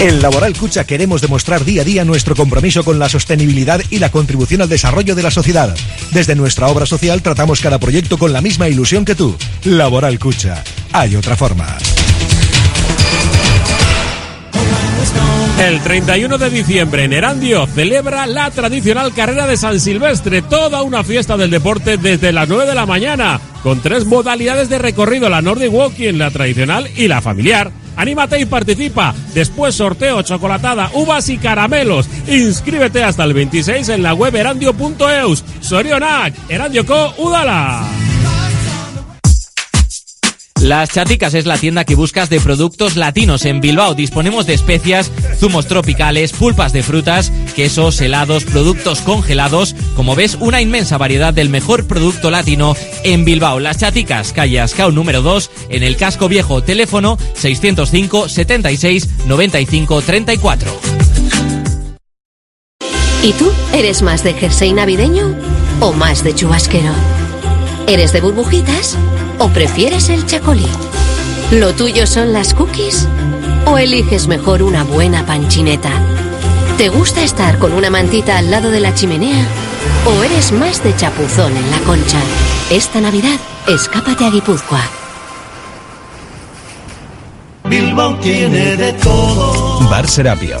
En 0.00 0.22
Laboral 0.22 0.54
Cucha 0.56 0.84
queremos 0.84 1.20
demostrar 1.20 1.64
día 1.64 1.82
a 1.82 1.84
día 1.84 2.04
nuestro 2.04 2.36
compromiso 2.36 2.84
con 2.84 3.00
la 3.00 3.08
sostenibilidad 3.08 3.80
y 3.90 3.98
la 3.98 4.12
contribución 4.12 4.62
al 4.62 4.68
desarrollo 4.68 5.16
de 5.16 5.24
la 5.24 5.32
sociedad. 5.32 5.74
Desde 6.12 6.36
nuestra 6.36 6.68
obra 6.68 6.86
social 6.86 7.20
tratamos 7.20 7.60
cada 7.60 7.80
proyecto 7.80 8.16
con 8.16 8.32
la 8.32 8.40
misma 8.40 8.68
ilusión 8.68 9.04
que 9.04 9.16
tú. 9.16 9.36
Laboral 9.64 10.20
Cucha. 10.20 10.62
Hay 10.92 11.16
otra 11.16 11.34
forma. 11.34 11.76
El 15.58 15.80
31 15.80 16.38
de 16.38 16.50
diciembre 16.50 17.02
en 17.02 17.12
Erandio 17.12 17.66
celebra 17.66 18.28
la 18.28 18.52
tradicional 18.52 19.12
carrera 19.12 19.48
de 19.48 19.56
San 19.56 19.80
Silvestre, 19.80 20.42
toda 20.42 20.82
una 20.82 21.02
fiesta 21.02 21.36
del 21.36 21.50
deporte 21.50 21.96
desde 21.96 22.30
las 22.30 22.48
9 22.48 22.66
de 22.66 22.74
la 22.76 22.86
mañana, 22.86 23.40
con 23.64 23.80
tres 23.80 24.04
modalidades 24.04 24.68
de 24.68 24.78
recorrido, 24.78 25.28
la 25.28 25.42
Nordic 25.42 25.72
Walking, 25.72 26.14
la 26.14 26.30
tradicional 26.30 26.88
y 26.94 27.08
la 27.08 27.20
familiar. 27.20 27.72
Anímate 27.98 28.40
y 28.40 28.46
participa. 28.46 29.14
Después 29.34 29.74
sorteo, 29.74 30.22
chocolatada, 30.22 30.90
uvas 30.94 31.28
y 31.28 31.36
caramelos. 31.36 32.08
Inscríbete 32.28 33.02
hasta 33.02 33.24
el 33.24 33.34
26 33.34 33.88
en 33.90 34.02
la 34.02 34.14
web 34.14 34.34
erandio.eus. 34.34 35.44
Sorionak, 35.60 36.32
Erandio 36.48 36.86
Co, 36.86 37.12
Udala. 37.18 37.84
Las 40.60 40.90
Chaticas 40.90 41.34
es 41.34 41.46
la 41.46 41.56
tienda 41.56 41.84
que 41.84 41.94
buscas 41.94 42.30
de 42.30 42.40
productos 42.40 42.96
latinos. 42.96 43.44
En 43.44 43.60
Bilbao 43.60 43.94
disponemos 43.94 44.46
de 44.46 44.54
especias, 44.54 45.12
zumos 45.38 45.66
tropicales, 45.66 46.32
pulpas 46.32 46.72
de 46.72 46.82
frutas, 46.82 47.32
quesos, 47.54 48.00
helados, 48.00 48.44
productos 48.44 49.00
congelados. 49.00 49.76
Como 49.94 50.16
ves, 50.16 50.36
una 50.40 50.60
inmensa 50.60 50.98
variedad 50.98 51.32
del 51.32 51.48
mejor 51.48 51.86
producto 51.86 52.30
latino 52.30 52.74
en 53.04 53.24
Bilbao. 53.24 53.60
Las 53.60 53.78
Chaticas, 53.78 54.32
calle 54.32 54.60
Ascao 54.60 54.90
número 54.90 55.22
2, 55.22 55.50
en 55.70 55.82
el 55.84 55.96
casco 55.96 56.28
viejo, 56.28 56.62
teléfono 56.62 57.18
605 57.34 58.28
76 58.28 59.08
95 59.26 60.02
34. 60.02 60.80
¿Y 63.22 63.32
tú? 63.32 63.50
¿Eres 63.72 64.02
más 64.02 64.24
de 64.24 64.34
jersey 64.34 64.72
navideño 64.72 65.34
o 65.80 65.92
más 65.92 66.24
de 66.24 66.34
chubasquero? 66.34 67.17
¿Eres 67.88 68.12
de 68.12 68.20
burbujitas 68.20 68.98
o 69.38 69.48
prefieres 69.48 70.10
el 70.10 70.26
chacolí? 70.26 70.66
¿Lo 71.52 71.72
tuyo 71.72 72.06
son 72.06 72.34
las 72.34 72.52
cookies 72.52 73.08
o 73.64 73.78
eliges 73.78 74.28
mejor 74.28 74.62
una 74.62 74.84
buena 74.84 75.24
panchineta? 75.24 75.90
¿Te 76.76 76.90
gusta 76.90 77.22
estar 77.22 77.58
con 77.58 77.72
una 77.72 77.88
mantita 77.88 78.36
al 78.36 78.50
lado 78.50 78.70
de 78.70 78.80
la 78.80 78.94
chimenea 78.94 79.42
o 80.04 80.22
eres 80.22 80.52
más 80.52 80.84
de 80.84 80.94
chapuzón 80.96 81.56
en 81.56 81.70
la 81.70 81.78
concha? 81.78 82.18
Esta 82.68 83.00
Navidad, 83.00 83.40
escápate 83.66 84.26
a 84.26 84.30
Guipúzcoa. 84.32 84.82
Bilbao 87.64 88.16
tiene 88.16 88.76
de 88.76 88.92
todo. 88.92 89.80
Bar 89.88 90.06
Serapio. 90.06 90.60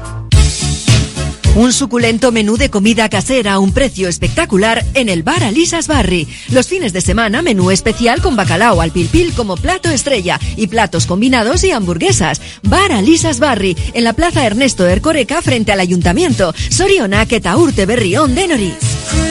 Un 1.53 1.73
suculento 1.73 2.31
menú 2.31 2.55
de 2.55 2.69
comida 2.69 3.09
casera 3.09 3.53
a 3.53 3.59
un 3.59 3.73
precio 3.73 4.07
espectacular 4.07 4.85
en 4.93 5.09
el 5.09 5.21
bar 5.21 5.43
Alisas 5.43 5.87
Barri. 5.87 6.25
Los 6.49 6.67
fines 6.67 6.93
de 6.93 7.01
semana, 7.01 7.41
menú 7.41 7.71
especial 7.71 8.21
con 8.21 8.37
bacalao 8.37 8.79
al 8.79 8.91
pilpil 8.91 9.33
como 9.33 9.57
plato 9.57 9.89
estrella 9.89 10.39
y 10.55 10.67
platos 10.67 11.05
combinados 11.05 11.65
y 11.65 11.71
hamburguesas. 11.71 12.41
Bar 12.63 12.93
Alisas 12.93 13.39
Barri, 13.39 13.75
en 13.93 14.05
la 14.05 14.13
plaza 14.13 14.45
Ernesto 14.45 14.87
Ercoreca 14.87 15.41
frente 15.41 15.73
al 15.73 15.81
ayuntamiento. 15.81 16.53
Soriona, 16.69 17.27
Urte 17.57 17.85
Berrión 17.85 18.33
de 18.33 18.47
Noriz. 18.47 19.30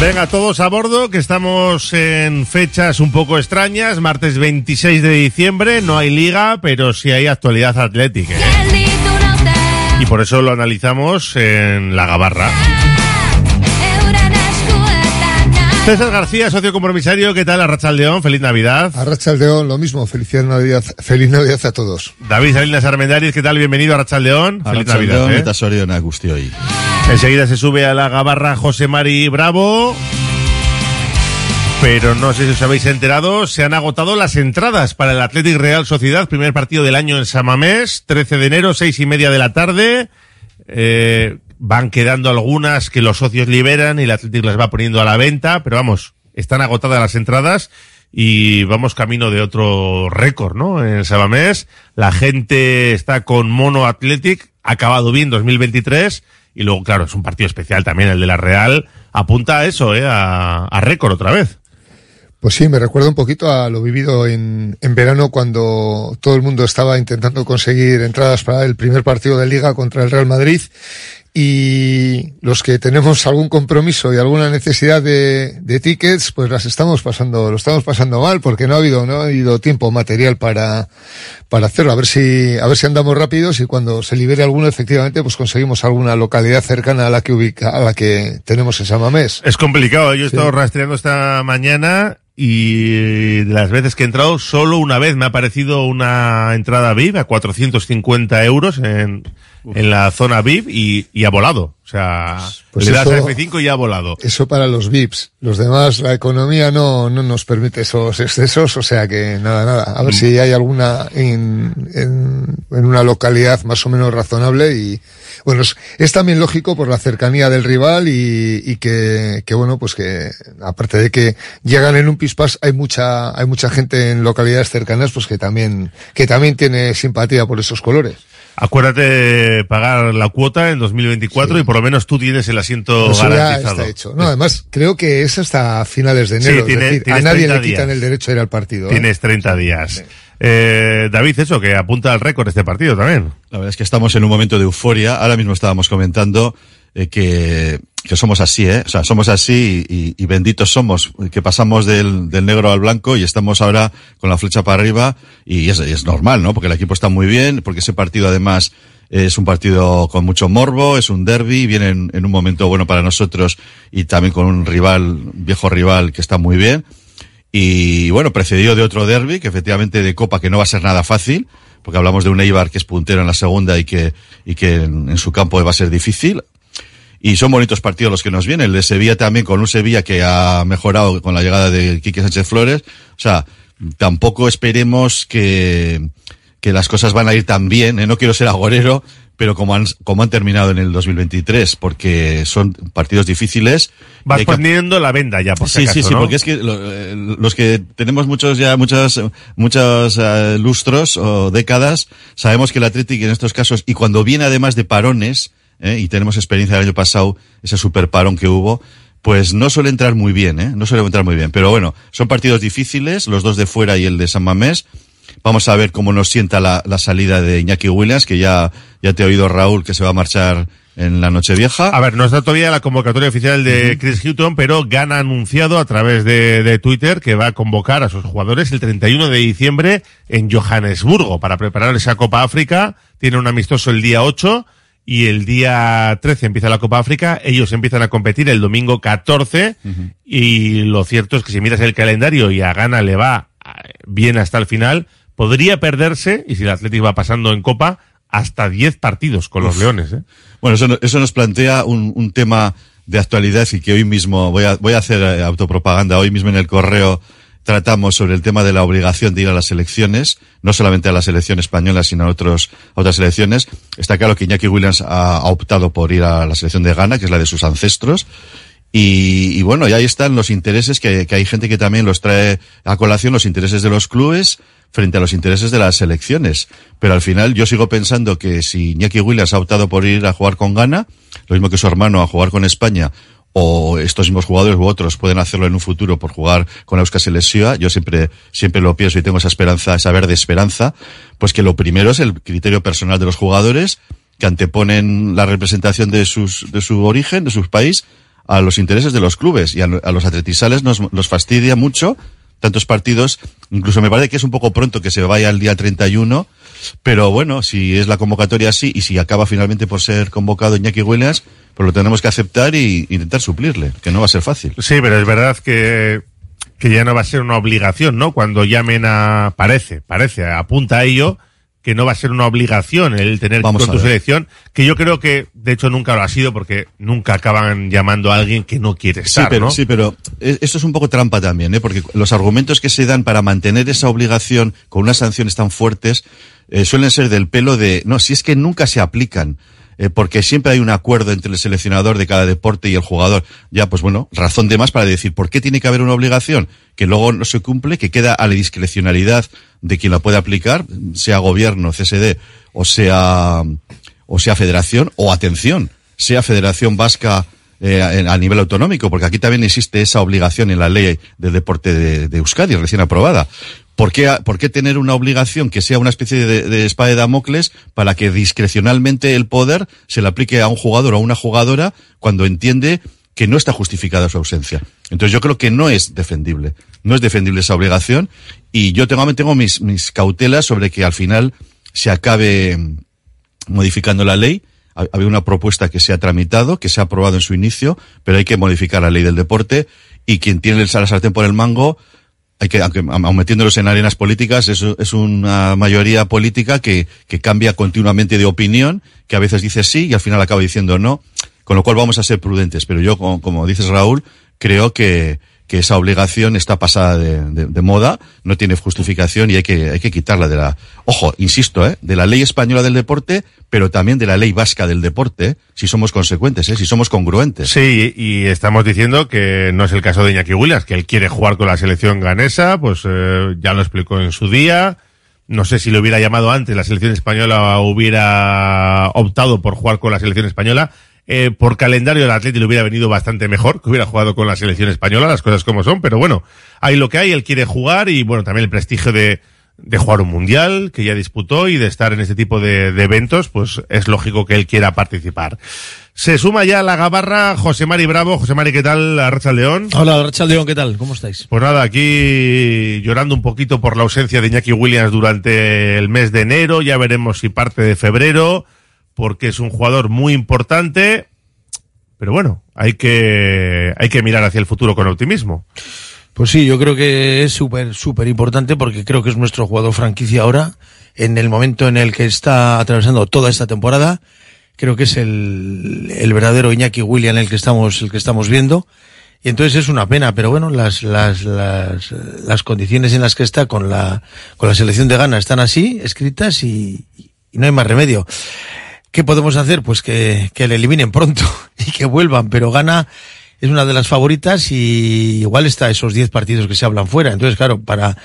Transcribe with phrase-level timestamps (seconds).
[0.00, 4.00] Venga, todos a bordo, que estamos en fechas un poco extrañas.
[4.00, 8.32] Martes 26 de diciembre, no hay liga, pero sí hay actualidad atlética.
[8.34, 8.86] ¿eh?
[10.00, 12.50] Y por eso lo analizamos en la gabarra.
[15.84, 17.60] César García, socio compromisario, ¿qué tal?
[17.60, 18.92] Arracha León, feliz Navidad.
[18.94, 22.14] Arracha León, lo mismo, feliz Navidad, feliz Navidad a todos.
[22.28, 23.58] David Salinas Armendariz, ¿qué tal?
[23.58, 25.32] Bienvenido a Arracha León, feliz Navidad.
[25.32, 25.54] ¿eh?
[25.54, 26.50] Zorionak guztioi.
[27.10, 29.96] Enseguida se sube a la gabarra José Mari Bravo.
[31.80, 35.56] Pero no sé si os habéis enterado, se han agotado las entradas para el Athletic
[35.56, 39.38] Real Sociedad, primer partido del año en Samamés, 13 de enero, seis y media de
[39.38, 40.10] la tarde.
[40.68, 45.04] Eh, van quedando algunas que los socios liberan y el Athletic las va poniendo a
[45.04, 47.70] la venta, pero vamos, están agotadas las entradas
[48.10, 50.82] y vamos camino de otro récord, ¿no?
[50.82, 56.82] En el Samamés, la gente está con Mono Athletic, ha acabado bien 2023 y luego,
[56.82, 60.06] claro, es un partido especial también el de la Real, apunta a eso, ¿eh?
[60.06, 61.58] A, a récord otra vez.
[62.40, 66.42] Pues sí, me recuerda un poquito a lo vivido en, en verano cuando todo el
[66.42, 70.62] mundo estaba intentando conseguir entradas para el primer partido de liga contra el Real Madrid
[71.32, 77.02] y los que tenemos algún compromiso y alguna necesidad de, de tickets, pues las estamos
[77.02, 80.88] pasando, lo estamos pasando mal porque no ha habido, no ha habido tiempo material para,
[81.48, 81.92] para hacerlo.
[81.92, 85.36] A ver si, a ver si andamos rápidos y cuando se libere alguno, efectivamente, pues
[85.36, 89.40] conseguimos alguna localidad cercana a la que ubica, a la que tenemos en San Mamés.
[89.44, 94.40] Es complicado, yo he estado rastreando esta mañana y de las veces que he entrado,
[94.40, 99.22] solo una vez me ha aparecido una entrada VIP a 450 euros en,
[99.74, 101.74] en la zona VIP y, y ha volado.
[101.84, 102.38] O sea,
[102.70, 104.16] Pues le das eso- a F5 y ha volado.
[104.22, 105.32] Eso para los VIPs.
[105.40, 109.82] Los demás, la economía no, no nos permite esos excesos, o sea que nada, nada.
[109.84, 115.00] A ver si hay alguna en, en, en una localidad más o menos razonable y,
[115.44, 119.78] bueno, es, es también lógico por la cercanía del rival y, y que, que bueno,
[119.80, 120.30] pues que,
[120.62, 121.34] aparte de que
[121.64, 125.90] llegan en un pispas, hay mucha, hay mucha gente en localidades cercanas, pues que también,
[126.14, 128.14] que también tiene simpatía por esos colores.
[128.60, 133.10] Acuérdate de pagar la cuota en 2024 y por lo menos tú tienes el asiento
[133.10, 133.76] Eso ya garantizado.
[133.80, 134.14] está hecho.
[134.14, 136.66] No, además, creo que es hasta finales de Sí, enero.
[136.66, 137.94] tiene- es decir, a tienes nadie 30 le quitan días.
[137.96, 138.88] el derecho a ir al partido.
[138.88, 138.90] ¿eh?
[138.92, 140.04] Tienes 30 días.
[140.40, 143.32] Eh, David, eso, que apunta al récord este partido también.
[143.50, 145.16] La verdad es que estamos en un momento de euforia.
[145.16, 146.54] Ahora mismo estábamos comentando
[146.94, 148.82] eh, que, que somos así, ¿eh?
[148.84, 153.16] O sea, somos así y, y benditos somos, que pasamos del, del negro al blanco
[153.16, 156.54] y estamos ahora con la flecha para arriba y es, es normal, ¿no?
[156.54, 158.72] Porque el equipo está muy bien, porque ese partido además
[159.10, 162.86] es un partido con mucho morbo, es un derby, viene en, en un momento bueno
[162.86, 163.58] para nosotros
[163.90, 166.84] y también con un rival, viejo rival que está muy bien.
[167.52, 170.84] Y bueno, precedido de otro derby, que efectivamente de Copa, que no va a ser
[170.84, 171.48] nada fácil,
[171.82, 174.74] porque hablamos de un Eibar que es puntero en la segunda y que, y que
[174.76, 176.42] en, en su campo va a ser difícil.
[177.20, 178.66] Y son bonitos partidos los que nos vienen.
[178.66, 182.22] El de Sevilla también, con un Sevilla que ha mejorado con la llegada de Quique
[182.22, 182.82] Sánchez Flores.
[183.12, 183.44] O sea,
[183.98, 186.08] tampoco esperemos que,
[186.60, 187.98] que las cosas van a ir tan bien.
[187.98, 188.06] ¿eh?
[188.06, 189.04] No quiero ser agorero,
[189.36, 193.90] pero como han, como han terminado en el 2023, porque son partidos difíciles.
[194.24, 196.20] Vas que- poniendo la venda ya, por si sí, sí, acaso, sí, ¿no?
[196.20, 199.20] porque es que eh, los que tenemos muchos ya muchas
[199.56, 204.44] muchos eh, lustros o décadas sabemos que el Athletic en estos casos y cuando viene
[204.44, 208.80] además de parones eh, y tenemos experiencia del año pasado ese super parón que hubo
[209.22, 210.72] pues no suele entrar muy bien, ¿eh?
[210.74, 211.50] No suele entrar muy bien.
[211.50, 214.86] Pero bueno, son partidos difíciles, los dos de fuera y el de San Mamés.
[215.42, 218.72] Vamos a ver cómo nos sienta la, la salida de Iñaki Williams, que ya,
[219.02, 221.88] ya te he oído Raúl que se va a marchar en la Nochevieja.
[221.88, 225.78] A ver, no está todavía la convocatoria oficial de Chris Hutton, pero Gana ha anunciado
[225.78, 229.38] a través de, de Twitter que va a convocar a sus jugadores el 31 de
[229.38, 232.96] diciembre en Johannesburgo para preparar esa Copa África.
[233.18, 234.66] Tiene un amistoso el día 8
[235.04, 237.40] y el día 13 empieza la Copa África.
[237.42, 239.76] Ellos empiezan a competir el domingo 14
[240.24, 243.90] y lo cierto es que si miras el calendario y a Gana le va eh,
[244.06, 247.98] bien hasta el final, podría perderse, y si el Atlético va pasando en Copa,
[248.28, 249.78] hasta 10 partidos con los.
[249.78, 250.12] Leones.
[250.12, 250.22] ¿eh?
[250.60, 252.74] Bueno, eso, eso nos plantea un, un tema
[253.06, 256.18] de actualidad y que hoy mismo voy a, voy a hacer eh, autopropaganda.
[256.18, 257.20] Hoy mismo en el correo
[257.62, 261.12] tratamos sobre el tema de la obligación de ir a las elecciones, no solamente a
[261.12, 263.68] la selección española, sino a, otros, a otras selecciones.
[263.96, 267.26] Está claro que Iñaki Williams ha, optado por ir a la selección de Ghana, que
[267.26, 268.26] es la de sus ancestros.
[268.92, 272.58] Y, y bueno, y ahí están los intereses que, hay gente que también los trae
[272.84, 274.58] a colación, los intereses de los clubes
[274.92, 276.68] frente a los intereses de las selecciones.
[276.98, 280.32] Pero al final yo sigo pensando que si Iñaki Williams ha optado por ir a
[280.32, 281.06] jugar con Ghana,
[281.46, 283.12] lo mismo que su hermano a jugar con España,
[283.52, 287.20] o estos mismos jugadores u otros pueden hacerlo en un futuro por jugar con Euskal
[287.20, 290.94] Selección, yo siempre, siempre lo pienso y tengo esa esperanza, esa verde esperanza,
[291.38, 293.98] pues que lo primero es el criterio personal de los jugadores,
[294.38, 298.04] que anteponen la representación de sus, de su origen, de su país,
[298.46, 302.16] a los intereses de los clubes y a, los atletisales nos, nos fastidia mucho
[302.58, 303.40] tantos partidos.
[303.70, 306.46] Incluso me parece que es un poco pronto que se vaya el día 31,
[307.02, 311.02] pero bueno, si es la convocatoria así y si acaba finalmente por ser convocado Iñaki
[311.02, 311.42] Williams,
[311.74, 314.74] pues lo tenemos que aceptar y intentar suplirle, que no va a ser fácil.
[314.78, 316.22] Sí, pero es verdad que,
[316.78, 318.32] que ya no va a ser una obligación, ¿no?
[318.32, 321.38] Cuando llamen a, parece, parece, apunta a ello,
[321.82, 324.96] que no va a ser una obligación el tener Vamos con tu selección, que yo
[324.96, 328.78] creo que de hecho nunca lo ha sido porque nunca acaban llamando a alguien que
[328.78, 329.70] no quiere estar, sí, pero, ¿no?
[329.70, 331.80] sí, pero e- esto es un poco trampa también, ¿eh?
[331.80, 336.24] porque los argumentos que se dan para mantener esa obligación con unas sanciones tan fuertes
[336.68, 339.56] eh, suelen ser del pelo de, no, si es que nunca se aplican.
[340.00, 343.44] Eh, porque siempre hay un acuerdo entre el seleccionador de cada deporte y el jugador.
[343.70, 346.68] Ya, pues bueno, razón de más para decir, ¿por qué tiene que haber una obligación
[346.96, 349.44] que luego no se cumple, que queda a la discrecionalidad
[349.82, 352.38] de quien la puede aplicar, sea gobierno, CSD,
[352.72, 353.62] o sea,
[354.24, 357.44] o sea federación, o atención, sea Federación Vasca
[357.80, 361.52] eh, a a nivel autonómico, porque aquí también existe esa obligación en la ley del
[361.52, 363.48] deporte de, de Euskadi, recién aprobada.
[364.00, 367.16] ¿Por qué, ¿Por qué tener una obligación que sea una especie de, de espada de
[367.16, 371.34] Damocles para que discrecionalmente el poder se le aplique a un jugador o a una
[371.34, 373.00] jugadora cuando entiende
[373.34, 374.80] que no está justificada su ausencia?
[375.10, 376.72] Entonces yo creo que no es defendible.
[377.02, 378.30] No es defendible esa obligación
[378.72, 381.52] y yo tengo, tengo mis, mis cautelas sobre que al final
[381.92, 382.96] se acabe mm,
[383.68, 384.62] modificando la ley.
[384.94, 387.98] Ha- Había una propuesta que se ha tramitado, que se ha aprobado en su inicio,
[388.24, 389.88] pero hay que modificar la ley del deporte
[390.26, 391.98] y quien tiene el sartén por el mango,
[392.60, 397.40] hay que, aunque aun metiéndolos en arenas políticas, es, es una mayoría política que, que
[397.40, 401.22] cambia continuamente de opinión, que a veces dice sí y al final acaba diciendo no,
[401.64, 402.84] con lo cual vamos a ser prudentes.
[402.84, 404.22] Pero yo, como, como dices Raúl,
[404.58, 405.40] creo que,
[405.70, 409.90] que esa obligación está pasada de, de- de moda, no tiene justificación y hay que,
[409.90, 411.96] hay que quitarla de la, ojo, insisto, ¿eh?
[412.02, 415.86] de la ley española del deporte, pero también de la ley vasca del deporte, si
[415.86, 416.76] somos consecuentes, ¿eh?
[416.76, 417.70] si somos congruentes.
[417.70, 421.28] Sí, y estamos diciendo que no es el caso de Iñaki Williams, que él quiere
[421.28, 424.98] jugar con la selección ganesa, pues eh, ya lo explicó en su día.
[425.46, 430.10] No sé si lo hubiera llamado antes, la selección española hubiera optado por jugar con
[430.12, 430.90] la selección española.
[431.32, 434.56] Eh, por calendario el Atleti le hubiera venido bastante mejor que hubiera jugado con la
[434.56, 436.42] selección española, las cosas como son, pero bueno,
[436.80, 439.40] hay lo que hay, él quiere jugar y bueno, también el prestigio de,
[439.78, 443.04] de jugar un mundial que ya disputó y de estar en este tipo de, de
[443.04, 445.56] eventos, pues es lógico que él quiera participar.
[446.14, 448.36] Se suma ya a la gabarra José Mari Bravo.
[448.36, 449.18] José Mari, ¿qué tal?
[449.20, 449.88] Arracha León.
[449.94, 450.96] Hola, Racha León, ¿qué tal?
[450.98, 451.46] ¿Cómo estáis?
[451.48, 456.32] Pues nada, aquí llorando un poquito por la ausencia de Iñaki Williams durante el mes
[456.32, 456.82] de enero.
[456.82, 458.66] Ya veremos si parte de febrero,
[459.20, 461.28] porque es un jugador muy importante.
[462.16, 465.66] Pero bueno, hay que, hay que mirar hacia el futuro con optimismo.
[466.32, 469.92] Pues sí, yo creo que es súper, súper importante porque creo que es nuestro jugador
[469.92, 470.72] franquicia ahora,
[471.14, 474.22] en el momento en el que está atravesando toda esta temporada.
[474.76, 478.86] Creo que es el, el verdadero Iñaki William el que estamos, el que estamos viendo.
[479.42, 483.42] Y entonces es una pena, pero bueno, las, las, las, las condiciones en las que
[483.42, 484.22] está con la,
[484.56, 487.06] con la selección de Ghana están así, escritas y,
[487.52, 488.26] y no hay más remedio.
[489.10, 489.82] ¿Qué podemos hacer?
[489.82, 491.42] Pues que, que le eliminen pronto
[491.78, 493.08] y que vuelvan, pero Ghana
[493.60, 497.32] es una de las favoritas y igual está esos 10 partidos que se hablan fuera.
[497.32, 498.16] Entonces, claro, para,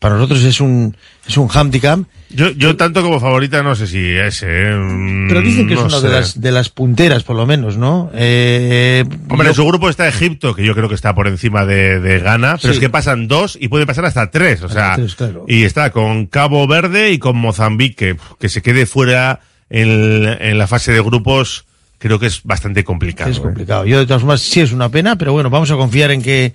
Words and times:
para 0.00 0.14
nosotros 0.16 0.42
es 0.42 0.60
un, 0.60 0.96
es 1.28 1.36
un 1.36 1.48
handicap. 1.48 2.00
Yo, 2.30 2.50
yo 2.50 2.76
tanto 2.76 3.02
como 3.02 3.20
favorita 3.20 3.62
no 3.62 3.74
sé 3.76 3.86
si 3.86 3.98
es, 3.98 4.42
eh. 4.44 4.72
Mm, 4.74 5.28
Pero 5.28 5.42
dicen 5.42 5.68
que 5.68 5.74
no 5.74 5.86
es 5.86 5.92
una 5.92 6.00
de 6.08 6.14
las, 6.14 6.40
de 6.40 6.50
las 6.52 6.68
punteras, 6.70 7.22
por 7.22 7.36
lo 7.36 7.46
menos, 7.46 7.76
¿no? 7.76 8.10
Eh, 8.14 9.04
Hombre, 9.28 9.44
yo- 9.46 9.50
en 9.50 9.54
su 9.54 9.64
grupo 9.66 9.90
está 9.90 10.08
Egipto, 10.08 10.54
que 10.54 10.64
yo 10.64 10.74
creo 10.74 10.88
que 10.88 10.94
está 10.96 11.14
por 11.14 11.28
encima 11.28 11.64
de, 11.66 12.00
de 12.00 12.18
Ghana, 12.20 12.56
pero 12.60 12.72
Sí. 12.72 12.78
es 12.78 12.80
que 12.80 12.88
pasan 12.90 13.28
dos 13.28 13.58
y 13.60 13.68
pueden 13.68 13.86
pasar 13.86 14.06
hasta 14.06 14.30
tres, 14.30 14.62
o 14.62 14.68
sea, 14.68 14.94
tres, 14.96 15.14
claro. 15.16 15.44
y 15.48 15.62
está 15.64 15.90
con 15.90 16.26
Cabo 16.26 16.66
Verde 16.66 17.10
y 17.12 17.18
con 17.18 17.36
Mozambique, 17.36 18.16
que 18.40 18.48
se 18.48 18.62
quede 18.62 18.86
fuera 18.86 19.40
en, 19.70 20.26
en 20.40 20.58
la 20.58 20.66
fase 20.66 20.92
de 20.92 21.00
grupos, 21.00 21.64
creo 21.98 22.18
que 22.18 22.26
es 22.26 22.42
bastante 22.42 22.84
complicado. 22.84 23.30
Es 23.30 23.38
¿eh? 23.38 23.42
complicado. 23.42 23.86
Yo 23.86 23.98
de 23.98 24.06
todas 24.06 24.22
formas 24.22 24.40
sí 24.40 24.60
es 24.60 24.72
una 24.72 24.88
pena, 24.88 25.16
pero 25.16 25.32
bueno, 25.32 25.50
vamos 25.50 25.70
a 25.70 25.76
confiar 25.76 26.10
en 26.10 26.22
que 26.22 26.52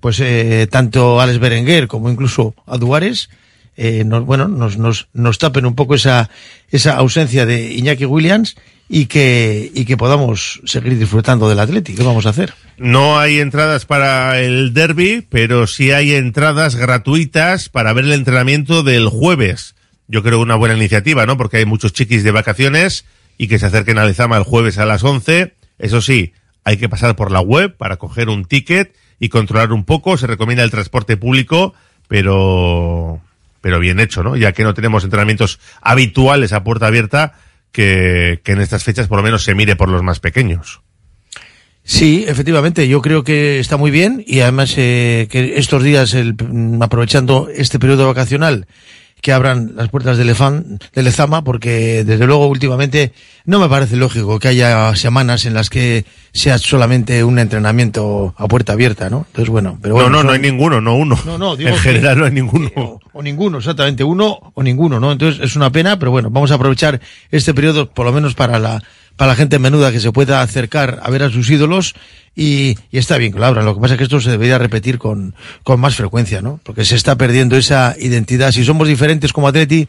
pues 0.00 0.20
eh, 0.20 0.66
tanto 0.70 1.20
Alex 1.20 1.38
Berenguer 1.38 1.88
como 1.88 2.10
incluso 2.10 2.54
Aduares 2.66 3.28
eh, 3.76 4.04
nos, 4.04 4.24
bueno, 4.24 4.48
nos, 4.48 4.78
nos, 4.78 5.08
nos 5.12 5.38
tapen 5.38 5.66
un 5.66 5.74
poco 5.74 5.94
esa, 5.94 6.30
esa 6.70 6.96
ausencia 6.96 7.44
de 7.44 7.72
Iñaki 7.72 8.04
Williams 8.04 8.56
y 8.88 9.06
que, 9.06 9.70
y 9.74 9.84
que 9.84 9.96
podamos 9.96 10.60
seguir 10.64 10.96
disfrutando 10.98 11.48
del 11.48 11.58
Atlético. 11.58 11.98
¿Qué 11.98 12.04
vamos 12.04 12.26
a 12.26 12.30
hacer? 12.30 12.54
No 12.76 13.18
hay 13.18 13.40
entradas 13.40 13.86
para 13.86 14.40
el 14.40 14.74
derby, 14.74 15.26
pero 15.28 15.66
sí 15.66 15.90
hay 15.90 16.14
entradas 16.14 16.76
gratuitas 16.76 17.68
para 17.68 17.92
ver 17.92 18.04
el 18.04 18.12
entrenamiento 18.12 18.82
del 18.82 19.08
jueves. 19.08 19.74
Yo 20.08 20.22
creo 20.22 20.40
una 20.40 20.56
buena 20.56 20.76
iniciativa, 20.76 21.26
¿no? 21.26 21.36
Porque 21.36 21.58
hay 21.58 21.64
muchos 21.66 21.92
chiquis 21.92 22.22
de 22.24 22.30
vacaciones 22.30 23.04
y 23.38 23.48
que 23.48 23.58
se 23.58 23.66
acerquen 23.66 23.98
a 23.98 24.04
Lezama 24.04 24.36
el 24.36 24.42
jueves 24.44 24.78
a 24.78 24.86
las 24.86 25.02
11. 25.02 25.54
Eso 25.78 26.00
sí, 26.02 26.32
hay 26.62 26.76
que 26.76 26.88
pasar 26.88 27.16
por 27.16 27.30
la 27.30 27.40
web 27.40 27.76
para 27.76 27.96
coger 27.96 28.28
un 28.28 28.44
ticket 28.44 28.94
y 29.18 29.28
controlar 29.28 29.72
un 29.72 29.84
poco. 29.84 30.16
Se 30.18 30.26
recomienda 30.26 30.62
el 30.64 30.70
transporte 30.70 31.16
público, 31.16 31.74
pero, 32.08 33.20
pero 33.60 33.78
bien 33.80 33.98
hecho, 34.00 34.22
¿no? 34.22 34.36
Ya 34.36 34.52
que 34.52 34.62
no 34.64 34.74
tenemos 34.74 35.04
entrenamientos 35.04 35.58
habituales 35.80 36.52
a 36.52 36.64
puerta 36.64 36.86
abierta, 36.86 37.34
que, 37.72 38.40
que 38.44 38.52
en 38.52 38.60
estas 38.60 38.84
fechas 38.84 39.08
por 39.08 39.18
lo 39.18 39.24
menos 39.24 39.42
se 39.42 39.54
mire 39.54 39.74
por 39.74 39.88
los 39.88 40.02
más 40.02 40.20
pequeños. 40.20 40.80
Sí, 41.82 42.24
efectivamente, 42.26 42.88
yo 42.88 43.02
creo 43.02 43.24
que 43.24 43.58
está 43.58 43.76
muy 43.76 43.90
bien 43.90 44.24
y 44.26 44.40
además 44.40 44.72
eh, 44.78 45.28
que 45.30 45.58
estos 45.58 45.82
días, 45.82 46.14
el- 46.14 46.34
aprovechando 46.80 47.48
este 47.54 47.78
periodo 47.78 48.06
vacacional, 48.06 48.66
que 49.24 49.32
abran 49.32 49.72
las 49.74 49.88
puertas 49.88 50.18
de, 50.18 50.24
Lefan, 50.26 50.78
de 50.92 51.02
Lezama, 51.02 51.42
porque 51.44 52.04
desde 52.04 52.26
luego 52.26 52.46
últimamente 52.46 53.14
no 53.46 53.58
me 53.58 53.70
parece 53.70 53.96
lógico 53.96 54.38
que 54.38 54.48
haya 54.48 54.94
semanas 54.96 55.46
en 55.46 55.54
las 55.54 55.70
que 55.70 56.04
sea 56.34 56.58
solamente 56.58 57.24
un 57.24 57.38
entrenamiento 57.38 58.34
a 58.36 58.46
puerta 58.48 58.74
abierta, 58.74 59.08
¿no? 59.08 59.24
Entonces, 59.28 59.48
bueno, 59.48 59.78
pero 59.80 59.94
bueno. 59.94 60.10
no, 60.10 60.16
no, 60.16 60.18
son- 60.18 60.26
no 60.26 60.32
hay 60.34 60.40
ninguno, 60.40 60.80
no 60.82 60.94
uno. 60.96 61.18
No, 61.24 61.38
no, 61.38 61.56
digo 61.56 61.70
en 61.70 61.74
que- 61.76 61.80
general 61.80 62.18
no 62.18 62.26
hay 62.26 62.32
ninguno. 62.32 62.70
o 63.14 63.22
ninguno, 63.22 63.58
exactamente, 63.58 64.04
uno 64.04 64.52
o 64.52 64.62
ninguno, 64.62 65.00
¿no? 65.00 65.10
Entonces 65.10 65.42
es 65.42 65.56
una 65.56 65.70
pena, 65.72 65.98
pero 65.98 66.10
bueno, 66.10 66.28
vamos 66.30 66.50
a 66.50 66.56
aprovechar 66.56 67.00
este 67.30 67.54
periodo 67.54 67.88
por 67.88 68.04
lo 68.04 68.12
menos 68.12 68.34
para 68.34 68.58
la 68.58 68.82
para 69.16 69.32
la 69.32 69.36
gente 69.36 69.58
menuda 69.58 69.92
que 69.92 70.00
se 70.00 70.12
pueda 70.12 70.42
acercar 70.42 71.00
a 71.02 71.10
ver 71.10 71.22
a 71.22 71.30
sus 71.30 71.48
ídolos 71.50 71.94
y, 72.34 72.76
y 72.90 72.98
está 72.98 73.16
bien 73.16 73.32
que 73.32 73.38
lo 73.38 73.46
abran. 73.46 73.64
Lo 73.64 73.74
que 73.74 73.80
pasa 73.80 73.94
es 73.94 73.98
que 73.98 74.04
esto 74.04 74.20
se 74.20 74.30
debería 74.30 74.58
repetir 74.58 74.98
con, 74.98 75.34
con 75.62 75.80
más 75.80 75.94
frecuencia, 75.94 76.42
¿no? 76.42 76.60
Porque 76.62 76.84
se 76.84 76.96
está 76.96 77.16
perdiendo 77.16 77.56
esa 77.56 77.94
identidad. 77.98 78.50
Si 78.52 78.64
somos 78.64 78.88
diferentes 78.88 79.32
como 79.32 79.48
Atleti, 79.48 79.86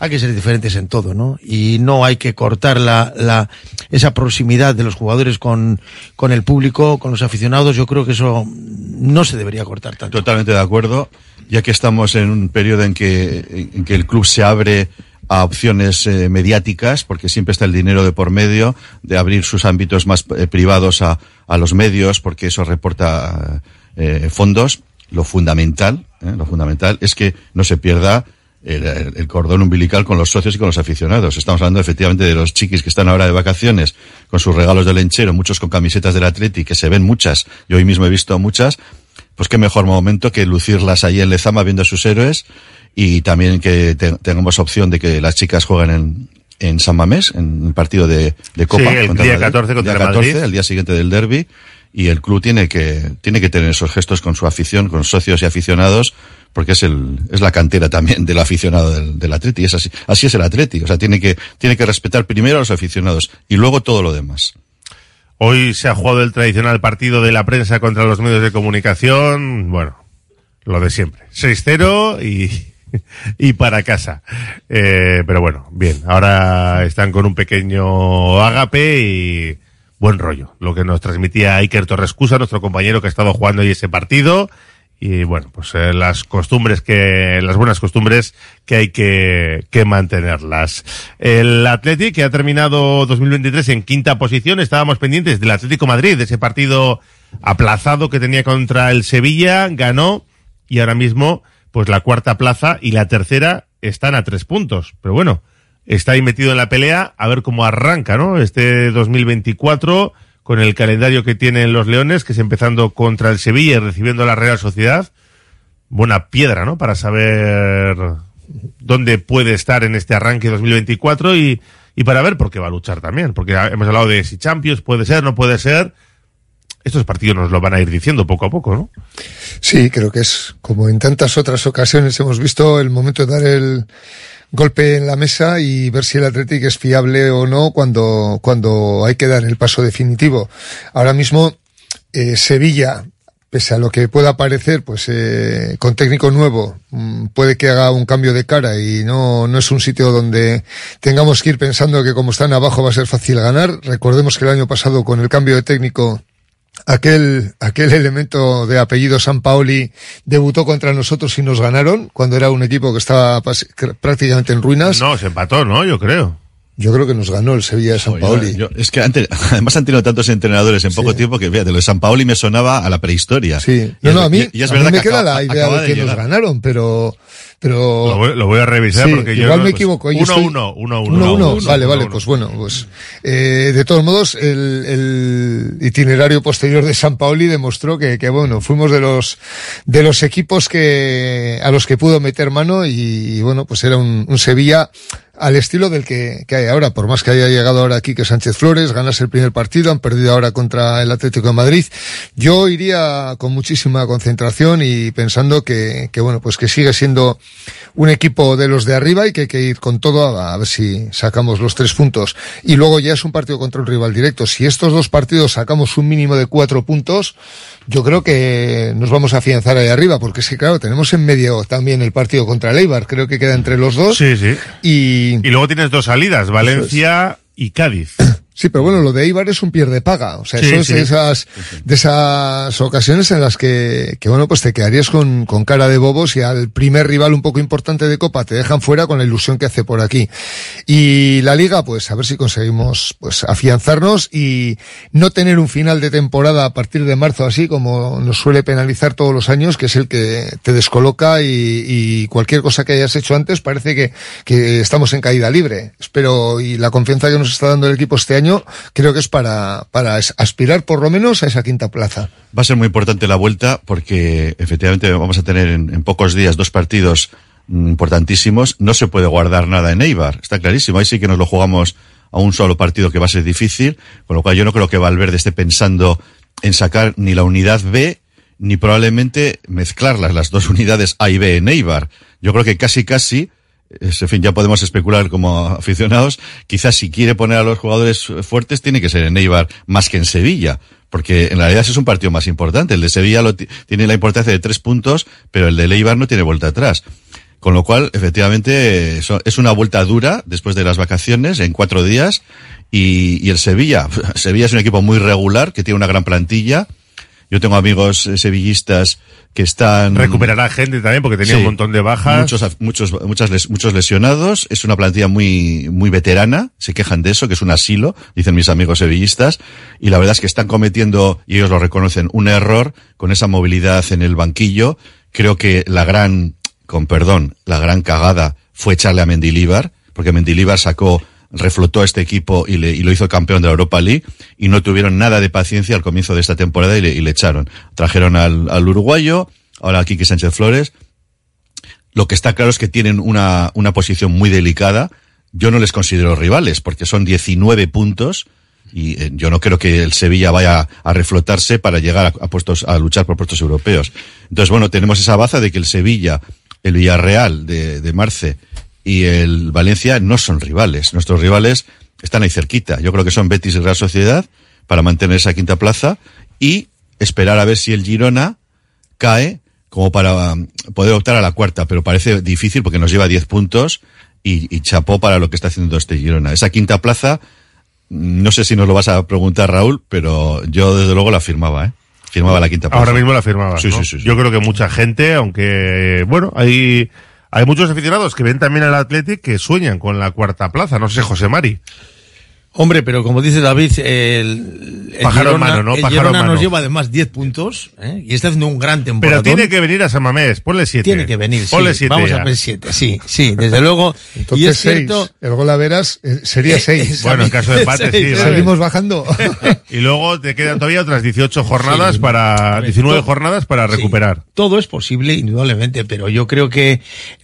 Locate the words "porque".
17.04-17.28, 22.20-22.48, 56.52-56.72, 123.34-123.54, 179.14-179.34, 220.18-220.40, 263.84-264.54, 291.10-291.48, 311.22-311.36, 330.12-330.32, 346.80-347.06, 372.82-372.98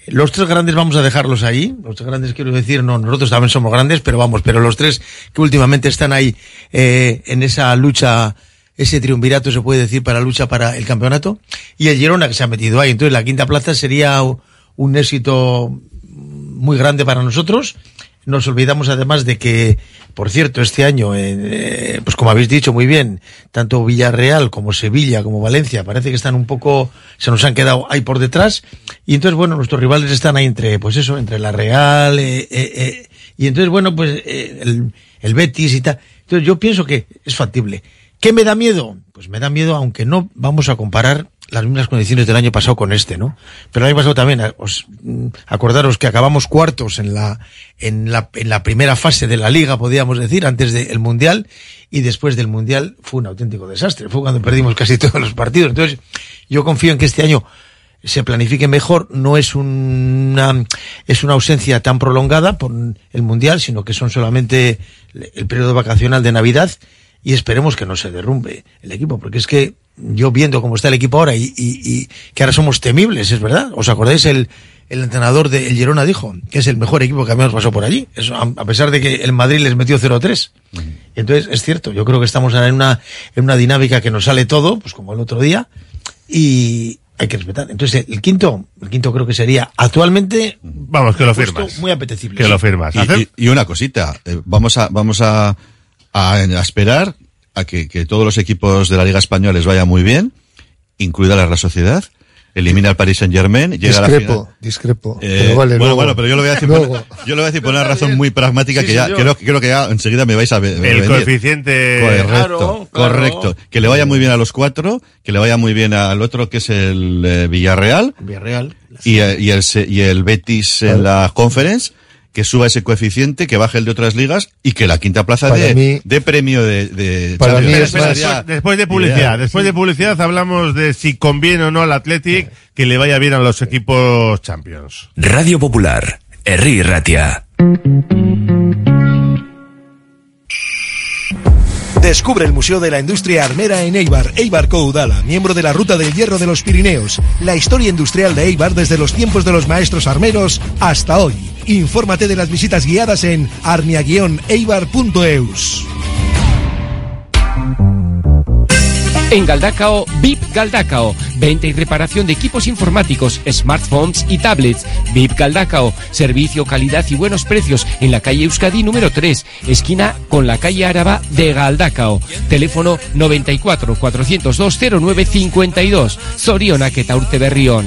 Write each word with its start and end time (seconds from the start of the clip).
los 0.09 0.33
tres 0.33 0.49
grandes 0.49 0.75
vamos 0.75 0.97
a 0.97 1.03
dejarlos 1.03 1.45
ahí. 1.45 1.73
Los 1.85 1.95
tres 1.95 2.09
grandes 2.09 2.35
quiero 2.35 2.51
decir, 2.51 2.83
no, 2.83 2.99
nosotros 2.99 3.31
también 3.31 3.49
somos 3.51 3.71
grandes, 3.71 4.01
pero 4.01 4.19
vamos, 4.19 4.43
pero 4.43 4.59
los 4.59 4.77
tres 4.77 5.01
que 5.33 5.43
últimamente 5.43 5.89
están 5.89 6.13
ahí 6.13 6.37
eh, 6.73 7.23
en 7.27 7.43
esa 7.43 7.75
lucha, 7.77 8.35
ese 8.77 9.01
triunvirato 9.01 9.51
se 9.51 9.61
puede 9.61 9.81
decir 9.81 10.03
para 10.03 10.21
lucha 10.21 10.49
para 10.49 10.77
el 10.77 10.87
campeonato, 10.87 11.39
y 11.77 11.89
el 11.89 11.99
Girona 11.99 12.29
que 12.29 12.35
se 12.35 12.43
ha 12.43 12.47
metido 12.47 12.81
ahí. 12.81 12.91
Entonces 12.91 13.13
la 13.13 13.25
quinta 13.25 13.47
plaza 13.47 13.75
sería 13.75 14.21
un 14.77 14.97
éxito 14.97 15.81
muy 16.03 16.77
grande 16.79 17.05
para 17.05 17.23
nosotros. 17.23 17.77
Nos 18.27 18.47
olvidamos 18.47 18.91
además 18.91 19.25
de 19.25 19.39
que, 19.39 19.79
por 20.13 20.29
cierto, 20.29 20.61
este 20.61 20.85
año, 20.85 21.15
eh, 21.17 22.01
pues 22.05 22.17
como 22.17 22.31
habéis 22.31 22.51
dicho 22.51 22.73
muy 22.73 22.87
bien, 22.87 23.23
tanto 23.51 23.83
Villarreal 23.85 24.51
como 24.51 24.75
Sevilla 24.75 25.23
como 25.23 25.41
Valencia 25.41 25.85
parece 25.85 26.11
que 26.11 26.17
están 26.17 26.35
un 26.35 26.45
poco, 26.45 26.91
se 27.17 27.31
nos 27.31 27.43
han 27.45 27.55
quedado 27.55 27.87
ahí 27.91 28.03
por 28.03 28.19
detrás. 28.19 28.63
Y 29.07 29.15
entonces, 29.15 29.37
bueno, 29.37 29.57
nuestros 29.57 29.81
rivales 29.81 30.11
están 30.11 30.37
ahí 30.37 30.45
entre, 30.45 30.79
pues 30.79 30.97
eso, 30.97 31.17
entre 31.17 31.39
la 31.39 31.51
Real, 31.51 32.19
eh, 32.19 32.41
eh, 32.41 32.49
eh, 32.51 33.10
y 33.41 33.47
entonces, 33.47 33.71
bueno, 33.71 33.97
pues 33.97 34.23
eh, 34.27 34.59
el, 34.61 34.93
el 35.23 35.35
Betis 35.35 35.73
y 35.73 35.81
tal. 35.81 35.99
Entonces 36.21 36.47
yo 36.47 36.61
pienso 36.61 36.85
que 36.85 37.07
es 37.25 37.35
factible. 37.35 37.83
¿Qué 38.21 38.35
me 38.35 38.45
da 38.45 38.55
miedo? 38.55 38.99
Pues 39.13 39.31
me 39.31 39.41
da 39.41 39.49
miedo, 39.49 39.77
aunque 39.77 40.05
no 40.05 40.29
vamos 40.35 40.69
a 40.69 40.77
comparar 40.77 41.31
las 41.49 41.65
mismas 41.65 41.89
condiciones 41.89 42.27
del 42.27 42.37
año 42.37 42.53
pasado 42.53 42.77
con 42.77 42.93
este, 42.93 43.17
¿no? 43.17 43.39
Pero 43.73 43.87
el 43.87 43.93
año 43.93 43.97
pasado 43.97 44.15
también, 44.15 44.43
mm, 45.03 45.29
acordaros 45.47 45.97
que 45.97 46.07
acabamos 46.07 46.49
cuartos 46.49 46.99
en 46.99 47.15
la, 47.15 47.41
en 47.79 48.13
la, 48.13 48.29
en 48.35 48.51
la 48.51 48.63
primera 48.63 48.95
fase 48.95 49.27
de 49.27 49.39
la 49.39 49.49
liga, 49.49 49.79
podríamos 49.79 50.19
decir, 50.19 50.45
antes 50.45 50.75
del 50.75 50.99
Mundial, 50.99 51.49
y 51.91 52.03
después 52.03 52.37
del 52.37 52.47
Mundial 52.47 52.97
fue 53.01 53.21
un 53.21 53.27
auténtico 53.27 53.67
desastre, 53.67 54.11
fue 54.11 54.21
cuando 54.21 54.43
perdimos 54.43 54.75
casi 54.75 54.99
todos 54.99 55.19
los 55.19 55.33
partidos. 55.33 55.71
Entonces, 55.71 55.99
yo 56.51 56.63
confío 56.63 56.93
en 56.93 56.99
que 56.99 57.07
este 57.07 57.23
año 57.23 57.43
se 58.03 58.25
planifique 58.25 58.67
mejor, 58.69 59.09
no 59.11 59.37
es 59.37 59.55
una, 59.55 60.65
es 61.07 61.23
una 61.25 61.35
ausencia 61.35 61.81
tan 61.81 61.99
prolongada 61.99 62.57
por 62.59 62.73
el 63.13 63.23
Mundial, 63.23 63.61
sino 63.61 63.85
que 63.85 63.93
son 63.93 64.11
solamente 64.11 64.79
el 65.35 65.47
periodo 65.47 65.75
vacacional 65.75 66.23
de 66.23 66.33
Navidad, 66.33 66.71
y 67.23 67.35
esperemos 67.35 67.77
que 67.77 67.85
no 67.85 67.97
se 67.97 68.11
derrumbe 68.11 68.65
el 68.83 68.93
equipo, 68.93 69.19
porque 69.19 69.37
es 69.39 69.47
que 69.47 69.75
yo 69.99 70.31
viendo 70.33 70.63
cómo 70.63 70.77
está 70.77 70.89
el 70.89 70.95
equipo 70.95 71.19
ahora 71.19 71.37
y, 71.37 71.53
y- 71.57 71.81
y 71.85 72.09
que 72.33 72.43
ahora 72.43 72.53
somos 72.55 72.81
temibles, 72.81 73.31
es 73.33 73.41
verdad. 73.41 73.71
¿Os 73.75 73.91
acordáis? 73.91 74.25
El, 74.25 74.49
el 74.89 75.03
entrenador 75.05 75.51
del 75.51 75.75
Girona 75.77 76.07
dijo 76.07 76.35
que 76.51 76.61
es 76.61 76.67
el 76.69 76.79
mejor 76.79 77.03
equipo 77.03 77.27
que 77.27 77.33
habíamos 77.33 77.53
pasado 77.53 77.73
por 77.73 77.85
allí, 77.85 78.09
Eso, 78.17 78.35
a, 78.35 78.43
a 78.57 78.65
pesar 78.65 78.91
de 78.91 79.03
que 79.03 79.17
el 79.17 79.33
Madrid 79.33 79.59
les 79.61 79.77
metió 79.77 79.99
0-3. 79.99 80.51
Entonces, 81.17 81.49
es 81.53 81.63
cierto, 81.63 81.93
yo 81.93 82.07
creo 82.07 82.19
que 82.21 82.25
estamos 82.25 82.55
en 82.55 82.73
una, 82.75 83.01
en 83.37 83.45
una 83.45 83.57
dinámica 83.57 84.01
que 84.01 84.11
nos 84.11 84.25
sale 84.25 84.47
todo, 84.47 84.79
pues 84.79 84.95
como 84.95 85.13
el 85.13 85.21
otro 85.21 85.39
día, 85.39 85.69
y 86.27 87.00
hay 87.21 87.29
que 87.29 87.37
respetar. 87.37 87.71
Entonces, 87.71 88.07
el 88.09 88.21
quinto, 88.23 88.65
el 88.81 88.89
quinto 88.89 89.13
creo 89.13 89.27
que 89.27 89.35
sería 89.35 89.71
actualmente. 89.77 90.59
Vamos, 90.63 91.15
que 91.17 91.25
lo 91.27 91.35
firmas. 91.35 91.79
Muy 91.79 91.91
apetecible. 91.91 92.39
Que 92.39 92.45
sí. 92.45 92.51
lo 92.51 92.59
firmas. 92.59 92.95
Y, 92.95 92.99
¿Hacer? 92.99 93.19
y- 93.21 93.29
y 93.45 93.49
una 93.49 93.65
cosita, 93.67 94.19
eh, 94.25 94.41
vamos 94.45 94.77
a, 94.79 94.89
vamos 94.91 95.21
a, 95.21 95.51
a, 96.13 96.35
a 96.35 96.61
esperar 96.61 97.15
a 97.55 97.65
que, 97.65 97.89
que 97.89 98.07
todos 98.07 98.25
los 98.25 98.39
equipos 98.39 98.89
de 98.89 98.97
la 98.97 99.05
Liga 99.05 99.19
Española 99.19 99.53
les 99.59 99.67
vaya 99.67 99.85
muy 99.85 100.03
bien, 100.03 100.33
incluida 100.99 101.37
la 101.37 101.45
Real 101.47 101.59
Sociedad, 101.59 102.05
elimina 102.55 102.89
al 102.91 102.97
Paris 102.97 103.19
Saint 103.19 103.33
Germain, 103.35 103.73
llega 103.73 103.99
a 103.99 104.01
la 104.03 104.09
discrepo, 104.09 104.33
final. 104.45 104.57
discrepo. 104.61 105.19
Eh, 105.23 105.39
pero 105.43 105.57
vale, 105.57 105.69
bueno, 105.71 105.79
luego. 105.79 105.97
bueno, 105.97 106.17
pero 106.17 106.29
yo 106.29 106.37
lo 106.37 106.43
voy 106.43 106.51
a 106.51 106.55
decir, 106.55 106.69
por, 106.69 106.81
yo 107.27 107.35
lo 107.35 107.37
voy 107.37 107.43
a 107.43 107.47
decir 107.47 107.63
por 107.63 107.71
una 107.73 107.85
razón 107.85 108.17
muy 108.17 108.31
pragmática 108.31 108.81
Sí, 108.81 108.87
que 108.89 108.95
ya 108.95 109.05
señor. 109.05 109.21
creo, 109.21 109.35
creo 109.37 109.61
que 109.61 109.69
ya 109.69 109.85
enseguida 109.87 110.27
me 110.27 110.35
vais 110.35 110.51
a 110.53 110.59
ver. 110.59 110.75
El 110.75 110.81
venir. 110.81 111.07
coeficiente. 111.07 112.01
Correcto, 112.03 112.29
Claro, 112.29 112.59
claro. 112.59 112.89
correcto. 113.15 113.57
Que 113.71 113.81
le 113.81 113.89
vaya 113.89 114.07
muy 114.07 114.19
bien 114.19 114.31
a 114.31 114.37
los 114.37 114.53
cuatro, 114.53 115.01
que 115.23 115.33
le 115.33 115.39
vaya 115.39 115.57
muy 115.57 115.73
bien 115.75 115.93
al 115.95 116.21
otro 116.23 116.49
que 116.51 116.59
es 116.59 116.71
el 116.71 117.23
eh, 117.25 117.47
Villarreal 117.49 118.15
Villarreal. 118.21 118.75
y, 119.05 119.19
eh, 119.21 119.37
y 119.39 119.51
el, 119.51 119.63
se- 119.63 119.87
y 119.89 120.01
el 120.03 120.25
Betis 120.25 120.83
en 120.83 121.03
la 121.03 121.31
Conference, 121.35 121.93
que 122.33 122.45
suba 122.45 122.67
ese 122.69 122.83
coeficiente, 122.83 123.47
que 123.47 123.57
baje 123.57 123.79
el 123.79 123.85
de 123.85 123.91
otras 123.91 124.15
ligas 124.15 124.51
y 124.63 124.73
que 124.73 124.87
la 124.87 124.99
quinta 124.99 125.27
plaza 125.27 125.51
de, 125.51 125.75
mí- 125.75 126.01
de 126.05 126.21
premio 126.21 126.63
de, 126.63 126.87
de 126.87 127.37
Para 127.39 127.55
Champions. 127.55 127.77
mí 127.77 127.83
Espera, 127.83 128.11
es 128.11 128.19
espera, 128.19 128.35
más- 128.37 128.47
después, 128.47 128.47
después 128.47 128.79
de 128.79 128.87
publicidad, 128.87 129.39
después 129.39 129.65
de 129.65 129.73
publicidad 129.73 130.21
hablamos 130.21 130.75
de 130.75 130.95
si 130.95 131.15
conviene 131.15 131.65
o 131.65 131.71
no 131.71 131.83
al 131.83 131.93
Athletic 131.93 132.49
que 132.75 132.87
le 132.87 132.99
vaya 132.99 133.19
bien 133.19 133.33
a 133.33 133.39
los 133.41 133.63
equipos 133.63 134.41
Champions. 134.43 135.11
Radio 135.17 135.59
Popular, 135.59 136.21
Herri 136.45 136.83
Ratia. 136.83 137.45
Descubre 142.11 142.45
el 142.45 142.53
Museo 142.53 142.81
de 142.81 142.91
la 142.91 142.99
Industria 142.99 143.45
Armera 143.45 143.85
en 143.85 143.95
Eibar, 143.95 144.33
Eibar 144.35 144.69
Coudala, 144.69 145.23
miembro 145.23 145.55
de 145.55 145.63
la 145.63 145.73
Ruta 145.73 145.97
del 145.97 146.13
Hierro 146.13 146.39
de 146.39 146.47
los 146.47 146.65
Pirineos. 146.65 147.23
La 147.39 147.55
historia 147.55 147.89
industrial 147.89 148.35
de 148.35 148.47
Eibar 148.47 148.75
desde 148.75 148.99
los 148.99 149.13
tiempos 149.13 149.45
de 149.45 149.53
los 149.53 149.69
maestros 149.69 150.09
armeros 150.09 150.61
hasta 150.81 151.19
hoy. 151.19 151.37
Infórmate 151.67 152.27
de 152.27 152.35
las 152.35 152.51
visitas 152.51 152.85
guiadas 152.85 153.23
en 153.23 153.49
arnia-eibar.eus. 153.63 155.87
En 159.31 159.47
Galdacao, 159.47 160.07
VIP 160.21 160.43
Galdacao. 160.53 161.15
Venta 161.37 161.69
y 161.69 161.73
reparación 161.73 162.27
de 162.27 162.33
equipos 162.33 162.67
informáticos, 162.67 163.41
smartphones 163.49 164.27
y 164.29 164.39
tablets. 164.39 164.85
VIP 165.15 165.39
Galdacao. 165.39 165.95
Servicio, 166.11 166.65
calidad 166.65 167.07
y 167.09 167.15
buenos 167.15 167.45
precios 167.45 167.87
en 168.01 168.11
la 168.11 168.21
calle 168.21 168.45
Euskadi 168.45 168.83
número 168.83 169.11
3, 169.11 169.47
esquina 169.69 170.17
con 170.29 170.49
la 170.49 170.59
calle 170.59 170.85
Áraba 170.85 171.23
de 171.31 171.53
Galdacao. 171.53 172.21
Teléfono 172.49 172.99
94 173.15 173.95
402 173.95 174.79
0952. 174.79 176.19
Soriona 176.37 176.91
Quetaurte 176.91 177.39
Berrión. 177.39 177.87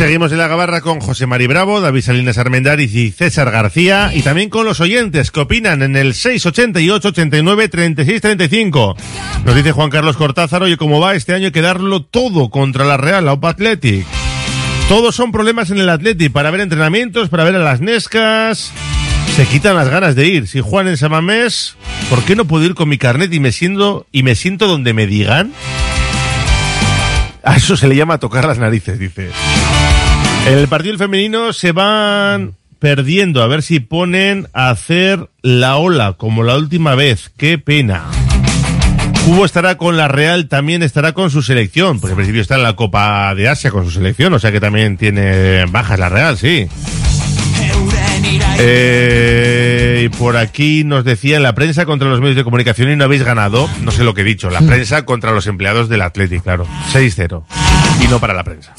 Seguimos 0.00 0.32
en 0.32 0.38
la 0.38 0.48
gabarra 0.48 0.80
con 0.80 0.98
José 0.98 1.26
Mari 1.26 1.46
Bravo, 1.46 1.82
David 1.82 2.00
Salinas 2.00 2.38
Armendariz 2.38 2.94
y 2.94 3.10
César 3.10 3.50
García 3.50 4.12
y 4.14 4.22
también 4.22 4.48
con 4.48 4.64
los 4.64 4.80
oyentes 4.80 5.30
que 5.30 5.40
opinan 5.40 5.82
en 5.82 5.94
el 5.94 6.14
688 6.14 7.08
89 7.08 7.68
36 7.68 8.20
35. 8.22 8.96
Nos 9.44 9.54
dice 9.54 9.72
Juan 9.72 9.90
Carlos 9.90 10.16
Cortázar, 10.16 10.62
oye, 10.62 10.78
¿cómo 10.78 11.00
va 11.00 11.14
este 11.14 11.34
año? 11.34 11.48
Hay 11.48 11.52
que 11.52 11.60
darlo 11.60 12.02
todo 12.02 12.48
contra 12.48 12.86
la 12.86 12.96
Real 12.96 13.28
Aupa 13.28 13.50
Athletic. 13.50 14.06
Todos 14.88 15.14
son 15.14 15.32
problemas 15.32 15.70
en 15.70 15.76
el 15.76 15.90
Athletic 15.90 16.32
para 16.32 16.50
ver 16.50 16.62
entrenamientos, 16.62 17.28
para 17.28 17.44
ver 17.44 17.56
a 17.56 17.58
las 17.58 17.82
Nescas. 17.82 18.72
Se 19.36 19.44
quitan 19.44 19.76
las 19.76 19.90
ganas 19.90 20.16
de 20.16 20.26
ir. 20.26 20.48
Si 20.48 20.62
Juan 20.62 20.88
en 20.88 20.96
Samamés, 20.96 21.76
¿por 22.08 22.24
qué 22.24 22.36
no 22.36 22.46
puedo 22.46 22.64
ir 22.64 22.74
con 22.74 22.88
mi 22.88 22.96
carnet 22.96 23.34
y 23.34 23.38
me 23.38 23.52
siento, 23.52 24.06
y 24.12 24.22
me 24.22 24.34
siento 24.34 24.66
donde 24.66 24.94
me 24.94 25.06
digan? 25.06 25.52
A 27.42 27.56
eso 27.56 27.76
se 27.76 27.86
le 27.86 27.96
llama 27.96 28.16
tocar 28.16 28.46
las 28.46 28.58
narices, 28.58 28.98
dice. 28.98 29.28
El 30.46 30.68
partido 30.68 30.98
femenino 30.98 31.52
se 31.52 31.72
van 31.72 32.54
perdiendo. 32.78 33.42
A 33.42 33.46
ver 33.46 33.62
si 33.62 33.80
ponen 33.80 34.48
a 34.52 34.70
hacer 34.70 35.28
la 35.42 35.76
ola 35.76 36.14
como 36.14 36.42
la 36.42 36.56
última 36.56 36.94
vez. 36.94 37.30
Qué 37.36 37.58
pena. 37.58 38.04
Cubo 39.24 39.44
estará 39.44 39.76
con 39.76 39.96
la 39.96 40.08
Real, 40.08 40.48
también 40.48 40.82
estará 40.82 41.12
con 41.12 41.30
su 41.30 41.42
selección. 41.42 42.00
Porque 42.00 42.12
en 42.12 42.16
principio 42.16 42.42
está 42.42 42.56
en 42.56 42.62
la 42.62 42.74
Copa 42.74 43.34
de 43.34 43.48
Asia 43.48 43.70
con 43.70 43.84
su 43.84 43.90
selección. 43.90 44.32
O 44.32 44.38
sea 44.38 44.50
que 44.50 44.60
también 44.60 44.96
tiene 44.96 45.66
bajas 45.66 45.98
la 45.98 46.08
Real, 46.08 46.36
sí. 46.36 46.68
Eh, 48.58 50.02
y 50.04 50.08
por 50.10 50.36
aquí 50.36 50.84
nos 50.84 51.04
decía 51.04 51.36
en 51.36 51.42
la 51.42 51.54
prensa 51.54 51.86
contra 51.86 52.08
los 52.08 52.20
medios 52.20 52.36
de 52.36 52.44
comunicación 52.44 52.90
y 52.90 52.96
no 52.96 53.04
habéis 53.04 53.22
ganado, 53.22 53.68
no 53.82 53.90
sé 53.90 54.04
lo 54.04 54.12
que 54.12 54.20
he 54.20 54.24
dicho, 54.24 54.50
la 54.50 54.60
prensa 54.60 55.04
contra 55.04 55.32
los 55.32 55.46
empleados 55.46 55.88
del 55.88 56.02
Athletic, 56.02 56.42
claro. 56.42 56.66
6-0. 56.92 57.42
Y 58.04 58.08
no 58.08 58.20
para 58.20 58.34
la 58.34 58.44
prensa. 58.44 58.74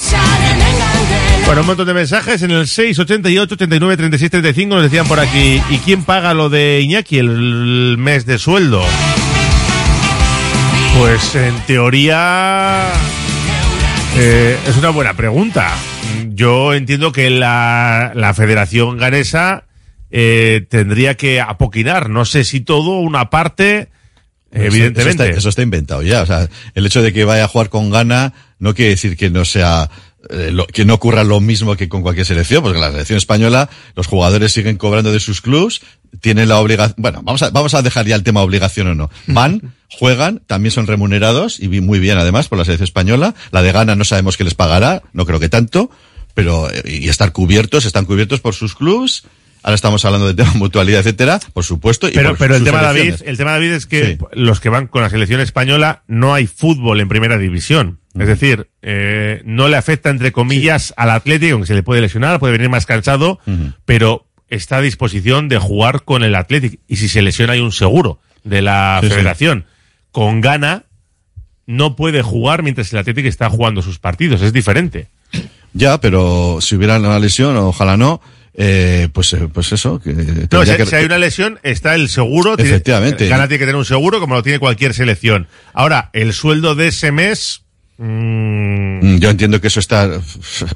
Bueno, 1.51 1.63
un 1.63 1.67
montón 1.67 1.87
de 1.87 1.93
mensajes 1.93 2.41
en 2.43 2.51
el 2.51 2.65
688 2.65 3.55
89 3.55 3.97
36 3.97 4.31
35 4.31 4.73
nos 4.73 4.83
decían 4.83 5.05
por 5.05 5.19
aquí, 5.19 5.61
¿y 5.69 5.79
quién 5.79 6.05
paga 6.05 6.33
lo 6.33 6.47
de 6.47 6.79
Iñaki 6.79 7.17
el 7.17 7.97
mes 7.97 8.25
de 8.25 8.39
sueldo? 8.39 8.81
Pues 10.97 11.35
en 11.35 11.53
teoría 11.65 12.85
eh, 14.15 14.57
es 14.65 14.77
una 14.77 14.91
buena 14.91 15.13
pregunta. 15.13 15.75
Yo 16.29 16.73
entiendo 16.73 17.11
que 17.11 17.29
la, 17.29 18.13
la 18.15 18.33
Federación 18.33 18.95
Ganesa 18.95 19.65
eh, 20.09 20.65
tendría 20.69 21.15
que 21.15 21.41
apoquinar, 21.41 22.09
no 22.09 22.23
sé 22.23 22.45
si 22.45 22.61
todo, 22.61 22.91
una 22.99 23.29
parte, 23.29 23.89
evidentemente. 24.53 25.01
Eso 25.01 25.09
está, 25.09 25.37
eso 25.37 25.49
está 25.49 25.61
inventado 25.63 26.01
ya. 26.01 26.21
O 26.21 26.25
sea, 26.25 26.47
el 26.75 26.85
hecho 26.85 27.01
de 27.01 27.11
que 27.11 27.25
vaya 27.25 27.43
a 27.43 27.49
jugar 27.49 27.67
con 27.67 27.89
gana 27.89 28.31
no 28.57 28.73
quiere 28.73 28.91
decir 28.91 29.17
que 29.17 29.29
no 29.29 29.43
sea 29.43 29.89
eh, 30.29 30.51
lo- 30.51 30.67
que 30.67 30.85
no 30.85 30.93
ocurra 30.93 31.23
lo 31.23 31.39
mismo 31.39 31.75
que 31.75 31.89
con 31.89 32.01
cualquier 32.01 32.25
selección, 32.25 32.61
porque 32.63 32.77
en 32.77 32.81
la 32.81 32.91
selección 32.91 33.17
española 33.17 33.69
los 33.95 34.07
jugadores 34.07 34.51
siguen 34.53 34.77
cobrando 34.77 35.11
de 35.11 35.19
sus 35.19 35.41
clubs, 35.41 35.81
tienen 36.19 36.49
la 36.49 36.59
obligación, 36.59 36.95
bueno, 36.97 37.21
vamos 37.23 37.41
a, 37.43 37.49
vamos 37.49 37.73
a 37.73 37.81
dejar 37.81 38.05
ya 38.05 38.15
el 38.15 38.23
tema 38.23 38.41
obligación 38.41 38.87
o 38.87 38.95
no. 38.95 39.09
Van, 39.27 39.73
juegan, 39.89 40.41
también 40.47 40.71
son 40.71 40.87
remunerados 40.87 41.59
y 41.59 41.67
muy 41.81 41.99
bien 41.99 42.17
además 42.17 42.47
por 42.47 42.57
la 42.57 42.65
selección 42.65 42.85
española. 42.85 43.33
La 43.51 43.61
de 43.61 43.71
Gana 43.71 43.95
no 43.95 44.03
sabemos 44.03 44.37
qué 44.37 44.43
les 44.43 44.53
pagará, 44.55 45.01
no 45.13 45.25
creo 45.25 45.39
que 45.39 45.49
tanto, 45.49 45.89
pero 46.33 46.69
eh, 46.71 46.83
y 46.85 47.09
estar 47.09 47.31
cubiertos, 47.31 47.85
están 47.85 48.05
cubiertos 48.05 48.39
por 48.39 48.53
sus 48.53 48.75
clubs 48.75 49.23
Ahora 49.63 49.75
estamos 49.75 50.03
hablando 50.05 50.27
de 50.27 50.33
tema 50.33 50.51
mutualidad, 50.55 51.01
etcétera, 51.01 51.39
por 51.53 51.63
supuesto. 51.63 52.07
y 52.09 52.13
Pero, 52.13 52.29
por 52.29 52.37
pero 52.39 52.55
el 52.55 52.63
tema 52.63 52.81
David, 52.81 53.15
el 53.25 53.37
tema 53.37 53.51
David 53.51 53.71
es 53.73 53.85
que 53.85 54.05
Sí. 54.05 54.17
los 54.33 54.59
que 54.59 54.69
van 54.69 54.87
con 54.87 55.01
la 55.03 55.09
selección 55.09 55.39
española 55.41 56.03
no 56.07 56.33
hay 56.33 56.47
fútbol 56.47 56.99
en 57.01 57.07
primera 57.07 57.37
división. 57.37 57.99
Es 58.19 58.27
decir, 58.27 58.67
eh, 58.81 59.41
no 59.45 59.69
le 59.69 59.77
afecta 59.77 60.09
entre 60.09 60.31
comillas 60.33 60.93
al 60.97 61.11
Atlético, 61.11 61.53
aunque 61.53 61.67
se 61.67 61.75
le 61.75 61.83
puede 61.83 62.01
lesionar, 62.01 62.39
puede 62.39 62.51
venir 62.53 62.67
más 62.69 62.85
cansado, 62.85 63.39
pero 63.85 64.27
está 64.49 64.77
a 64.77 64.81
disposición 64.81 65.47
de 65.47 65.57
jugar 65.59 66.03
con 66.03 66.23
el 66.23 66.35
Atlético. 66.35 66.75
Y 66.87 66.97
si 66.97 67.07
se 67.07 67.21
lesiona 67.21 67.53
hay 67.53 67.61
un 67.61 67.71
seguro 67.71 68.19
de 68.43 68.61
la 68.61 68.99
sí. 69.01 69.07
federación. 69.07 69.65
Con 70.11 70.41
gana 70.41 70.83
no 71.65 71.95
puede 71.95 72.21
jugar 72.21 72.63
mientras 72.63 72.91
el 72.91 72.99
Atlético 72.99 73.29
está 73.29 73.49
jugando 73.49 73.81
sus 73.81 73.97
partidos. 73.99 74.41
Es 74.41 74.51
diferente. 74.51 75.07
Ya, 75.71 76.01
pero 76.01 76.57
si 76.59 76.75
hubiera 76.75 76.99
una 76.99 77.17
lesión, 77.17 77.55
ojalá 77.55 77.95
no, 77.95 78.19
eh, 78.53 79.07
pues, 79.13 79.31
eh, 79.33 79.47
pues 79.51 79.71
eso. 79.71 79.99
Que 79.99 80.13
No, 80.13 80.65
si, 80.65 80.75
que- 80.75 80.85
si 80.85 80.95
hay 80.95 81.05
una 81.05 81.17
lesión, 81.17 81.59
está 81.63 81.95
el 81.95 82.09
seguro. 82.09 82.55
tiene- 82.57 82.71
Efectivamente. 82.71 83.27
Gana 83.27 83.47
tiene 83.47 83.59
que 83.59 83.65
tener 83.65 83.75
un 83.77 83.85
seguro 83.85 84.19
como 84.19 84.35
lo 84.35 84.43
tiene 84.43 84.59
cualquier 84.59 84.93
selección. 84.93 85.47
Ahora, 85.73 86.09
el 86.13 86.33
sueldo 86.33 86.75
de 86.75 86.87
ese 86.89 87.11
mes. 87.11 87.63
Mm, 88.03 88.91
Mm, 89.01 89.17
Yo 89.17 89.29
entiendo 89.29 89.59
que 89.59 89.67
eso 89.67 89.79
está 89.79 90.21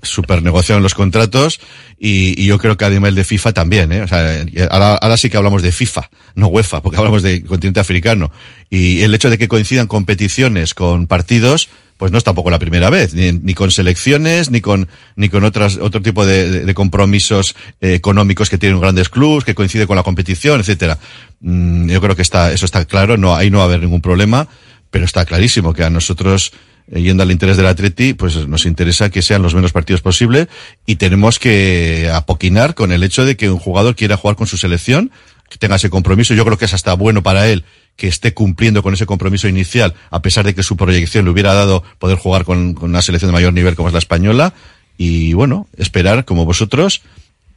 súper 0.01 0.41
negociado 0.41 0.77
en 0.77 0.83
los 0.83 0.95
contratos 0.95 1.59
y, 1.99 2.41
y 2.41 2.47
yo 2.47 2.57
creo 2.57 2.75
que 2.75 2.85
a 2.85 2.89
nivel 2.89 3.13
de 3.13 3.23
FIFA 3.23 3.53
también, 3.53 3.91
¿eh? 3.91 4.01
O 4.01 4.07
sea, 4.07 4.43
ahora, 4.71 5.15
sí 5.17 5.29
que 5.29 5.37
hablamos 5.37 5.61
de 5.61 5.71
FIFA, 5.71 6.09
no 6.33 6.47
UEFA, 6.47 6.81
porque 6.81 6.97
hablamos 6.99 7.21
de 7.21 7.43
continente 7.43 7.79
africano. 7.79 8.31
Y 8.69 9.01
el 9.01 9.13
hecho 9.13 9.29
de 9.29 9.37
que 9.37 9.47
coincidan 9.47 9.85
competiciones 9.85 10.73
con 10.73 11.05
partidos, 11.05 11.69
pues 11.97 12.11
no 12.11 12.17
es 12.17 12.23
tampoco 12.23 12.49
la 12.49 12.59
primera 12.59 12.89
vez, 12.89 13.13
ni, 13.13 13.53
con 13.53 13.71
selecciones, 13.71 14.49
ni 14.49 14.59
con, 14.59 14.89
ni 15.15 15.29
con 15.29 15.43
otras, 15.43 15.77
otro 15.77 16.01
tipo 16.01 16.25
de, 16.25 16.73
compromisos 16.73 17.55
eh, 17.79 17.93
económicos 17.93 18.49
que 18.49 18.57
tienen 18.57 18.81
grandes 18.81 19.09
clubes, 19.09 19.45
que 19.45 19.55
coincide 19.55 19.87
con 19.87 19.95
la 19.95 20.03
competición, 20.03 20.59
etcétera. 20.59 20.97
Mm, 21.41 21.89
yo 21.89 22.01
creo 22.01 22.15
que 22.15 22.23
está, 22.23 22.51
eso 22.51 22.65
está 22.65 22.83
claro, 22.85 23.17
no, 23.17 23.35
ahí 23.35 23.51
no 23.51 23.59
va 23.59 23.65
a 23.65 23.67
haber 23.67 23.81
ningún 23.81 24.01
problema, 24.01 24.47
pero 24.89 25.05
está 25.05 25.25
clarísimo 25.25 25.73
que 25.73 25.83
a 25.83 25.89
nosotros, 25.89 26.51
yendo 26.87 27.23
al 27.23 27.31
interés 27.31 27.57
del 27.57 27.65
Atleti, 27.65 28.13
pues 28.13 28.47
nos 28.47 28.65
interesa 28.65 29.09
que 29.09 29.21
sean 29.21 29.41
los 29.41 29.55
menos 29.55 29.71
partidos 29.71 30.01
posible 30.01 30.47
y 30.85 30.97
tenemos 30.97 31.39
que 31.39 32.09
apoquinar 32.13 32.75
con 32.75 32.91
el 32.91 33.03
hecho 33.03 33.25
de 33.25 33.35
que 33.37 33.49
un 33.49 33.59
jugador 33.59 33.95
quiera 33.95 34.17
jugar 34.17 34.35
con 34.35 34.47
su 34.47 34.57
selección, 34.57 35.11
que 35.49 35.57
tenga 35.57 35.75
ese 35.75 35.89
compromiso. 35.89 36.33
Yo 36.33 36.45
creo 36.45 36.57
que 36.57 36.65
es 36.65 36.73
hasta 36.73 36.93
bueno 36.93 37.23
para 37.23 37.47
él 37.47 37.63
que 37.95 38.07
esté 38.07 38.33
cumpliendo 38.33 38.83
con 38.83 38.93
ese 38.93 39.05
compromiso 39.05 39.47
inicial, 39.47 39.93
a 40.11 40.21
pesar 40.21 40.45
de 40.45 40.53
que 40.53 40.63
su 40.63 40.75
proyección 40.75 41.25
le 41.25 41.31
hubiera 41.31 41.53
dado 41.53 41.83
poder 41.97 42.17
jugar 42.17 42.43
con, 42.43 42.73
con 42.73 42.89
una 42.89 43.01
selección 43.01 43.29
de 43.29 43.33
mayor 43.33 43.53
nivel 43.53 43.75
como 43.75 43.87
es 43.87 43.93
la 43.93 43.99
española. 43.99 44.53
Y 44.97 45.33
bueno, 45.33 45.67
esperar 45.77 46.25
como 46.25 46.45
vosotros 46.45 47.01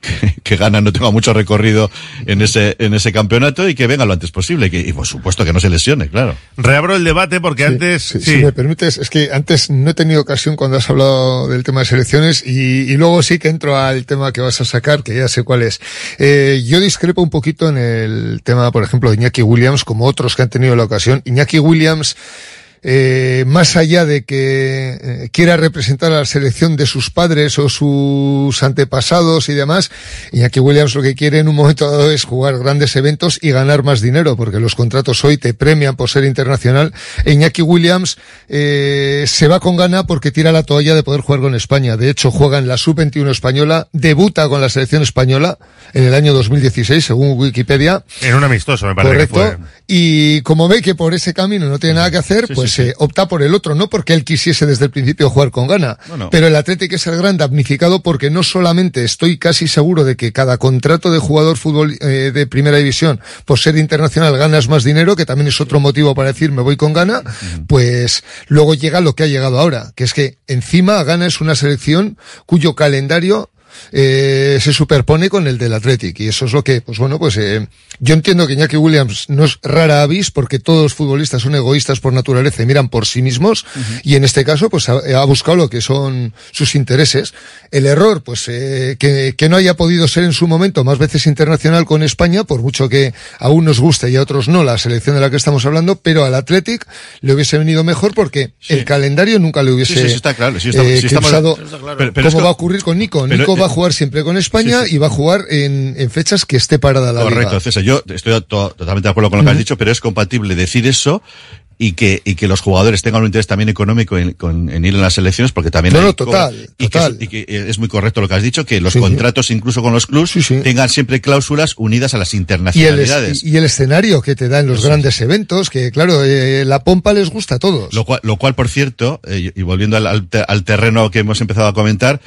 que, 0.00 0.34
que 0.42 0.56
Gana 0.56 0.80
no 0.80 0.92
tenga 0.92 1.10
mucho 1.10 1.32
recorrido 1.32 1.90
en 2.26 2.42
ese, 2.42 2.76
en 2.78 2.94
ese 2.94 3.12
campeonato 3.12 3.68
y 3.68 3.74
que 3.74 3.86
venga 3.86 4.04
lo 4.04 4.12
antes 4.12 4.30
posible. 4.30 4.70
Que, 4.70 4.80
y 4.80 4.92
por 4.92 5.06
supuesto 5.06 5.44
que 5.44 5.52
no 5.52 5.60
se 5.60 5.70
lesione, 5.70 6.08
claro. 6.08 6.36
Reabro 6.56 6.96
el 6.96 7.04
debate 7.04 7.40
porque 7.40 7.64
antes. 7.64 8.02
Sí, 8.02 8.20
sí. 8.20 8.32
Si 8.32 8.44
me 8.44 8.52
permites, 8.52 8.98
es 8.98 9.10
que 9.10 9.30
antes 9.32 9.70
no 9.70 9.90
he 9.90 9.94
tenido 9.94 10.20
ocasión 10.20 10.56
cuando 10.56 10.76
has 10.76 10.88
hablado 10.90 11.48
del 11.48 11.64
tema 11.64 11.80
de 11.80 11.86
selecciones 11.86 12.44
y, 12.46 12.92
y 12.92 12.96
luego 12.96 13.22
sí 13.22 13.38
que 13.38 13.48
entro 13.48 13.76
al 13.76 14.06
tema 14.06 14.32
que 14.32 14.40
vas 14.40 14.60
a 14.60 14.64
sacar, 14.64 15.02
que 15.02 15.16
ya 15.16 15.28
sé 15.28 15.42
cuál 15.42 15.62
es. 15.62 15.80
Eh, 16.18 16.62
yo 16.66 16.80
discrepo 16.80 17.22
un 17.22 17.30
poquito 17.30 17.68
en 17.68 17.78
el 17.78 18.40
tema, 18.42 18.70
por 18.72 18.82
ejemplo, 18.84 19.10
de 19.10 19.16
Iñaki 19.16 19.42
Williams, 19.42 19.84
como 19.84 20.06
otros 20.06 20.36
que 20.36 20.42
han 20.42 20.50
tenido 20.50 20.76
la 20.76 20.84
ocasión. 20.84 21.22
Iñaki 21.24 21.58
Williams, 21.58 22.16
eh, 22.82 23.44
más 23.46 23.76
allá 23.76 24.04
de 24.04 24.24
que 24.24 24.98
eh, 25.00 25.28
quiera 25.32 25.56
representar 25.56 26.12
a 26.12 26.18
la 26.18 26.24
selección 26.24 26.76
de 26.76 26.86
sus 26.86 27.10
padres 27.10 27.58
o 27.58 27.68
sus 27.68 28.62
antepasados 28.62 29.48
y 29.48 29.54
demás, 29.54 29.90
Iñaki 30.32 30.60
Williams 30.60 30.94
lo 30.94 31.02
que 31.02 31.14
quiere 31.14 31.38
en 31.38 31.48
un 31.48 31.56
momento 31.56 31.90
dado 31.90 32.10
es 32.10 32.24
jugar 32.24 32.58
grandes 32.58 32.94
eventos 32.96 33.38
y 33.42 33.50
ganar 33.50 33.82
más 33.82 34.00
dinero, 34.00 34.36
porque 34.36 34.60
los 34.60 34.74
contratos 34.74 35.24
hoy 35.24 35.38
te 35.38 35.54
premian 35.54 35.96
por 35.96 36.08
ser 36.08 36.24
internacional. 36.24 36.92
E 37.24 37.32
Iñaki 37.32 37.62
Williams 37.62 38.18
eh, 38.48 39.24
se 39.26 39.48
va 39.48 39.60
con 39.60 39.76
gana 39.76 40.04
porque 40.04 40.30
tira 40.30 40.52
la 40.52 40.62
toalla 40.62 40.94
de 40.94 41.02
poder 41.02 41.20
jugar 41.20 41.40
con 41.40 41.54
España. 41.54 41.96
De 41.96 42.10
hecho, 42.10 42.30
juega 42.30 42.58
en 42.58 42.68
la 42.68 42.76
sub-21 42.76 43.30
española, 43.30 43.88
debuta 43.92 44.48
con 44.48 44.60
la 44.60 44.68
selección 44.68 45.02
española 45.02 45.58
en 45.94 46.04
el 46.04 46.14
año 46.14 46.32
2016, 46.34 47.04
según 47.04 47.38
Wikipedia. 47.38 48.04
En 48.20 48.34
un 48.34 48.44
amistoso, 48.44 48.86
me 48.86 48.94
parece 48.94 49.28
Correcto. 49.28 49.34
que 49.34 49.56
fue. 49.56 49.78
Y 49.86 50.42
como 50.42 50.68
ve 50.68 50.82
que 50.82 50.94
por 50.94 51.14
ese 51.14 51.32
camino 51.32 51.66
no 51.66 51.78
tiene 51.78 51.94
nada 51.94 52.10
que 52.10 52.18
hacer, 52.18 52.46
pues 52.54 52.67
eh, 52.78 52.94
opta 52.98 53.28
por 53.28 53.42
el 53.42 53.54
otro, 53.54 53.74
no 53.74 53.88
porque 53.88 54.14
él 54.14 54.24
quisiese 54.24 54.66
desde 54.66 54.86
el 54.86 54.90
principio 54.90 55.30
jugar 55.30 55.50
con 55.50 55.68
gana. 55.68 55.98
Bueno. 56.08 56.28
Pero 56.30 56.46
el 56.46 56.56
Atlético 56.56 56.96
es 56.96 57.06
el 57.06 57.16
gran 57.16 57.36
damnificado 57.36 58.02
porque 58.02 58.30
no 58.30 58.42
solamente 58.42 59.04
estoy 59.04 59.38
casi 59.38 59.68
seguro 59.68 60.04
de 60.04 60.16
que 60.16 60.32
cada 60.32 60.58
contrato 60.58 61.10
de 61.10 61.18
jugador 61.18 61.56
fútbol 61.56 61.96
eh, 62.00 62.32
de 62.32 62.46
primera 62.46 62.78
división, 62.78 63.20
por 63.44 63.58
ser 63.58 63.76
internacional, 63.76 64.36
ganas 64.36 64.68
más 64.68 64.84
dinero, 64.84 65.16
que 65.16 65.26
también 65.26 65.48
es 65.48 65.60
otro 65.60 65.80
motivo 65.80 66.14
para 66.14 66.32
decir 66.32 66.50
me 66.50 66.62
voy 66.62 66.76
con 66.76 66.92
gana, 66.92 67.22
pues 67.66 68.24
luego 68.48 68.74
llega 68.74 69.00
lo 69.00 69.14
que 69.14 69.24
ha 69.24 69.26
llegado 69.26 69.58
ahora, 69.58 69.92
que 69.94 70.04
es 70.04 70.14
que 70.14 70.38
encima 70.46 71.02
gana 71.04 71.26
es 71.26 71.40
una 71.40 71.54
selección 71.54 72.18
cuyo 72.46 72.74
calendario 72.74 73.50
eh, 73.92 74.58
se 74.60 74.72
superpone 74.72 75.28
con 75.28 75.46
el 75.46 75.58
del 75.58 75.72
Athletic 75.74 76.20
y 76.20 76.28
eso 76.28 76.44
es 76.46 76.52
lo 76.52 76.62
que, 76.64 76.80
pues 76.80 76.98
bueno, 76.98 77.18
pues 77.18 77.36
eh, 77.36 77.66
yo 78.00 78.14
entiendo 78.14 78.46
que 78.46 78.52
Iñaki 78.54 78.76
Williams 78.76 79.26
no 79.28 79.44
es 79.44 79.58
rara 79.62 80.02
avis 80.02 80.30
porque 80.30 80.58
todos 80.58 80.82
los 80.82 80.94
futbolistas 80.94 81.42
son 81.42 81.54
egoístas 81.54 82.00
por 82.00 82.12
naturaleza 82.12 82.62
y 82.62 82.66
miran 82.66 82.88
por 82.88 83.06
sí 83.06 83.22
mismos 83.22 83.64
y 84.04 84.14
en 84.16 84.24
este 84.24 84.44
caso 84.44 84.70
pues 84.70 84.88
ha, 84.88 84.98
ha 85.20 85.24
buscado 85.24 85.56
lo 85.56 85.70
que 85.70 85.80
son 85.80 86.32
sus 86.52 86.74
intereses. 86.74 87.34
El 87.70 87.86
error, 87.86 88.22
pues 88.22 88.46
eh, 88.48 88.96
que, 88.98 89.34
que 89.36 89.48
no 89.48 89.56
haya 89.56 89.74
podido 89.74 90.08
ser 90.08 90.24
en 90.24 90.32
su 90.32 90.46
momento 90.46 90.84
más 90.84 90.98
veces 90.98 91.26
internacional 91.26 91.84
con 91.84 92.02
España, 92.02 92.44
por 92.44 92.62
mucho 92.62 92.88
que 92.88 93.12
a 93.38 93.48
unos 93.50 93.80
guste 93.80 94.10
y 94.10 94.16
a 94.16 94.22
otros 94.22 94.48
no 94.48 94.64
la 94.64 94.78
selección 94.78 95.14
de 95.16 95.20
la 95.22 95.30
que 95.30 95.36
estamos 95.36 95.64
hablando, 95.66 95.96
pero 95.96 96.24
al 96.24 96.34
Athletic 96.34 96.86
le 97.20 97.34
hubiese 97.34 97.58
venido 97.58 97.84
mejor 97.84 98.14
porque 98.14 98.52
el 98.68 98.84
calendario 98.84 99.38
nunca 99.38 99.62
le 99.62 99.72
hubiese 99.72 99.94
Sí, 99.94 100.00
sí, 100.00 100.08
sí, 100.10 100.14
está 100.16 100.34
claro, 100.34 100.58
sí, 100.60 100.68
está- 100.70 100.82
eh, 100.84 101.00
sí, 101.00 101.06
Está 101.06 101.20
claro. 101.20 101.56
Pero- 101.96 102.12
pero 102.12 102.28
es 102.28 102.34
como 102.34 102.38
que- 102.40 102.42
va 102.44 102.48
a 102.48 102.52
ocurrir 102.52 102.82
con 102.82 102.98
Nico. 102.98 103.26
Nico 103.26 103.56
eh, 103.56 103.60
va 103.60 103.67
a 103.68 103.72
jugar 103.74 103.92
siempre 103.92 104.24
con 104.24 104.36
España 104.36 104.82
sí, 104.84 104.90
sí. 104.90 104.94
y 104.96 104.98
va 104.98 105.06
a 105.06 105.10
jugar 105.10 105.44
en, 105.50 105.94
en 105.96 106.10
fechas 106.10 106.44
que 106.44 106.56
esté 106.56 106.78
parada 106.78 107.12
la 107.12 107.22
Correcto, 107.22 107.50
liga. 107.50 107.60
César. 107.60 107.82
Yo 107.82 108.02
estoy 108.12 108.32
to- 108.42 108.74
totalmente 108.76 109.06
de 109.06 109.10
acuerdo 109.10 109.30
con 109.30 109.38
lo 109.38 109.44
que 109.44 109.50
has 109.52 109.58
dicho, 109.58 109.76
pero 109.78 109.90
es 109.92 110.00
compatible 110.00 110.54
decir 110.54 110.86
eso 110.86 111.22
y 111.80 111.92
que, 111.92 112.22
y 112.24 112.34
que 112.34 112.48
los 112.48 112.60
jugadores 112.60 113.02
tengan 113.02 113.20
un 113.20 113.26
interés 113.26 113.46
también 113.46 113.68
económico 113.68 114.18
en, 114.18 114.32
con- 114.32 114.68
en 114.68 114.84
ir 114.84 114.94
en 114.96 115.00
las 115.00 115.16
elecciones, 115.16 115.52
porque 115.52 115.70
también 115.70 115.92
No, 115.94 116.00
hay 116.00 116.06
no, 116.06 116.12
total, 116.12 116.52
cobra- 116.52 116.66
y, 116.76 116.88
total. 116.88 117.18
Que, 117.18 117.24
y 117.24 117.28
que 117.28 117.70
es 117.70 117.78
muy 117.78 117.86
correcto 117.86 118.20
lo 118.20 118.26
que 118.26 118.34
has 118.34 118.42
dicho, 118.42 118.66
que 118.66 118.80
los 118.80 118.92
Sí, 118.94 118.98
sí. 118.98 119.02
contratos, 119.04 119.52
incluso 119.52 119.80
con 119.80 119.92
los 119.92 120.06
clubs, 120.06 120.32
tengan 120.64 120.88
siempre 120.88 121.20
cláusulas 121.20 121.74
unidas 121.76 122.14
a 122.14 122.18
las 122.18 122.34
Y 122.34 122.36
el, 122.36 122.40
internacionalidades. 122.40 123.30
es- 123.30 123.44
y 123.44 123.56
el 123.56 123.62
escenario 123.64 124.22
que 124.22 124.34
te 124.34 124.48
da 124.48 124.58
en 124.58 124.66
los 124.66 124.84
grandes 124.84 125.20
eventos, 125.20 125.70
que 125.70 125.92
claro, 125.92 126.24
eh, 126.24 126.64
la 126.64 126.82
pompa 126.82 127.12
les 127.12 127.30
gusta 127.30 127.54
a 127.54 127.58
todos. 127.60 127.94
Lo 127.94 128.04
cual, 128.04 128.18
lo 128.24 128.38
cual, 128.38 128.56
por 128.56 128.68
cierto, 128.68 129.20
eh, 129.28 129.52
y 129.54 129.62
volviendo 129.62 129.96
al 129.98 130.64
terreno 130.64 131.12
que 131.12 131.20
hemos 131.20 131.40
empezado 131.40 131.68
a 131.68 131.74
comentar, 131.74 132.20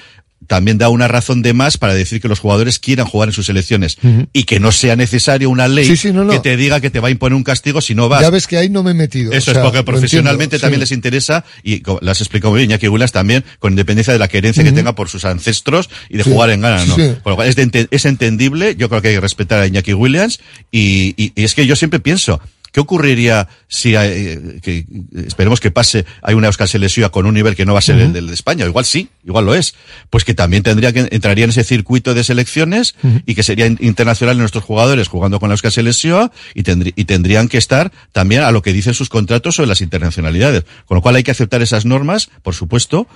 también 0.51 0.77
da 0.77 0.89
una 0.89 1.07
razón 1.07 1.41
de 1.41 1.53
más 1.53 1.77
para 1.77 1.93
decir 1.93 2.19
que 2.19 2.27
los 2.27 2.39
jugadores 2.41 2.77
quieran 2.77 3.07
jugar 3.07 3.29
en 3.29 3.33
sus 3.33 3.45
selecciones 3.45 3.97
y 4.33 4.43
que 4.43 4.59
no 4.59 4.73
sea 4.73 4.97
necesario 4.97 5.49
una 5.49 5.69
ley 5.69 5.85
Sí, 5.85 5.95
sí, 5.95 6.11
no, 6.11 6.25
no. 6.25 6.33
que 6.33 6.39
te 6.41 6.57
diga 6.57 6.81
que 6.81 6.89
te 6.89 6.99
va 6.99 7.07
a 7.07 7.11
imponer 7.11 7.35
un 7.37 7.43
castigo 7.45 7.79
si 7.79 7.95
no 7.95 8.09
vas. 8.09 8.19
Ya 8.21 8.29
ves 8.29 8.47
que 8.47 8.57
ahí 8.57 8.67
no 8.69 8.83
me 8.83 8.91
he 8.91 8.93
metido. 8.93 9.31
Eso 9.31 9.51
o 9.51 9.53
sea, 9.53 9.63
es 9.63 9.65
porque 9.65 9.77
lo 9.77 9.85
profesionalmente 9.85 10.57
entiendo, 10.57 10.61
también 10.63 10.79
sí. 10.79 10.81
les 10.81 10.91
interesa, 10.91 11.45
y 11.63 11.79
co- 11.79 11.99
las 12.01 12.19
explicado 12.19 12.51
muy 12.51 12.57
bien, 12.59 12.71
Iñaki 12.71 12.89
Williams 12.89 13.13
también, 13.13 13.45
con 13.59 13.71
independencia 13.71 14.11
de 14.11 14.19
la 14.19 14.27
querencia 14.27 14.61
que 14.65 14.73
tenga 14.73 14.93
por 14.93 15.07
sus 15.07 15.23
ancestros 15.23 15.89
y 16.09 16.17
de 16.17 16.23
jugar 16.23 16.49
en 16.49 16.59
gana, 16.59 16.83
¿no? 16.85 16.95
Con 16.95 17.29
lo 17.31 17.35
cual 17.37 17.47
es, 17.47 17.55
de 17.55 17.87
es 17.89 18.03
entendible, 18.05 18.75
yo 18.75 18.89
creo 18.89 19.01
que 19.01 19.07
hay 19.07 19.13
que 19.15 19.21
respetar 19.21 19.61
a 19.61 19.67
Iñaki 19.67 19.93
Williams, 19.93 20.41
y, 20.69 21.13
y- 21.15 21.31
y 21.33 21.43
es 21.45 21.55
que 21.55 21.65
yo 21.65 21.77
siempre 21.77 22.01
pienso, 22.01 22.41
¿qué 22.71 22.79
ocurriría 22.79 23.47
si 23.67 23.95
hay, 23.95 24.09
eh, 24.09 24.59
que 24.61 24.85
esperemos 25.27 25.59
que 25.59 25.71
pase, 25.71 26.05
hay 26.21 26.35
una 26.35 26.47
Euskal 26.47 26.67
Selección 26.67 27.09
con 27.09 27.25
un 27.25 27.33
nivel 27.33 27.55
que 27.55 27.65
no 27.65 27.73
va 27.73 27.79
a 27.79 27.81
ser 27.81 27.97
el 27.99 28.13
del 28.13 28.27
de 28.27 28.33
España? 28.33 28.65
Igual 28.65 28.85
sí, 28.85 29.09
igual 29.25 29.45
lo 29.45 29.55
es. 29.55 29.75
Pues 30.09 30.23
que 30.23 30.33
también 30.33 30.63
tendría 30.63 30.91
que, 30.93 31.07
entraría 31.11 31.43
en 31.43 31.49
ese 31.51 31.63
circuito 31.63 32.13
de 32.13 32.23
selecciones 32.23 32.95
y 33.25 33.35
que 33.35 33.43
sería 33.43 33.65
in- 33.65 33.77
internacional 33.81 34.37
nuestros 34.37 34.63
jugadores 34.63 35.07
jugando 35.07 35.39
con 35.39 35.49
la 35.49 35.53
Euskal 35.53 35.71
Selección 35.71 36.31
y, 36.55 36.63
tendrí- 36.63 36.93
y 36.95 37.05
tendrían 37.05 37.47
que 37.47 37.57
estar 37.57 37.91
también 38.11 38.41
a 38.43 38.51
lo 38.51 38.61
que 38.61 38.73
dicen 38.73 38.93
sus 38.93 39.09
contratos 39.09 39.55
sobre 39.55 39.67
las 39.67 39.81
internacionalidades. 39.81 40.63
Con 40.85 40.95
lo 40.95 41.01
cual 41.01 41.15
hay 41.15 41.23
que 41.23 41.31
aceptar 41.31 41.61
esas 41.61 41.85
normas, 41.85 42.29
por 42.43 42.55
supuesto, 42.55 43.07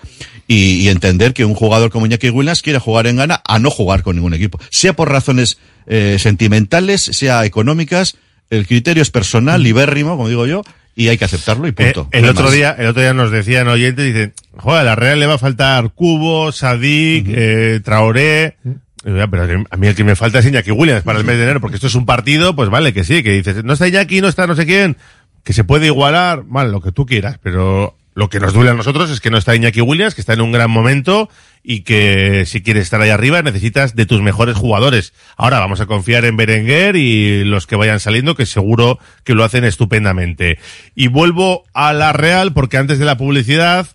y, 0.47 0.81
y 0.81 0.89
entender 0.89 1.33
que 1.33 1.45
un 1.45 1.55
jugador 1.55 1.91
como 1.91 2.05
Iñaki 2.05 2.29
Williams 2.29 2.61
quiere 2.61 2.79
jugar 2.79 3.07
en 3.07 3.17
gana 3.17 3.41
a 3.45 3.59
no 3.59 3.69
jugar 3.71 4.03
con 4.03 4.15
ningún 4.15 4.33
equipo. 4.33 4.59
Sea 4.69 4.93
por 4.95 5.09
razones 5.09 5.57
eh, 5.87 6.17
sentimentales, 6.19 7.01
sea 7.01 7.45
económicas, 7.45 8.15
el 8.49 8.67
criterio 8.67 9.01
es 9.01 9.11
personal, 9.11 9.61
libérrimo, 9.63 10.17
como 10.17 10.29
digo 10.29 10.45
yo, 10.45 10.61
y 10.95 11.09
hay 11.09 11.17
que 11.17 11.25
aceptarlo 11.25 11.67
y 11.67 11.71
punto. 11.73 12.07
Eh, 12.11 12.17
el 12.17 12.21
No 12.21 12.27
hay 12.27 12.31
otro 12.31 12.43
más. 12.45 12.53
día, 12.53 12.75
el 12.77 12.87
otro 12.87 13.01
día 13.01 13.13
nos 13.13 13.31
decían 13.31 13.67
oyentes, 13.67 14.05
dicen, 14.05 14.33
joder, 14.57 14.81
a 14.81 14.83
la 14.83 14.95
Real 14.95 15.19
le 15.19 15.25
va 15.25 15.33
a 15.35 15.37
faltar 15.39 15.89
Cubo, 15.93 16.51
Sadik, 16.51 17.25
eh, 17.29 17.81
Traoré. 17.83 18.57
Yo, 19.03 19.15
"Ya, 19.17 19.27
Pero 19.27 19.63
a 19.69 19.77
mí 19.77 19.87
el 19.87 19.95
que 19.95 20.03
me 20.03 20.15
falta 20.15 20.39
es 20.39 20.45
Iñaki 20.45 20.71
Williams 20.71 21.03
para 21.03 21.19
el 21.19 21.25
mes 21.25 21.37
de 21.37 21.43
enero, 21.43 21.61
porque 21.61 21.75
esto 21.75 21.87
es 21.87 21.95
un 21.95 22.05
partido, 22.05 22.55
pues 22.55 22.69
vale, 22.69 22.93
que 22.93 23.03
sí, 23.03 23.21
que 23.23 23.31
dices, 23.33 23.63
no 23.63 23.73
está 23.73 23.87
Iñaki, 23.87 24.21
no 24.21 24.27
está 24.27 24.47
no 24.47 24.55
sé 24.55 24.65
quién, 24.65 24.97
que 25.43 25.53
se 25.53 25.63
puede 25.63 25.85
igualar, 25.87 26.43
vale, 26.47 26.71
lo 26.71 26.81
que 26.81 26.91
tú 26.91 27.05
quieras, 27.05 27.37
pero 27.43 27.95
lo 28.15 28.29
que 28.29 28.39
nos 28.39 28.53
duele 28.53 28.71
a 28.71 28.73
nosotros 28.73 29.09
es 29.11 29.19
que 29.19 29.29
no 29.29 29.37
está 29.37 29.55
Iñaki 29.55 29.81
Williams, 29.81 30.15
que 30.15 30.21
está 30.21 30.33
en 30.33 30.41
un 30.41 30.51
gran 30.53 30.71
momento 30.71 31.29
y 31.67 31.81
que 31.81 32.45
si 32.45 32.61
quieres 32.61 32.83
estar 32.83 33.01
ahí 33.01 33.09
arriba 33.09 33.41
necesitas 33.41 33.95
de 33.95 34.05
tus 34.05 34.21
mejores 34.21 34.55
jugadores. 34.55 35.13
Ahora 35.35 35.59
vamos 35.59 35.81
a 35.81 35.87
confiar 35.87 36.23
en 36.25 36.37
Berenguer 36.37 36.95
y 36.95 37.43
los 37.43 37.65
que 37.65 37.75
vayan 37.75 37.99
saliendo 37.99 38.35
que 38.35 38.45
seguro 38.45 38.99
que 39.23 39.33
lo 39.33 39.43
hacen 39.43 39.63
estupendamente. 39.63 40.59
Y 40.93 41.07
vuelvo 41.07 41.63
a 41.73 41.91
la 41.93 42.13
Real 42.13 42.53
porque 42.53 42.77
antes 42.77 42.99
de 42.99 43.05
la 43.05 43.17
publicidad 43.17 43.87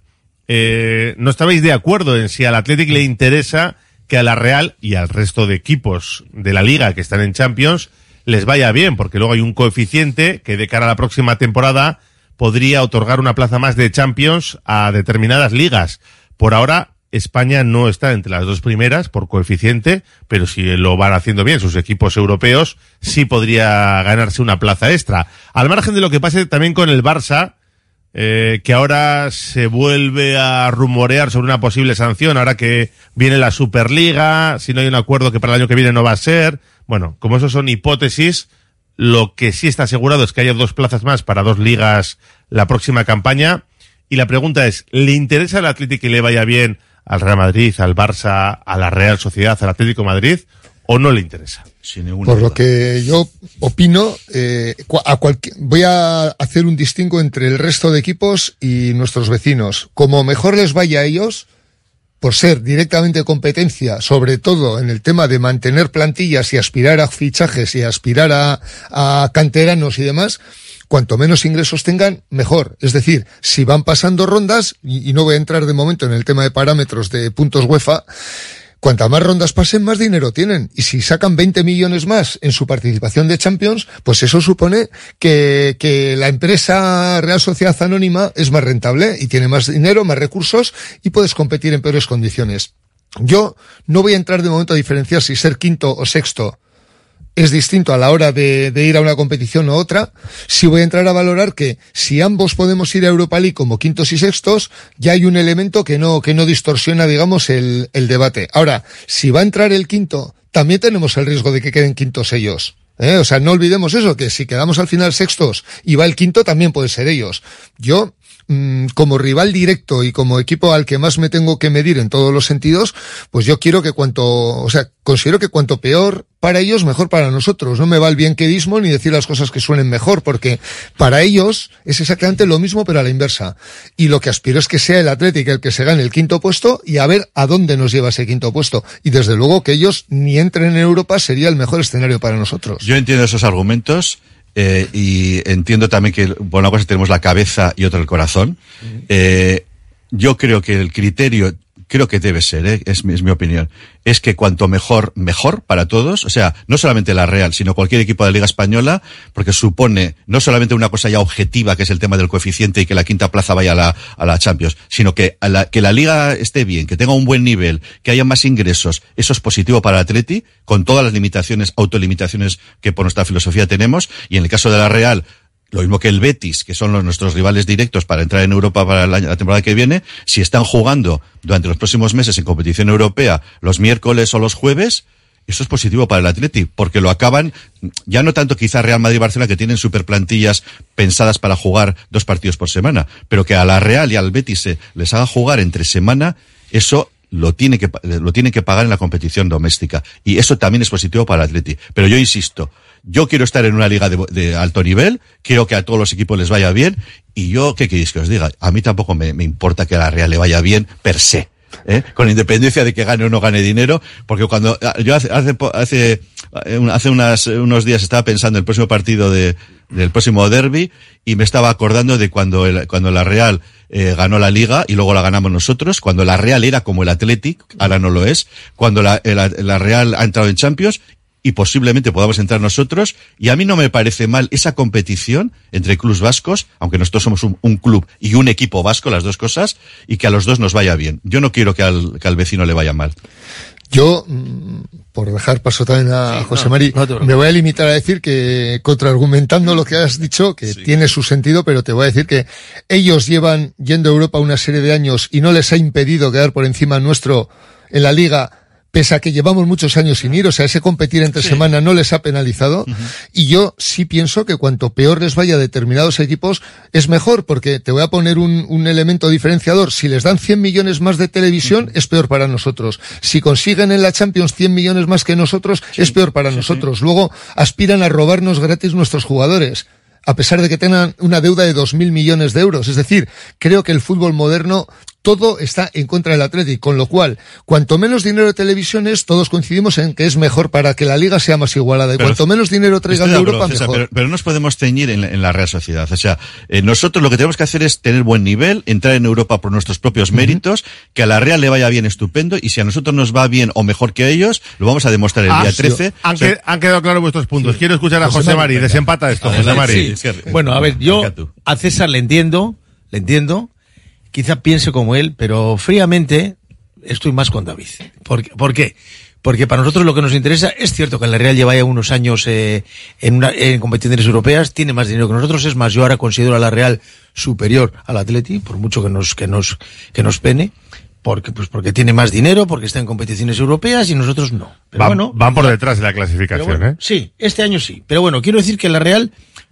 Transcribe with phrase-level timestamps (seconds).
[0.49, 3.77] eh, no estabais de acuerdo en si al Athletic le interesa
[4.09, 7.33] que a la Real y al resto de equipos de la liga que están en
[7.33, 7.91] Champions
[8.25, 12.01] les vaya bien, porque luego hay un coeficiente que de cara a la próxima temporada
[12.37, 16.01] podría otorgar una plaza más de Champions a determinadas ligas.
[16.37, 21.13] Por ahora, España no está entre las dos primeras por coeficiente, pero si lo van
[21.13, 25.27] haciendo bien sus equipos europeos, sí podría ganarse una plaza extra.
[25.53, 27.55] Al margen de lo que pase también con el Barça,
[28.13, 33.51] eh, que ahora se vuelve a rumorear sobre una posible sanción, ahora que viene la
[33.51, 36.17] Superliga, si no hay un acuerdo que para el año que viene no va a
[36.17, 36.61] ser.
[36.87, 38.49] Bueno, como eso son hipótesis,
[38.97, 42.19] lo que sí está asegurado es que haya dos plazas más para dos ligas
[42.49, 43.65] la próxima campaña.
[44.09, 46.79] Y la pregunta es, ¿le interesa al Atlético que le vaya bien
[47.11, 50.39] al Real Madrid, al Barça, a la Real Sociedad, al Atlético de Madrid,
[50.87, 51.65] o no le interesa?
[52.25, 53.29] Por lo que yo
[53.59, 55.19] opino, eh, a
[55.59, 59.91] voy a hacer un distingo entre el resto de equipos y nuestros vecinos.
[59.93, 61.49] Como mejor les vaya a ellos,
[62.21, 67.09] por ser directamente competencia, sobre todo en el tema de mantener plantillas y aspirar a
[67.09, 68.61] fichajes y aspirar a,
[68.91, 70.39] a canteranos y demás,
[70.91, 72.77] cuanto menos ingresos tengan, mejor.
[72.81, 76.25] Es decir, si van pasando rondas, y, no voy a entrar de momento en el
[76.25, 78.05] tema de parámetros de puntos UEFA,
[78.81, 80.71] Cuanta más rondas pasen, más dinero tienen.
[80.75, 84.89] Y si sacan 20 millones más en su participación de Champions, pues eso supone
[85.19, 90.17] que, que la empresa Real Sociedad Anónima es más rentable y tiene más dinero, más
[90.17, 90.73] recursos
[91.03, 92.73] y puedes competir en peores condiciones.
[93.21, 93.55] Yo
[93.87, 96.59] no voy a entrar de momento a diferenciar si ser quinto o sexto
[97.37, 100.13] es distinto a la hora de, ir a una competición u otra,
[100.47, 103.79] si voy a entrar a valorar que si ambos podemos ir a Europa League como
[103.79, 108.09] quintos y sextos, ya hay un elemento que no, que no distorsiona, digamos, el, el
[108.09, 108.49] debate.
[108.53, 112.33] Ahora, si va a entrar el quinto, también tenemos el riesgo de que queden quintos
[112.33, 112.77] ellos.
[113.01, 113.17] ¿eh?
[113.17, 116.45] O sea, no olvidemos eso, que si quedamos al final sextos y va el quinto,
[116.45, 117.43] también puede ser ellos.
[117.79, 118.15] Yo,
[118.53, 122.09] Mm, como rival directo y como equipo al que más me tengo que medir en
[122.09, 122.97] todos los sentidos,
[123.31, 127.31] pues yo quiero que cuanto, o sea, considero que cuanto peor para ellos, mejor para
[127.31, 127.79] nosotros.
[127.79, 130.59] No me va el bien quedismo ni decir las cosas que suenen mejor, porque
[130.97, 133.55] para ellos es exactamente lo mismo, pero a la inversa.
[133.97, 136.41] Y lo que aspiro es que sea el Atlético el que se gane el quinto
[136.41, 138.83] puesto y a ver a dónde nos lleva ese quinto puesto.
[139.05, 142.83] Y desde luego que ellos ni entren en Europa sería el mejor escenario para nosotros.
[142.85, 144.19] Yo entiendo esos argumentos.
[144.55, 148.57] Eh, y entiendo también que por una cosa tenemos la cabeza y otra el corazón.
[149.09, 149.65] Eh,
[150.11, 151.55] yo creo que el criterio
[151.91, 152.83] creo que debe ser, ¿eh?
[152.87, 153.69] es, es, mi opinión,
[154.05, 158.01] es que cuanto mejor, mejor para todos, o sea, no solamente la Real, sino cualquier
[158.01, 159.03] equipo de la Liga Española,
[159.33, 162.87] porque supone no solamente una cosa ya objetiva, que es el tema del coeficiente y
[162.87, 165.93] que la quinta plaza vaya a la, a la Champions, sino que, la, que la
[165.93, 169.83] Liga esté bien, que tenga un buen nivel, que haya más ingresos, eso es positivo
[169.83, 174.45] para el Atleti, con todas las limitaciones, autolimitaciones que por nuestra filosofía tenemos, y en
[174.45, 175.25] el caso de la Real,
[175.71, 179.07] lo mismo que el Betis, que son nuestros rivales directos para entrar en Europa para
[179.07, 183.79] la temporada que viene, si están jugando durante los próximos meses en competición europea los
[183.81, 185.05] miércoles o los jueves,
[185.47, 187.53] eso es positivo para el Atleti, porque lo acaban,
[188.07, 190.63] ya no tanto quizá Real Madrid y Barcelona, que tienen super plantillas
[190.95, 194.61] pensadas para jugar dos partidos por semana, pero que a la Real y al Betis
[194.61, 196.37] se les haga jugar entre semana,
[196.71, 200.03] eso lo tiene que, lo tiene que pagar en la competición doméstica.
[200.25, 201.79] Y eso también es positivo para el Atleti.
[201.95, 202.71] Pero yo insisto,
[203.03, 206.39] yo quiero estar en una liga de, alto nivel, quiero que a todos los equipos
[206.39, 206.97] les vaya bien,
[207.35, 208.51] y yo, ¿qué queréis que os diga?
[208.61, 211.49] A mí tampoco me, importa que la Real le vaya bien per se.
[211.87, 212.03] ¿eh?
[212.15, 215.57] Con independencia de que gane o no gane dinero, porque cuando ah, yo hace, hace,
[215.73, 216.21] hace,
[216.91, 219.57] hace unas, unos días estaba pensando en el próximo partido de,
[219.89, 220.91] del próximo derby
[221.25, 224.95] y me estaba acordando de cuando, el, cuando la Real eh, ganó la Liga y
[224.95, 228.49] luego la ganamos nosotros, cuando la Real era como el Athletic, ahora no lo es,
[228.77, 231.01] cuando la, la, la Real ha entrado en Champions
[231.43, 233.17] y posiblemente podamos entrar nosotros.
[233.39, 237.43] Y a mí no me parece mal esa competición entre clubes vascos, aunque nosotros somos
[237.43, 239.77] un, un, club y un equipo vasco, las dos cosas,
[240.07, 241.21] y que a los dos nos vaya bien.
[241.25, 243.13] Yo no quiero que al, que al vecino le vaya mal.
[243.91, 247.89] Yo, mm, por dejar paso también a José no, Mari, no me voy a limitar
[247.89, 250.85] a decir que, contraargumentando lo que has dicho, que sí.
[250.85, 252.47] tiene su sentido, pero te voy a decir que
[252.89, 256.53] ellos llevan yendo a Europa una serie de años y no les ha impedido quedar
[256.53, 257.49] por encima nuestro
[257.91, 258.60] en la liga
[258.91, 261.49] pese a que llevamos muchos años sin ir, o sea, ese competir entre sí.
[261.49, 262.85] semana no les ha penalizado.
[262.87, 263.29] Uh -huh.
[263.33, 266.63] Y yo sí pienso que cuanto peor les vaya a determinados equipos,
[266.93, 269.93] es mejor, porque te voy a poner un, un elemento diferenciador.
[269.93, 271.99] Si les dan 100 millones más de televisión, uh -huh.
[271.99, 273.01] es peor para nosotros.
[273.21, 276.03] Si consiguen en la Champions 100 millones más que nosotros, sí.
[276.03, 277.01] es peor para sí, nosotros.
[277.01, 279.87] Luego aspiran a robarnos gratis nuestros jugadores
[280.27, 282.89] a pesar de que tengan una deuda de 2.000 millones de euros.
[282.89, 284.87] Es decir, creo que el fútbol moderno
[285.23, 289.51] todo está en contra del Atlético, con lo cual, cuanto menos dinero de televisiones, todos
[289.51, 292.15] coincidimos en que es mejor para que la liga sea más igualada.
[292.15, 293.97] Y Pero- cuanto menos dinero traigan de Europa, César, mejor.
[293.97, 296.11] pero, pero no nos podemos teñir en, la- en la Real Sociedad.
[296.11, 296.39] O sea,
[296.69, 299.73] eh, nosotros lo que tenemos que hacer es tener buen nivel, entrar en Europa por
[299.73, 303.15] nuestros propios méritos, que a la Real le vaya bien estupendo, y si a nosotros
[303.15, 305.77] nos va bien o mejor que ellos, lo vamos a demostrar el Ah, día sí.
[305.79, 306.13] 13.
[306.23, 307.77] Han, O sea, que- han quedado claros vuestros puntos.
[307.77, 308.83] Quiero escuchar a José José Mari, Mari.
[308.83, 310.17] Desempata esto, José Mari.
[310.17, 310.29] Sí.
[310.51, 311.23] Bueno, a ver, yo
[311.67, 312.75] a César le entiendo,
[313.11, 313.69] le entiendo,
[314.31, 316.57] quizá piense como él, pero fríamente
[317.03, 317.87] estoy más con David.
[318.23, 318.51] ¿Por, qué?
[318.57, 318.97] ¿Por qué?
[319.43, 322.11] Porque para nosotros lo que nos interesa, es cierto que la Real lleva ya unos
[322.11, 322.85] años eh,
[323.23, 326.55] en, una- en competiciones europeas, tiene más dinero que nosotros, es más, yo ahora considero
[326.57, 327.01] a la Real
[327.33, 329.79] superior al Atleti, por mucho que nos, que nos,
[330.13, 330.73] que nos pene,
[331.23, 334.73] porque, pues porque tiene más dinero, porque está en competiciones europeas y nosotros no.
[334.91, 336.97] Pero Van, bueno, van por detrás de la clasificación, bueno, ¿eh?
[336.99, 338.03] Sí, este año sí.
[338.07, 339.31] Pero bueno, quiero decir que la Real,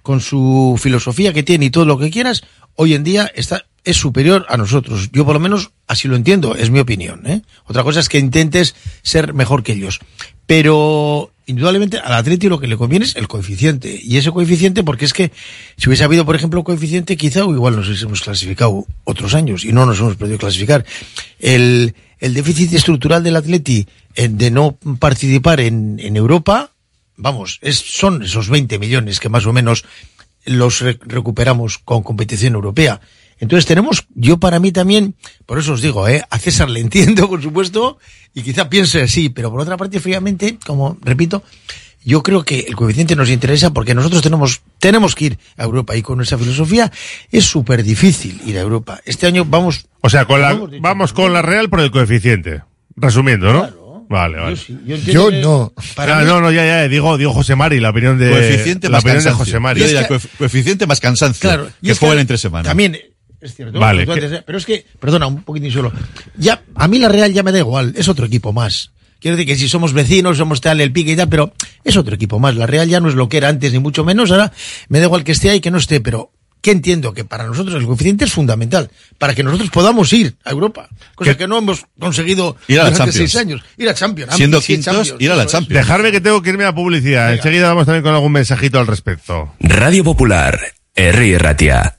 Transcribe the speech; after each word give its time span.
con 0.09 0.22
su 0.22 0.80
filosofía 0.80 1.35
que 1.35 1.43
tiene 1.43 1.66
y 1.66 1.70
todo 1.70 1.85
lo 1.85 1.98
que 1.98 2.09
quieras, 2.10 2.43
hoy 2.76 2.94
en 2.94 3.05
día 3.05 3.30
está, 3.35 3.66
es 3.85 3.98
superior 3.98 4.47
a 4.48 4.56
nosotros. 4.56 5.10
Yo 5.12 5.26
por 5.26 5.35
lo 5.35 5.39
menos 5.39 5.72
así 5.86 6.09
lo 6.09 6.16
entiendo, 6.16 6.55
es 6.55 6.70
mi 6.70 6.78
opinión. 6.78 7.26
¿eh? 7.26 7.43
Otra 7.66 7.82
cosa 7.82 8.01
es 8.01 8.09
que 8.09 8.18
intentes 8.18 8.74
ser 9.02 9.35
mejor 9.35 9.62
que 9.62 9.72
ellos. 9.72 10.01
Pero 10.47 11.30
indudablemente 11.44 11.98
al 11.98 12.14
Atleti 12.14 12.48
lo 12.48 12.59
que 12.59 12.68
le 12.68 12.78
conviene 12.78 13.05
es 13.05 13.16
el 13.16 13.28
coeficiente. 13.28 14.01
Y 14.02 14.16
ese 14.16 14.30
coeficiente, 14.30 14.82
porque 14.82 15.05
es 15.05 15.12
que 15.12 15.30
si 15.76 15.90
hubiese 15.90 16.05
habido, 16.05 16.24
por 16.24 16.36
ejemplo, 16.36 16.64
coeficiente, 16.64 17.18
quizá 17.18 17.40
igual 17.40 17.76
nos 17.76 17.86
hubiésemos 17.89 18.22
clasificado 18.22 18.86
otros 19.05 19.35
años 19.35 19.62
y 19.66 19.74
no 19.74 19.85
nos 19.85 19.98
hemos 20.01 20.16
podido 20.16 20.39
clasificar. 20.39 20.86
El, 21.39 21.94
el 22.18 22.32
déficit 22.32 22.72
estructural 22.72 23.22
del 23.22 23.36
Atleti 23.36 23.86
eh, 24.14 24.28
de 24.30 24.51
no 24.51 24.78
participar 24.98 25.60
en, 25.60 26.01
en 26.01 26.16
Europa, 26.16 26.72
vamos, 27.19 27.59
es, 27.61 27.77
son 27.77 28.23
esos 28.23 28.49
20 28.49 28.78
millones 28.78 29.20
que 29.20 29.28
más 29.28 29.45
o 29.45 29.53
menos 29.53 29.85
los 30.47 30.81
re- 30.81 30.99
recuperamos 31.05 31.77
con 31.78 32.03
competición 32.03 32.55
europea. 32.55 33.01
Entonces 33.40 33.66
tenemos, 33.66 34.07
yo 34.15 34.39
para 34.39 34.59
mí 34.59 34.73
también, 34.73 35.15
por 35.47 35.59
eso 35.59 35.74
os 35.74 35.82
digo, 35.82 36.09
¿eh? 36.09 36.24
a 36.31 36.39
César 36.39 36.70
le 36.70 36.81
entiendo, 36.81 37.28
por 37.28 37.43
supuesto, 37.43 37.99
y 38.35 38.43
quizá 38.43 38.69
piense 38.70 39.03
así, 39.03 39.28
pero 39.28 39.51
por 39.51 39.61
otra 39.61 39.77
parte, 39.77 40.01
fríamente, 40.01 40.59
como 40.66 40.97
repito, 41.03 41.43
yo 42.05 42.23
creo 42.23 42.45
que 42.45 42.61
el 42.61 42.74
coeficiente 42.77 43.15
nos 43.16 43.28
interesa 43.28 43.73
porque 43.73 43.95
nosotros 43.95 44.23
tenemos, 44.23 44.62
tenemos 44.78 45.15
que 45.15 45.24
ir 45.27 45.39
a 45.57 45.65
Europa 45.65 45.95
y 45.97 46.03
con 46.03 46.16
nuestra 46.16 46.39
filosofía 46.39 46.90
es 47.31 47.45
súper 47.45 47.82
difícil 47.82 48.40
ir 48.47 48.57
a 48.57 48.61
Europa. 48.62 49.01
Este 49.05 49.27
año 49.27 49.45
vamos... 49.45 49.86
O 50.01 50.09
sea, 50.09 50.24
con 50.24 50.40
la, 50.40 50.59
vamos 50.81 51.12
con 51.12 51.32
la 51.32 51.43
Real 51.43 51.69
por 51.69 51.81
el 51.81 51.90
coeficiente. 51.90 52.62
Resumiendo, 52.97 53.53
¿no? 53.53 53.69
Vale, 54.09 54.39
vale. 54.39 54.56
Yo 55.06 55.30
no. 55.30 55.72
Ah, 55.97 56.22
no, 56.24 56.40
no, 56.40 56.51
ya, 56.51 56.64
ya, 56.64 56.89
digo, 56.89 57.18
digo 57.18 57.32
José 57.35 57.55
Mari, 57.56 57.78
la 57.80 57.90
opinión 57.90 58.18
de, 58.18 58.30
coeficiente 58.30 58.89
la 58.89 58.93
más 58.93 59.02
opinión 59.05 59.18
de 59.18 59.24
cansancio. 59.24 59.44
José 59.44 59.60
Mari. 59.60 59.80
Yo 59.80 59.86
diría 59.86 60.09
coef- 60.09 60.28
coeficiente 60.39 60.86
más 60.86 61.01
cansancio. 61.01 61.40
Claro, 61.48 61.70
y 61.82 61.86
que 61.86 61.93
es 61.93 61.98
jueguen 61.98 62.20
entre 62.20 62.39
semana. 62.39 62.64
También 62.66 62.98
es 63.40 63.55
cierto. 63.55 63.78
Vale, 63.78 64.06
tú 64.06 64.14
que- 64.14 64.20
antes, 64.24 64.39
¿eh? 64.39 64.43
pero 64.47 64.59
es 64.59 64.64
que, 64.66 64.86
perdona, 64.98 65.26
un 65.26 65.43
poquitín 65.43 65.70
solo. 65.70 65.93
Ya, 66.39 66.62
a 66.74 66.89
mí 66.89 66.98
la 66.98 67.09
Real 67.09 67.32
ya 67.32 67.43
me 67.43 67.52
da 67.52 67.59
igual, 67.59 67.93
es 67.97 68.09
otro 68.09 68.24
equipo 68.26 68.52
más. 68.52 68.93
Quiero 69.20 69.36
decir 69.36 69.52
que 69.52 69.59
si 69.59 69.68
somos 69.68 69.93
vecinos, 69.93 70.39
somos 70.39 70.60
tal, 70.60 70.80
el 70.80 70.93
pique 70.93 71.12
y 71.12 71.16
tal, 71.16 71.28
pero 71.28 71.52
es 71.85 71.97
otro 71.97 72.14
equipo 72.14 72.39
más. 72.39 72.55
La 72.55 72.66
Real 72.66 72.89
ya 72.89 73.01
no 73.01 73.09
es 73.09 73.14
lo 73.14 73.28
que 73.28 73.36
era 73.39 73.48
antes, 73.48 73.72
ni 73.72 73.78
mucho 73.80 74.05
menos. 74.05 74.30
Ahora 74.30 74.52
me 74.89 75.01
da 75.01 75.06
igual 75.06 75.24
que 75.24 75.32
esté 75.32 75.51
ahí 75.51 75.60
que 75.60 75.70
no 75.72 75.78
esté, 75.78 76.01
pero 76.01 76.30
que 76.60 76.70
entiendo 76.72 77.12
que 77.14 77.24
para 77.24 77.44
nosotros 77.47 77.74
el 77.76 77.86
coeficiente 77.86 78.24
es 78.24 78.32
fundamental, 78.32 78.90
para 79.18 79.35
que 79.35 79.43
nosotros 79.43 79.70
podamos 79.70 80.12
ir 80.12 80.36
a 80.44 80.51
Europa, 80.51 80.89
cosa 81.14 81.36
que 81.36 81.47
no 81.47 81.59
hemos 81.59 81.85
conseguido 81.98 82.56
Ir 82.66 82.80
a 82.80 82.85
la 82.85 82.90
durante 82.90 83.12
Champions. 83.12 83.30
seis 83.32 83.36
años. 83.36 83.62
Ir 83.76 83.89
a 83.89 83.94
Champions. 83.94 84.35
Siendo 84.35 84.60
quintos, 84.60 84.85
Champions, 84.85 85.20
ir 85.20 85.30
a 85.30 85.36
la. 85.36 85.47
Champions. 85.47 85.74
Dejarme 85.86 86.12
que 86.12 86.20
tengo 86.20 86.43
que 86.43 86.51
irme 86.51 86.64
a 86.64 86.74
publicidad. 86.74 87.32
Enseguida 87.32 87.68
vamos 87.68 87.86
también 87.86 88.02
con 88.02 88.14
algún 88.14 88.32
mensajito 88.32 88.78
al 88.78 88.86
respecto. 88.86 89.52
Radio 89.60 90.05
Popular, 90.05 90.59
Herri 90.94 91.36
Ratia. 91.39 91.98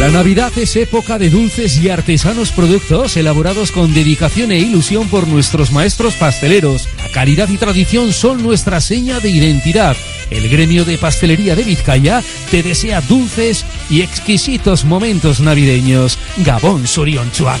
La 0.00 0.08
Navidad 0.08 0.50
es 0.56 0.76
época 0.76 1.18
de 1.18 1.28
dulces 1.28 1.76
y 1.78 1.90
artesanos 1.90 2.52
productos 2.52 3.18
elaborados 3.18 3.70
con 3.70 3.92
dedicación 3.92 4.50
e 4.50 4.58
ilusión 4.58 5.06
por 5.08 5.28
nuestros 5.28 5.72
maestros 5.72 6.14
pasteleros. 6.14 6.88
La 6.96 7.10
calidad 7.10 7.50
y 7.50 7.58
tradición 7.58 8.14
son 8.14 8.42
nuestra 8.42 8.80
seña 8.80 9.20
de 9.20 9.28
identidad. 9.28 9.94
El 10.30 10.48
gremio 10.48 10.86
de 10.86 10.96
pastelería 10.96 11.54
de 11.54 11.64
Vizcaya 11.64 12.22
te 12.50 12.62
desea 12.62 13.02
dulces 13.02 13.66
y 13.90 14.00
exquisitos 14.00 14.86
momentos 14.86 15.40
navideños. 15.40 16.18
Gabón 16.38 16.86
Surionchuac. 16.86 17.60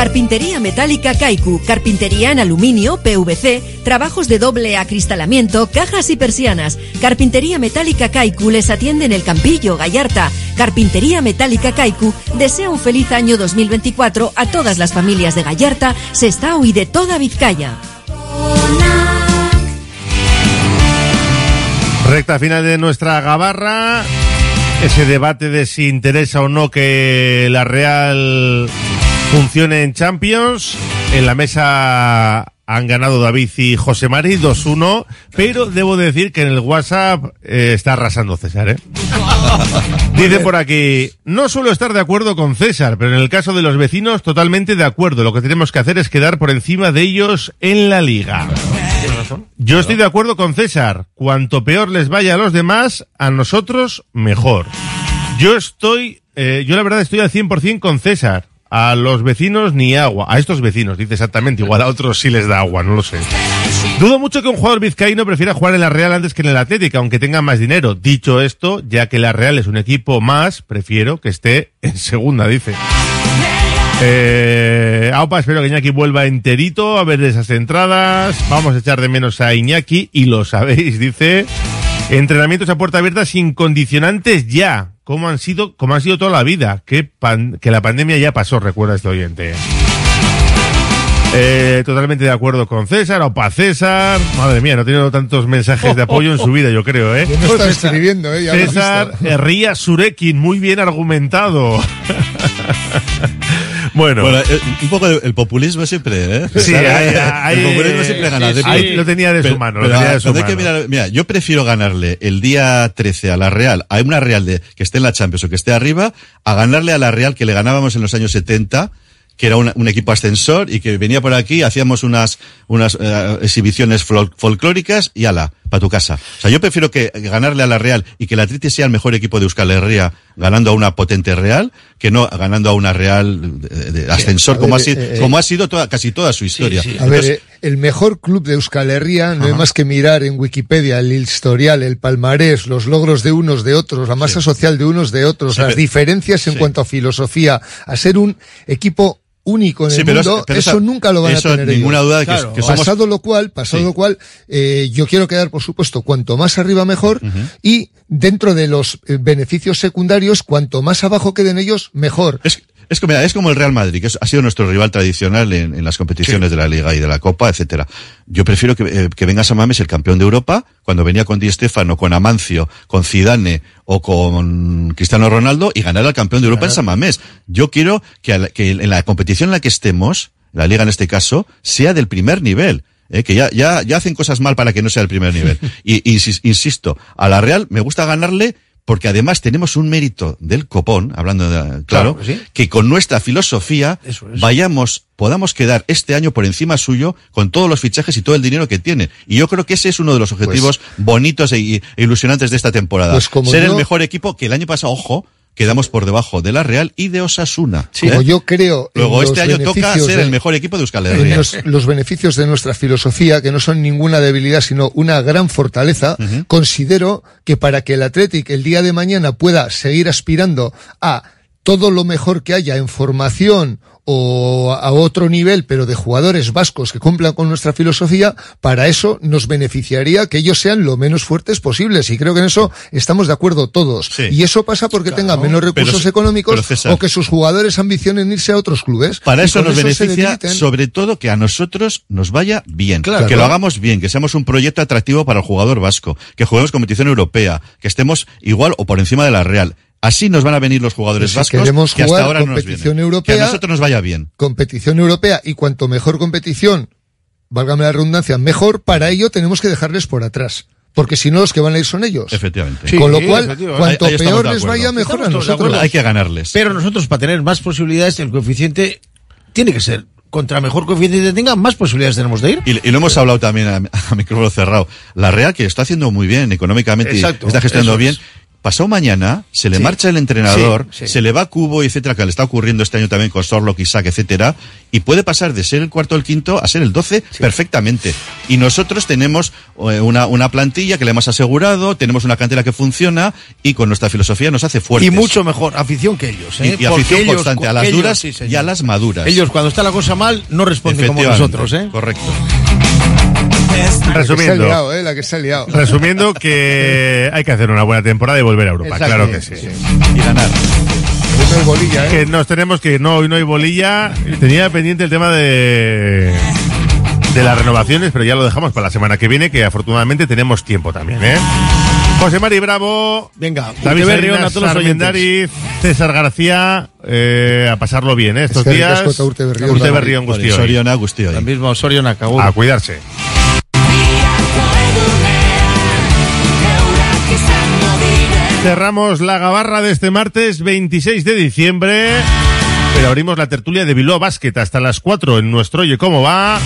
Carpintería 0.00 0.60
metálica 0.60 1.12
Kaiku, 1.14 1.60
carpintería 1.66 2.32
en 2.32 2.38
aluminio, 2.38 3.02
PVC, 3.02 3.82
trabajos 3.84 4.28
de 4.28 4.38
doble 4.38 4.78
acristalamiento, 4.78 5.66
cajas 5.66 6.08
y 6.08 6.16
persianas. 6.16 6.78
Carpintería 7.02 7.58
metálica 7.58 8.10
Kaiku 8.10 8.48
les 8.48 8.70
atiende 8.70 9.04
en 9.04 9.12
el 9.12 9.22
Campillo, 9.22 9.76
Gallarta. 9.76 10.30
Carpintería 10.56 11.20
metálica 11.20 11.72
Kaiku 11.72 12.14
desea 12.38 12.70
un 12.70 12.78
feliz 12.78 13.12
año 13.12 13.36
2024 13.36 14.32
a 14.36 14.46
todas 14.46 14.78
las 14.78 14.94
familias 14.94 15.34
de 15.34 15.42
Gallarta, 15.42 15.94
Sestao 16.12 16.64
y 16.64 16.72
de 16.72 16.86
toda 16.86 17.18
Vizcaya. 17.18 17.76
Recta 22.08 22.38
final 22.38 22.64
de 22.64 22.78
nuestra 22.78 23.20
gabarra. 23.20 24.02
Ese 24.82 25.04
debate 25.04 25.50
de 25.50 25.66
si 25.66 25.88
interesa 25.88 26.40
o 26.40 26.48
no 26.48 26.70
que 26.70 27.48
la 27.50 27.64
Real 27.64 28.66
funcione 29.30 29.82
en 29.82 29.94
Champions. 29.94 30.76
En 31.14 31.26
la 31.26 31.34
mesa 31.34 32.52
han 32.66 32.86
ganado 32.86 33.20
David 33.20 33.50
y 33.56 33.76
José 33.76 34.08
Mari 34.08 34.36
2-1, 34.38 35.06
pero 35.34 35.66
debo 35.66 35.96
decir 35.96 36.32
que 36.32 36.42
en 36.42 36.48
el 36.48 36.60
WhatsApp 36.60 37.24
eh, 37.42 37.72
está 37.74 37.94
arrasando 37.94 38.36
César, 38.36 38.68
¿eh? 38.68 38.76
Dice 40.14 40.40
por 40.40 40.54
aquí, 40.54 41.10
no 41.24 41.48
suelo 41.48 41.72
estar 41.72 41.92
de 41.92 42.00
acuerdo 42.00 42.36
con 42.36 42.54
César, 42.54 42.96
pero 42.98 43.12
en 43.14 43.20
el 43.20 43.28
caso 43.28 43.52
de 43.54 43.62
los 43.62 43.76
vecinos 43.76 44.22
totalmente 44.22 44.76
de 44.76 44.84
acuerdo. 44.84 45.24
Lo 45.24 45.32
que 45.32 45.42
tenemos 45.42 45.72
que 45.72 45.80
hacer 45.80 45.98
es 45.98 46.08
quedar 46.08 46.38
por 46.38 46.50
encima 46.50 46.92
de 46.92 47.02
ellos 47.02 47.52
en 47.60 47.88
la 47.88 48.02
liga. 48.02 48.48
Yo 49.56 49.80
estoy 49.80 49.96
de 49.96 50.04
acuerdo 50.04 50.36
con 50.36 50.54
César. 50.54 51.06
Cuanto 51.14 51.64
peor 51.64 51.88
les 51.88 52.08
vaya 52.08 52.34
a 52.34 52.38
los 52.38 52.52
demás, 52.52 53.06
a 53.18 53.30
nosotros 53.30 54.04
mejor. 54.12 54.66
Yo 55.38 55.56
estoy, 55.56 56.22
eh, 56.36 56.64
yo 56.66 56.76
la 56.76 56.82
verdad 56.82 57.00
estoy 57.00 57.20
al 57.20 57.30
100% 57.30 57.80
con 57.80 57.98
César. 57.98 58.49
A 58.70 58.94
los 58.94 59.24
vecinos 59.24 59.74
ni 59.74 59.96
agua. 59.96 60.26
A 60.28 60.38
estos 60.38 60.60
vecinos, 60.60 60.96
dice 60.96 61.14
exactamente. 61.14 61.62
Igual 61.62 61.82
a 61.82 61.88
otros 61.88 62.20
sí 62.20 62.30
les 62.30 62.46
da 62.46 62.60
agua, 62.60 62.84
no 62.84 62.94
lo 62.94 63.02
sé. 63.02 63.18
Dudo 63.98 64.20
mucho 64.20 64.42
que 64.42 64.48
un 64.48 64.56
jugador 64.56 64.78
vizcaíno 64.78 65.26
prefiera 65.26 65.54
jugar 65.54 65.74
en 65.74 65.80
la 65.80 65.90
Real 65.90 66.12
antes 66.12 66.34
que 66.34 66.42
en 66.42 66.48
el 66.48 66.56
Atlético, 66.56 66.98
aunque 66.98 67.18
tenga 67.18 67.42
más 67.42 67.58
dinero. 67.58 67.96
Dicho 67.96 68.40
esto, 68.40 68.80
ya 68.88 69.08
que 69.08 69.18
la 69.18 69.32
Real 69.32 69.58
es 69.58 69.66
un 69.66 69.76
equipo 69.76 70.20
más, 70.20 70.62
prefiero 70.62 71.20
que 71.20 71.30
esté 71.30 71.72
en 71.82 71.96
segunda, 71.96 72.46
dice. 72.46 72.74
Eh, 74.02 75.10
Aupa, 75.12 75.40
espero 75.40 75.60
que 75.60 75.66
Iñaki 75.66 75.90
vuelva 75.90 76.26
enterito 76.26 76.96
a 76.98 77.04
ver 77.04 77.22
esas 77.22 77.50
entradas. 77.50 78.36
Vamos 78.48 78.74
a 78.74 78.78
echar 78.78 79.00
de 79.00 79.08
menos 79.08 79.40
a 79.40 79.52
Iñaki 79.52 80.10
y 80.12 80.26
lo 80.26 80.44
sabéis, 80.44 80.98
dice. 80.98 81.44
Entrenamientos 82.10 82.68
a 82.68 82.76
puerta 82.76 82.98
abierta 82.98 83.24
sin 83.24 83.54
condicionantes 83.54 84.48
ya, 84.48 84.92
como 85.04 85.28
han 85.28 85.38
sido, 85.38 85.76
como 85.76 85.94
han 85.94 86.00
sido 86.00 86.18
toda 86.18 86.32
la 86.32 86.42
vida. 86.42 86.82
Que, 86.84 87.04
pan- 87.04 87.58
que 87.60 87.70
la 87.70 87.80
pandemia 87.80 88.18
ya 88.18 88.32
pasó, 88.32 88.58
recuerda 88.58 88.96
este 88.96 89.08
oyente. 89.08 89.54
Eh, 91.32 91.84
totalmente 91.86 92.24
de 92.24 92.30
acuerdo 92.32 92.66
con 92.66 92.88
César, 92.88 93.22
o 93.22 93.32
para 93.32 93.52
César. 93.52 94.18
Madre 94.36 94.60
mía, 94.60 94.74
no 94.74 94.82
ha 94.82 94.84
tenido 94.84 95.12
tantos 95.12 95.46
mensajes 95.46 95.94
de 95.94 96.02
apoyo 96.02 96.32
en 96.32 96.38
su 96.38 96.50
vida, 96.50 96.70
yo 96.70 96.82
creo, 96.82 97.14
¿eh? 97.14 97.28
No 97.28 97.46
estaba 97.46 97.70
escribiendo, 97.70 98.34
¿eh? 98.34 98.42
Ya 98.44 98.52
César. 98.54 99.12
Herría 99.22 99.76
Surekin, 99.76 100.36
muy 100.36 100.58
bien 100.58 100.80
argumentado. 100.80 101.80
bueno. 103.94 104.22
Bueno, 104.22 104.38
eh, 104.38 104.60
un 104.82 104.88
poco 104.88 105.06
el, 105.06 105.20
el 105.22 105.34
populismo 105.34 105.84
siempre, 105.86 106.36
¿eh? 106.44 106.48
Sí, 106.56 106.74
hay- 106.74 107.14
hay- 107.16 107.58
el 107.58 107.64
populismo 107.66 108.04
siempre 108.04 108.30
gana. 108.30 108.52
sí, 108.54 108.62
sí, 108.62 108.94
lo 108.94 109.04
tenía 109.04 109.32
de 109.32 109.42
su 109.48 109.58
mano, 109.58 109.80
lo 109.80 109.88
tenía 109.90 110.12
de 110.12 110.20
su 110.20 110.24
cuando 110.32 110.40
hay 110.40 110.46
que 110.46 110.56
mano. 110.62 110.76
mirar- 110.78 110.88
mira, 110.88 111.08
yo 111.08 111.24
prefiero 111.26 111.64
ganarle 111.64 112.18
el 112.20 112.40
día 112.40 112.92
13 112.94 113.30
a 113.30 113.36
la 113.36 113.50
Real, 113.50 113.86
a 113.88 114.00
una 114.00 114.20
Real 114.20 114.44
de 114.46 114.60
que 114.74 114.82
esté 114.82 114.98
en 114.98 115.04
la 115.04 115.12
Champions 115.12 115.44
o 115.44 115.48
que 115.48 115.56
esté 115.56 115.72
arriba, 115.72 116.12
a 116.44 116.54
ganarle 116.54 116.92
a 116.92 116.98
la 116.98 117.10
Real 117.10 117.34
que 117.34 117.44
le 117.46 117.52
ganábamos 117.52 117.94
en 117.96 118.02
los 118.02 118.14
años 118.14 118.32
70 118.32 118.90
que 119.36 119.46
era 119.46 119.56
un 119.56 119.88
equipo 119.88 120.12
ascensor 120.12 120.68
y 120.70 120.80
que 120.80 120.98
venía 120.98 121.22
por 121.22 121.32
aquí, 121.32 121.62
hacíamos 121.62 122.02
unas, 122.02 122.38
unas 122.66 122.98
eh, 123.00 123.38
exhibiciones 123.40 124.06
fol- 124.06 124.30
folclóricas 124.36 125.12
y 125.14 125.24
ala, 125.24 125.54
para 125.70 125.80
tu 125.80 125.88
casa. 125.88 126.14
O 126.38 126.40
sea, 126.40 126.50
yo 126.50 126.60
prefiero 126.60 126.90
que 126.90 127.10
ganarle 127.14 127.62
a 127.62 127.66
la 127.66 127.78
Real 127.78 128.04
y 128.18 128.26
que 128.26 128.34
el 128.34 128.40
Atleti 128.40 128.68
sea 128.68 128.84
el 128.84 128.90
mejor 128.90 129.14
equipo 129.14 129.38
de 129.38 129.44
Euskal 129.44 129.70
Herria 129.70 130.12
ganando 130.36 130.70
a 130.70 130.74
una 130.74 130.94
potente 130.96 131.34
Real, 131.34 131.72
que 131.98 132.10
no 132.10 132.26
ganando 132.28 132.70
a 132.70 132.72
una 132.74 132.92
Real 132.92 133.60
de, 133.60 133.92
de 133.92 134.12
ascensor 134.12 134.58
como, 134.58 134.76
ha 134.76 134.78
sido, 134.80 135.00
eh, 135.00 135.16
eh, 135.16 135.20
como 135.20 135.38
ha 135.38 135.42
sido 135.42 135.68
toda, 135.68 135.88
casi 135.88 136.12
toda 136.12 136.32
su 136.32 136.44
historia. 136.44 136.80
A 136.80 136.84
ver, 136.84 136.94
Entonces, 137.02 137.30
eh, 137.30 137.42
el 137.62 137.76
mejor 137.76 138.20
club 138.20 138.42
de 138.46 138.54
Euskal 138.54 138.90
Herria 138.90 139.34
no 139.34 139.46
hay 139.46 139.52
más 139.54 139.72
que 139.72 139.84
mirar 139.84 140.22
en 140.24 140.38
Wikipedia 140.38 140.98
el 140.98 141.12
historial, 141.12 141.82
el 141.82 141.98
palmarés, 141.98 142.66
los 142.66 142.86
logros 142.86 143.22
de 143.22 143.32
unos 143.32 143.64
de 143.64 143.74
otros, 143.74 144.08
la 144.08 144.16
masa 144.16 144.40
social 144.40 144.78
de 144.78 144.84
unos 144.86 145.10
de 145.12 145.24
otros, 145.26 145.54
Sí, 145.54 145.60
las 145.60 145.68
pero- 145.68 145.76
diferencias 145.80 146.46
en 146.46 146.54
sí. 146.54 146.58
cuanto 146.58 146.80
a 146.80 146.84
filosofía, 146.84 147.60
a 147.86 147.96
ser 147.96 148.18
un 148.18 148.36
equipo 148.66 149.20
único 149.44 149.84
en 149.86 149.90
Sí, 149.90 150.00
el 150.00 150.04
pero 150.06 150.16
mundo, 150.22 150.38
es- 150.38 150.44
pero 150.46 150.58
eso 150.60 150.80
nunca 150.80 151.12
lo 151.12 151.22
van 151.22 151.32
eso 151.34 151.48
a 151.48 151.56
tener 151.56 151.68
ninguna 151.68 151.98
ellos. 151.98 152.06
duda 152.08 152.18
de 152.20 152.26
que- 152.26 152.32
Claro. 152.32 152.52
que 152.54 152.62
somos- 152.62 152.78
pasado 152.80 153.06
lo 153.06 153.18
cual, 153.20 153.50
pasado 153.50 153.82
lo 153.82 153.92
cual, 153.94 154.18
eh, 154.48 154.90
yo 154.92 155.06
quiero 155.06 155.26
quedar, 155.26 155.50
por 155.50 155.62
supuesto, 155.62 156.02
cuanto 156.02 156.36
más 156.36 156.58
arriba 156.58 156.84
mejor 156.84 157.20
y 157.62 157.90
dentro 158.08 158.54
de 158.54 158.66
los 158.68 158.98
eh, 159.06 159.18
beneficios 159.20 159.78
secundarios, 159.78 160.42
cuanto 160.42 160.82
más 160.82 161.04
abajo 161.04 161.32
queden 161.34 161.58
ellos, 161.58 161.90
mejor. 161.92 162.40
Es, 162.44 162.62
es 162.90 163.00
como, 163.00 163.12
mira, 163.12 163.24
es 163.24 163.32
como 163.32 163.48
el 163.48 163.56
Real 163.56 163.72
Madrid, 163.72 164.00
que 164.02 164.08
es- 164.08 164.18
ha 164.20 164.26
sido 164.26 164.42
nuestro 164.42 164.68
rival 164.70 164.90
tradicional 164.90 165.50
en, 165.54 165.74
en 165.74 165.84
las 165.84 165.96
competiciones 165.96 166.50
de 166.50 166.56
la 166.56 166.68
Liga 166.68 166.94
y 166.94 166.98
de 166.98 167.08
la 167.08 167.18
Copa, 167.18 167.48
etcétera. 167.48 167.86
Yo 168.26 168.44
prefiero 168.44 168.76
que, 168.76 168.82
eh, 168.84 169.08
que 169.16 169.24
venga 169.26 169.42
Samames 169.44 169.80
el 169.80 169.86
campeón 169.86 170.18
de 170.18 170.24
Europa, 170.24 170.66
cuando 170.82 171.02
venía 171.04 171.24
con 171.24 171.38
Di 171.38 171.50
Stefano, 171.50 171.96
con 171.96 172.12
Amancio, 172.12 172.68
con 172.86 173.02
Zidane 173.04 173.62
o 173.86 174.02
con 174.02 174.90
Cristiano 174.94 175.30
Ronaldo 175.30 175.72
y 175.74 175.82
ganar 175.82 176.04
al 176.04 176.12
campeón 176.14 176.42
de 176.42 176.48
Europa 176.48 176.66
en 176.66 176.72
Samamés. 176.74 177.20
Yo 177.46 177.70
quiero 177.70 178.02
que, 178.22 178.32
a 178.34 178.38
la- 178.38 178.48
que 178.48 178.70
en 178.72 178.90
la 178.90 179.02
competición 179.04 179.48
en 179.48 179.52
la 179.52 179.60
que 179.60 179.68
estemos, 179.68 180.32
la 180.52 180.66
Liga 180.66 180.82
en 180.82 180.88
este 180.88 181.06
caso, 181.06 181.46
sea 181.62 181.94
del 181.94 182.08
primer 182.08 182.42
nivel. 182.42 182.82
eh, 183.12 183.24
que 183.24 183.34
ya, 183.34 183.50
ya, 183.50 183.82
ya 183.82 183.96
hacen 183.96 184.14
cosas 184.14 184.38
mal 184.38 184.54
para 184.54 184.72
que 184.72 184.82
no 184.82 184.88
sea 184.90 185.02
el 185.02 185.08
primer 185.08 185.34
nivel. 185.34 185.58
Y, 185.84 186.00
insis- 186.14 186.38
insisto, 186.44 186.96
a 187.16 187.28
la 187.28 187.40
Real 187.40 187.66
me 187.68 187.80
gusta 187.80 188.04
ganarle 188.06 188.54
porque 188.90 189.06
además 189.06 189.40
tenemos 189.40 189.76
un 189.76 189.88
mérito 189.88 190.36
del 190.40 190.66
copón, 190.66 191.12
hablando 191.14 191.48
de, 191.48 191.84
claro, 191.84 191.84
Claro 191.86 192.16
que 192.16 192.24
sí. 192.24 192.40
que 192.52 192.68
con 192.68 192.88
nuestra 192.88 193.20
filosofía 193.20 194.00
Eso 194.04 194.26
vayamos, 194.40 195.04
podamos 195.14 195.54
quedar 195.54 195.84
este 195.86 196.16
año 196.16 196.32
por 196.32 196.44
encima 196.44 196.76
suyo 196.76 197.14
con 197.30 197.52
todos 197.52 197.70
los 197.70 197.78
fichajes 197.78 198.16
y 198.16 198.22
todo 198.22 198.34
el 198.34 198.42
dinero 198.42 198.66
que 198.66 198.80
tiene. 198.80 199.08
Y 199.28 199.36
yo 199.36 199.46
creo 199.46 199.64
que 199.64 199.74
ese 199.74 199.90
es 199.90 200.00
uno 200.00 200.12
de 200.12 200.18
los 200.18 200.32
objetivos 200.32 200.80
bonitos 200.96 201.52
e, 201.52 201.76
e 201.76 201.82
ilusionantes 201.98 202.50
de 202.50 202.56
esta 202.56 202.72
temporada. 202.72 203.12
Pues 203.12 203.28
como 203.28 203.48
Ser 203.48 203.62
yo- 203.64 203.70
el 203.70 203.76
mejor 203.76 204.02
equipo 204.02 204.36
que 204.36 204.46
el 204.46 204.52
año 204.52 204.66
pasado, 204.66 204.92
ojo, 204.92 205.24
quedamos 205.60 205.90
por 205.90 206.06
debajo 206.06 206.40
de 206.40 206.52
la 206.52 206.62
Real 206.62 206.94
y 206.96 207.08
de 207.08 207.20
Osasuna. 207.20 207.90
Como 208.00 208.22
¿eh? 208.22 208.24
yo 208.24 208.40
creo. 208.40 208.90
Luego 208.94 209.22
este 209.22 209.42
año 209.42 209.58
toca 209.58 209.92
ser 209.98 210.16
de- 210.16 210.22
el 210.22 210.30
mejor 210.30 210.54
equipo 210.54 210.78
de 210.78 210.84
Euskal 210.84 211.04
Herria. 211.04 211.36
los, 211.36 211.54
los 211.66 211.84
beneficios 211.84 212.34
de 212.36 212.46
nuestra 212.46 212.72
filosofía, 212.72 213.42
que 213.42 213.52
no 213.52 213.60
son 213.60 213.82
ninguna 213.82 214.20
debilidad, 214.20 214.62
sino 214.62 214.90
una 214.94 215.20
gran 215.20 215.50
fortaleza, 215.50 216.16
considero 216.46 217.22
que 217.44 217.58
para 217.58 217.82
que 217.82 217.92
el 217.92 218.02
Athletic 218.02 218.48
el 218.48 218.62
día 218.62 218.80
de 218.80 218.94
mañana 218.94 219.32
pueda 219.32 219.68
seguir 219.70 220.08
aspirando 220.08 220.72
a 221.02 221.24
todo 221.62 221.90
lo 221.90 222.04
mejor 222.04 222.42
que 222.42 222.54
haya 222.54 222.76
en 222.76 222.88
formación 222.88 223.80
o 224.12 224.72
a 224.72 224.90
otro 224.90 225.28
nivel, 225.28 225.64
pero 225.64 225.86
de 225.86 225.94
jugadores 225.94 226.52
vascos 226.52 226.92
que 226.92 226.98
cumplan 226.98 227.32
con 227.32 227.48
nuestra 227.48 227.72
filosofía, 227.72 228.34
para 228.60 228.88
eso 228.88 229.20
nos 229.22 229.46
beneficiaría 229.46 230.26
que 230.26 230.38
ellos 230.38 230.58
sean 230.58 230.82
lo 230.82 230.96
menos 230.96 231.22
fuertes 231.22 231.60
posibles. 231.60 232.10
Y 232.10 232.18
creo 232.18 232.34
que 232.34 232.40
en 232.40 232.46
eso 232.46 232.72
estamos 232.90 233.28
de 233.28 233.34
acuerdo 233.34 233.68
todos. 233.68 234.10
Y 234.18 234.42
eso 234.42 234.64
pasa 234.64 234.88
porque 234.88 235.12
tengan 235.12 235.40
menos 235.40 235.62
recursos 235.62 236.04
económicos 236.06 236.54
pero, 236.54 236.62
César, 236.64 236.92
o 236.92 236.98
que 236.98 237.08
sus 237.08 237.28
jugadores 237.28 237.78
ambicionen 237.78 238.32
irse 238.32 238.50
a 238.50 238.56
otros 238.56 238.82
clubes. 238.82 239.20
Para 239.20 239.44
eso 239.44 239.62
nos 239.62 239.76
se 239.76 239.84
beneficia, 239.84 240.38
sobre 240.48 240.88
todo, 240.88 241.20
que 241.20 241.30
a 241.30 241.36
nosotros 241.36 242.04
nos 242.08 242.32
vaya 242.32 242.64
bien. 242.66 243.02
Claro. 243.02 243.28
que 243.28 243.36
lo 243.36 243.44
hagamos 243.44 243.78
bien, 243.78 244.00
que 244.00 244.08
seamos 244.08 244.34
un 244.34 244.44
proyecto 244.44 244.82
atractivo 244.82 245.24
para 245.24 245.38
el 245.38 245.46
jugador 245.46 245.78
vasco, 245.78 246.18
que 246.34 246.44
juguemos 246.44 246.72
competición 246.72 247.06
europea, 247.06 247.62
que 247.80 247.86
estemos 247.86 248.26
igual 248.40 248.74
o 248.76 248.86
por 248.86 248.98
encima 248.98 249.24
de 249.24 249.30
la 249.30 249.44
Real. 249.44 249.76
Así 250.02 250.30
nos 250.30 250.44
van 250.44 250.54
a 250.54 250.58
venir 250.60 250.80
los 250.80 250.94
jugadores 250.94 251.32
Si 251.32 251.36
vascos 251.36 251.60
queremos 251.60 251.94
que 251.94 252.04
hasta 252.04 252.24
ahora 252.24 252.40
no 252.40 252.46
nos 252.46 252.54
competición 252.56 252.94
vienen. 252.96 253.04
europea, 253.04 253.34
que 253.36 253.42
a 253.42 253.46
nosotros 253.46 253.70
nos 253.70 253.80
vaya 253.80 254.00
bien. 254.00 254.30
competición 254.36 254.98
europea 254.98 255.40
y 255.44 255.52
cuanto 255.54 255.88
mejor 255.88 256.18
competición, 256.18 256.88
válgame 257.50 257.84
la 257.84 257.92
redundancia, 257.92 258.38
mejor, 258.38 258.80
para 258.82 259.10
ello 259.10 259.28
tenemos 259.30 259.60
que 259.60 259.68
dejarles 259.68 260.06
por 260.06 260.24
atrás. 260.24 260.66
Porque 260.94 261.16
si 261.16 261.30
no, 261.30 261.40
los 261.40 261.52
que 261.52 261.60
van 261.60 261.74
a 261.74 261.78
ir 261.78 261.84
son 261.84 262.02
ellos. 262.02 262.32
Efectivamente. 262.32 262.96
Con 262.96 263.12
lo 263.12 263.20
cual, 263.24 263.56
cuanto 263.78 264.06
Ahí- 264.06 264.16
peor 264.18 264.44
les 264.46 264.64
vaya, 264.64 264.90
mejor 264.90 265.22
a 265.22 265.28
nosotros. 265.28 265.72
Hay 265.74 265.88
que 265.90 266.02
ganarles. 266.02 266.50
Pero 266.52 266.72
nosotros, 266.74 267.06
para 267.06 267.20
tener 267.20 267.42
más 267.42 267.60
posibilidades, 267.60 268.18
el 268.20 268.30
coeficiente 268.30 269.00
tiene 269.52 269.72
que 269.72 269.80
ser. 269.80 270.06
Contra 270.30 270.60
mejor 270.60 270.86
coeficiente 270.86 271.32
tenga, 271.32 271.54
más 271.56 271.74
posibilidades 271.76 272.16
tenemos 272.16 272.40
de 272.40 272.52
ir. 272.52 272.62
Y, 272.64 272.88
y 272.88 272.90
lo 272.90 272.98
hemos 272.98 273.16
hablado 273.18 273.38
también 273.38 273.66
a, 273.68 273.76
a 274.10 274.14
micrófono 274.16 274.48
cerrado. 274.50 274.88
La 275.14 275.30
Real 275.30 275.54
que 275.54 275.64
está 275.64 275.82
haciendo 275.82 276.10
muy 276.10 276.26
bien 276.26 276.50
económicamente 276.52 277.12
Exacto, 277.14 277.46
y 277.46 277.48
está 277.48 277.60
gestionando 277.60 277.96
bien. 277.96 278.14
es. 278.14 278.20
Pasado 278.62 278.88
mañana 278.88 279.44
se 279.52 279.70
le 279.70 279.78
Sí. 279.78 279.82
marcha 279.82 280.10
el 280.10 280.18
entrenador, 280.18 280.86
Sí, 280.90 281.06
sí. 281.06 281.12
se 281.14 281.22
le 281.22 281.32
va 281.32 281.46
Cubo, 281.46 281.82
etcétera, 281.82 282.14
que 282.14 282.24
le 282.24 282.30
está 282.30 282.44
ocurriendo 282.44 282.82
este 282.82 282.98
año 282.98 283.08
también 283.08 283.30
con 283.30 283.42
Sorlock, 283.42 283.78
Isaac, 283.80 284.04
etcétera, 284.06 284.54
y 284.90 285.00
puede 285.00 285.24
pasar 285.24 285.54
de 285.54 285.64
ser 285.64 285.80
el 285.80 285.88
cuarto 285.88 286.14
el 286.14 286.24
quinto 286.24 286.62
a 286.62 286.68
ser 286.68 286.82
el 286.82 286.92
doce 286.92 287.22
perfectamente. 287.38 288.14
Y 288.48 288.58
nosotros 288.58 289.06
tenemos 289.06 289.52
eh, 289.90 290.00
una, 290.02 290.26
una 290.26 290.50
plantilla 290.50 290.98
que 290.98 291.06
le 291.06 291.12
hemos 291.12 291.26
asegurado, 291.26 291.96
tenemos 291.96 292.24
una 292.24 292.36
cantera 292.36 292.62
que 292.62 292.72
funciona 292.72 293.32
y 293.62 293.72
con 293.72 293.88
nuestra 293.88 294.10
filosofía 294.10 294.50
nos 294.50 294.62
hace 294.62 294.82
fuertes. 294.82 295.08
Y 295.08 295.10
mucho 295.10 295.42
mejor 295.42 295.72
afición 295.76 296.18
que 296.18 296.28
ellos. 296.28 296.60
¿eh? 296.60 296.76
Y- 296.78 296.84
afición 296.84 297.20
ellos- 297.22 297.34
constante, 297.36 297.66
a 297.66 297.72
las 297.72 297.84
ellos- 297.84 297.96
duras 297.96 298.24
y 298.24 298.54
a 298.56 298.62
las 298.62 298.82
maduras. 298.82 299.26
Ellos, 299.26 299.48
cuando 299.50 299.68
está 299.68 299.82
la 299.82 299.90
cosa 299.92 300.14
mal, 300.14 300.44
no 300.50 300.66
responden 300.66 301.06
como 301.06 301.22
nosotros. 301.22 301.72
¿eh? 301.72 301.88
Correcto. 301.90 302.20
La 303.70 304.06
que 304.06 304.18
Resumiendo. 304.18 304.66
liado, 304.66 304.92
eh, 304.92 305.02
la 305.02 305.14
que 305.14 305.22
se 305.22 305.36
ha 305.36 305.38
liado. 305.38 305.66
Resumiendo 305.68 306.34
que 306.34 307.30
hay 307.34 307.44
que 307.44 307.52
hacer 307.52 307.70
una 307.70 307.82
buena 307.82 308.02
temporada 308.02 308.38
y 308.38 308.42
volver 308.42 308.68
a 308.68 308.70
Europa, 308.72 308.96
Exacto. 308.96 309.06
claro 309.06 309.30
que 309.30 309.40
sí. 309.40 309.54
Y 310.14 310.18
ganar. 310.18 310.48
No 310.48 311.56
hay 311.58 311.64
bolilla, 311.64 312.06
eh. 312.06 312.10
Que 312.10 312.26
nos 312.26 312.46
tenemos 312.46 312.80
que 312.80 312.94
ir, 312.94 313.00
no, 313.00 313.16
hoy 313.16 313.28
no 313.28 313.36
hay 313.36 313.42
bolilla. 313.42 314.12
Tenía 314.38 314.70
pendiente 314.70 315.04
el 315.04 315.10
tema 315.10 315.30
de 315.30 316.34
de 317.34 317.44
las 317.44 317.56
renovaciones, 317.56 318.10
pero 318.12 318.24
ya 318.24 318.34
lo 318.34 318.44
dejamos 318.44 318.72
para 318.72 318.88
la 318.88 318.90
semana 318.90 319.16
que 319.16 319.28
viene, 319.28 319.50
que 319.50 319.64
afortunadamente 319.64 320.26
tenemos 320.26 320.64
tiempo 320.64 320.92
también, 320.92 321.22
¿eh? 321.22 321.38
José 322.18 322.38
Mari 322.38 322.58
Bravo. 322.58 323.30
Venga, 323.36 323.72
David 323.82 324.04
Berrión, 324.04 324.42
a 324.44 324.50
todos 324.50 324.74
los 324.74 325.50
César 325.80 326.12
García, 326.12 326.90
eh, 327.06 327.68
a 327.70 327.76
pasarlo 327.76 328.14
bien, 328.14 328.36
¿eh? 328.36 328.44
Estos 328.44 328.64
días. 328.64 329.02
Urte 329.20 329.44
Berrión. 329.44 329.70
Urte 329.70 329.90
Berrión 329.90 330.26
guztioi. 330.26 330.50
Soriona 330.50 330.94
guztioi. 330.94 331.32
La 331.32 331.40
misma 331.40 331.74
Soriona 331.74 332.16
cagó. 332.16 332.40
A 332.40 332.52
cuidarse. 332.52 332.98
Cerramos 338.62 339.22
la 339.22 339.38
gabarra 339.38 339.80
de 339.80 339.90
este 339.90 340.10
martes 340.10 340.62
26 340.62 341.24
de 341.24 341.34
diciembre, 341.34 342.10
pero 342.94 343.08
abrimos 343.08 343.38
la 343.38 343.48
tertulia 343.48 343.86
de 343.86 343.94
Bilbao 343.94 344.18
Basket 344.18 344.52
hasta 344.58 344.80
las 344.80 345.00
4 345.00 345.38
en 345.38 345.50
nuestro 345.50 345.80
Oye 345.82 345.96
Cómo 345.96 346.20
Va. 346.20 346.60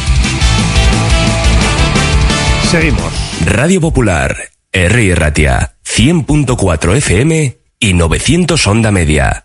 Seguimos. 2.69 3.13
Radio 3.47 3.81
Popular, 3.81 4.37
R. 4.73 5.15
Ratia, 5.15 5.77
100.4 5.87 6.97
FM 6.97 7.59
y 7.79 7.93
900 7.93 8.67
Onda 8.67 8.91
Media. 8.91 9.45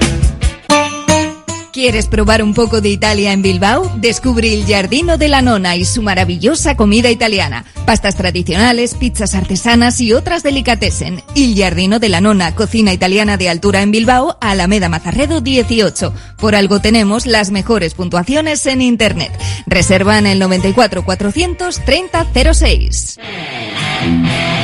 ¿Quieres 1.71 2.07
probar 2.07 2.43
un 2.43 2.53
poco 2.53 2.81
de 2.81 2.89
Italia 2.89 3.31
en 3.31 3.41
Bilbao? 3.41 3.89
Descubre 3.95 4.53
el 4.53 4.65
Giardino 4.65 5.17
de 5.17 5.29
la 5.29 5.41
Nona 5.41 5.77
y 5.77 5.85
su 5.85 6.01
maravillosa 6.01 6.75
comida 6.75 7.09
italiana. 7.09 7.63
Pastas 7.85 8.17
tradicionales, 8.17 8.93
pizzas 8.95 9.35
artesanas 9.35 10.01
y 10.01 10.11
otras 10.11 10.43
delicatessen. 10.43 11.23
El 11.33 11.53
Giardino 11.53 11.99
de 11.99 12.09
la 12.09 12.19
Nona, 12.19 12.55
cocina 12.55 12.91
italiana 12.91 13.37
de 13.37 13.47
altura 13.47 13.83
en 13.83 13.91
Bilbao, 13.91 14.37
Alameda 14.41 14.89
Mazarredo 14.89 15.39
18. 15.39 16.13
Por 16.35 16.55
algo 16.55 16.81
tenemos 16.81 17.25
las 17.25 17.51
mejores 17.51 17.93
puntuaciones 17.93 18.65
en 18.65 18.81
internet. 18.81 19.31
Reserva 19.65 20.17
en 20.17 20.27
el 20.27 20.39
94 20.39 21.05
430 21.05 22.53
06. 22.53 23.17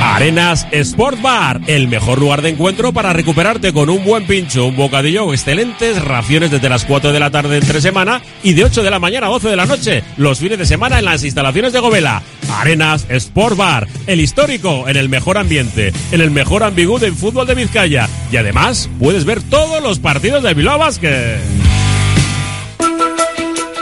Arenas 0.01 0.67
Sport 0.71 1.21
Bar, 1.21 1.61
el 1.67 1.87
mejor 1.87 2.19
lugar 2.19 2.41
de 2.41 2.49
encuentro 2.49 2.91
para 2.91 3.13
recuperarte 3.13 3.71
con 3.71 3.89
un 3.89 4.03
buen 4.03 4.25
pincho, 4.25 4.65
un 4.65 4.75
bocadillo 4.75 5.25
o 5.25 5.33
excelentes 5.33 6.03
raciones 6.03 6.49
desde 6.49 6.69
las 6.69 6.85
4 6.85 6.96
de 6.99 7.19
la 7.19 7.29
tarde 7.29 7.57
entre 7.57 7.79
semana 7.79 8.21
y 8.41 8.53
de 8.53 8.65
8 8.65 8.81
de 8.81 8.89
la 8.89 8.97
mañana 8.97 9.27
a 9.27 9.29
12 9.29 9.49
de 9.49 9.55
la 9.55 9.67
noche, 9.67 10.03
los 10.17 10.39
fines 10.39 10.57
de 10.57 10.65
semana 10.65 10.97
en 10.97 11.05
las 11.05 11.23
instalaciones 11.23 11.71
de 11.71 11.79
Govela. 11.79 12.23
Arenas 12.51 13.05
Sport 13.07 13.55
Bar, 13.55 13.87
el 14.07 14.19
histórico, 14.19 14.89
en 14.89 14.97
el 14.97 15.07
mejor 15.07 15.37
ambiente, 15.37 15.93
en 16.11 16.21
el 16.21 16.31
mejor 16.31 16.63
ambigú 16.63 16.97
del 16.97 17.13
fútbol 17.13 17.45
de 17.45 17.53
Vizcaya. 17.53 18.09
Y 18.31 18.37
además 18.37 18.89
puedes 18.99 19.25
ver 19.25 19.43
todos 19.43 19.81
los 19.83 19.99
partidos 19.99 20.41
de 20.41 20.55
Bilbao 20.55 20.79
Basket. 20.79 21.76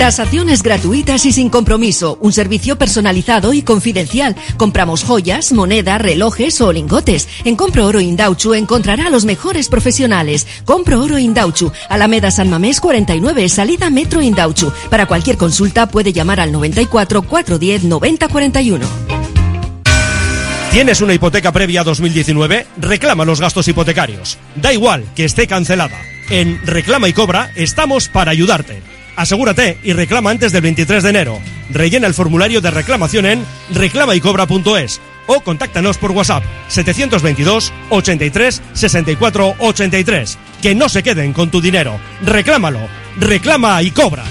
Tasaciones 0.00 0.62
gratuitas 0.62 1.26
y 1.26 1.32
sin 1.32 1.50
compromiso. 1.50 2.16
Un 2.22 2.32
servicio 2.32 2.78
personalizado 2.78 3.52
y 3.52 3.60
confidencial. 3.60 4.34
Compramos 4.56 5.04
joyas, 5.04 5.52
moneda, 5.52 5.98
relojes 5.98 6.58
o 6.62 6.72
lingotes. 6.72 7.28
En 7.44 7.54
Compro 7.54 7.86
Oro 7.86 8.00
Indauchu 8.00 8.54
encontrará 8.54 9.08
a 9.08 9.10
los 9.10 9.26
mejores 9.26 9.68
profesionales. 9.68 10.46
Compro 10.64 11.02
Oro 11.02 11.18
Indauchu, 11.18 11.70
Alameda 11.90 12.30
San 12.30 12.48
Mamés 12.48 12.80
49, 12.80 13.46
salida 13.50 13.90
Metro 13.90 14.22
Indauchu. 14.22 14.72
Para 14.88 15.04
cualquier 15.04 15.36
consulta 15.36 15.86
puede 15.86 16.14
llamar 16.14 16.40
al 16.40 16.50
94 16.50 17.20
410 17.20 17.84
9041. 17.84 18.86
¿Tienes 20.72 21.02
una 21.02 21.12
hipoteca 21.12 21.52
previa 21.52 21.82
a 21.82 21.84
2019? 21.84 22.66
Reclama 22.78 23.26
los 23.26 23.38
gastos 23.38 23.68
hipotecarios. 23.68 24.38
Da 24.56 24.72
igual 24.72 25.04
que 25.14 25.26
esté 25.26 25.46
cancelada. 25.46 26.00
En 26.30 26.58
Reclama 26.66 27.06
y 27.06 27.12
Cobra 27.12 27.50
estamos 27.54 28.08
para 28.08 28.30
ayudarte. 28.30 28.99
Asegúrate 29.16 29.78
y 29.82 29.92
reclama 29.92 30.30
antes 30.30 30.52
del 30.52 30.62
23 30.62 31.02
de 31.02 31.10
enero. 31.10 31.38
Rellena 31.70 32.06
el 32.06 32.14
formulario 32.14 32.60
de 32.60 32.70
reclamación 32.70 33.26
en 33.26 33.44
reclamaycobra.es 33.72 35.00
o 35.26 35.40
contáctanos 35.40 35.98
por 35.98 36.10
WhatsApp 36.12 36.42
722 36.68 37.72
83 37.90 38.62
64 38.72 39.54
83. 39.58 40.38
Que 40.62 40.74
no 40.74 40.88
se 40.88 41.02
queden 41.02 41.32
con 41.32 41.50
tu 41.50 41.60
dinero. 41.60 41.98
Reclámalo. 42.24 42.80
Reclama 43.18 43.82
y 43.82 43.90
cobra. 43.90 44.24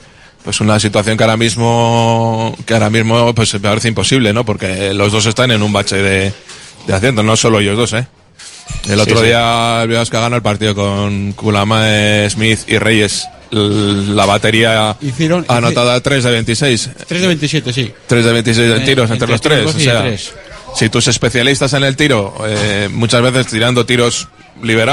Pues 0.44 0.60
una 0.60 0.78
situación 0.78 1.16
que 1.16 1.24
ahora 1.24 1.36
mismo, 1.36 2.56
que 2.64 2.74
ahora 2.74 2.90
mismo 2.90 3.34
pues 3.34 3.52
me 3.54 3.60
parece 3.60 3.88
imposible, 3.88 4.32
¿no? 4.32 4.44
Porque 4.44 4.94
los 4.94 5.10
dos 5.10 5.26
están 5.26 5.50
en 5.50 5.62
un 5.62 5.72
bache 5.72 5.96
de, 5.96 6.32
de 6.86 6.94
haciendo, 6.94 7.24
no 7.24 7.34
solo 7.36 7.58
ellos 7.58 7.76
dos, 7.76 7.92
¿eh? 7.94 8.06
El 8.88 9.00
otro 9.00 9.16
Sí, 9.16 9.20
sí. 9.22 9.26
día 9.26 9.80
el 9.82 9.88
Bilbao 9.88 10.04
ganó 10.10 10.36
el 10.36 10.42
partido 10.42 10.74
con 10.76 11.32
Kulamae, 11.32 12.28
Smith 12.30 12.60
y 12.68 12.78
Reyes. 12.78 13.26
La 13.50 14.26
batería 14.26 14.96
Hicieron- 15.00 15.44
anotada 15.48 16.00
3 16.00 16.24
de 16.24 16.30
26. 16.30 16.90
3 17.06 17.20
de 17.20 17.26
27, 17.28 17.72
sí. 17.72 17.92
3 18.06 18.24
de 18.24 18.32
26 18.32 18.70
en 18.72 18.82
Eh, 18.82 18.84
tiros 18.84 19.10
entre 19.10 19.14
entre 19.26 19.28
los 19.28 19.40
tres. 19.40 19.66
O 19.74 19.78
sea, 19.78 20.00
tres. 20.02 20.32
si 20.74 20.88
tus 20.88 21.06
especialistas 21.08 21.72
en 21.74 21.84
el 21.84 21.96
tiro, 21.96 22.34
eh, 22.46 22.88
muchas 22.90 23.22
veces 23.22 23.46
tirando 23.46 23.86
tiros 23.86 24.28
liberados, 24.62 24.84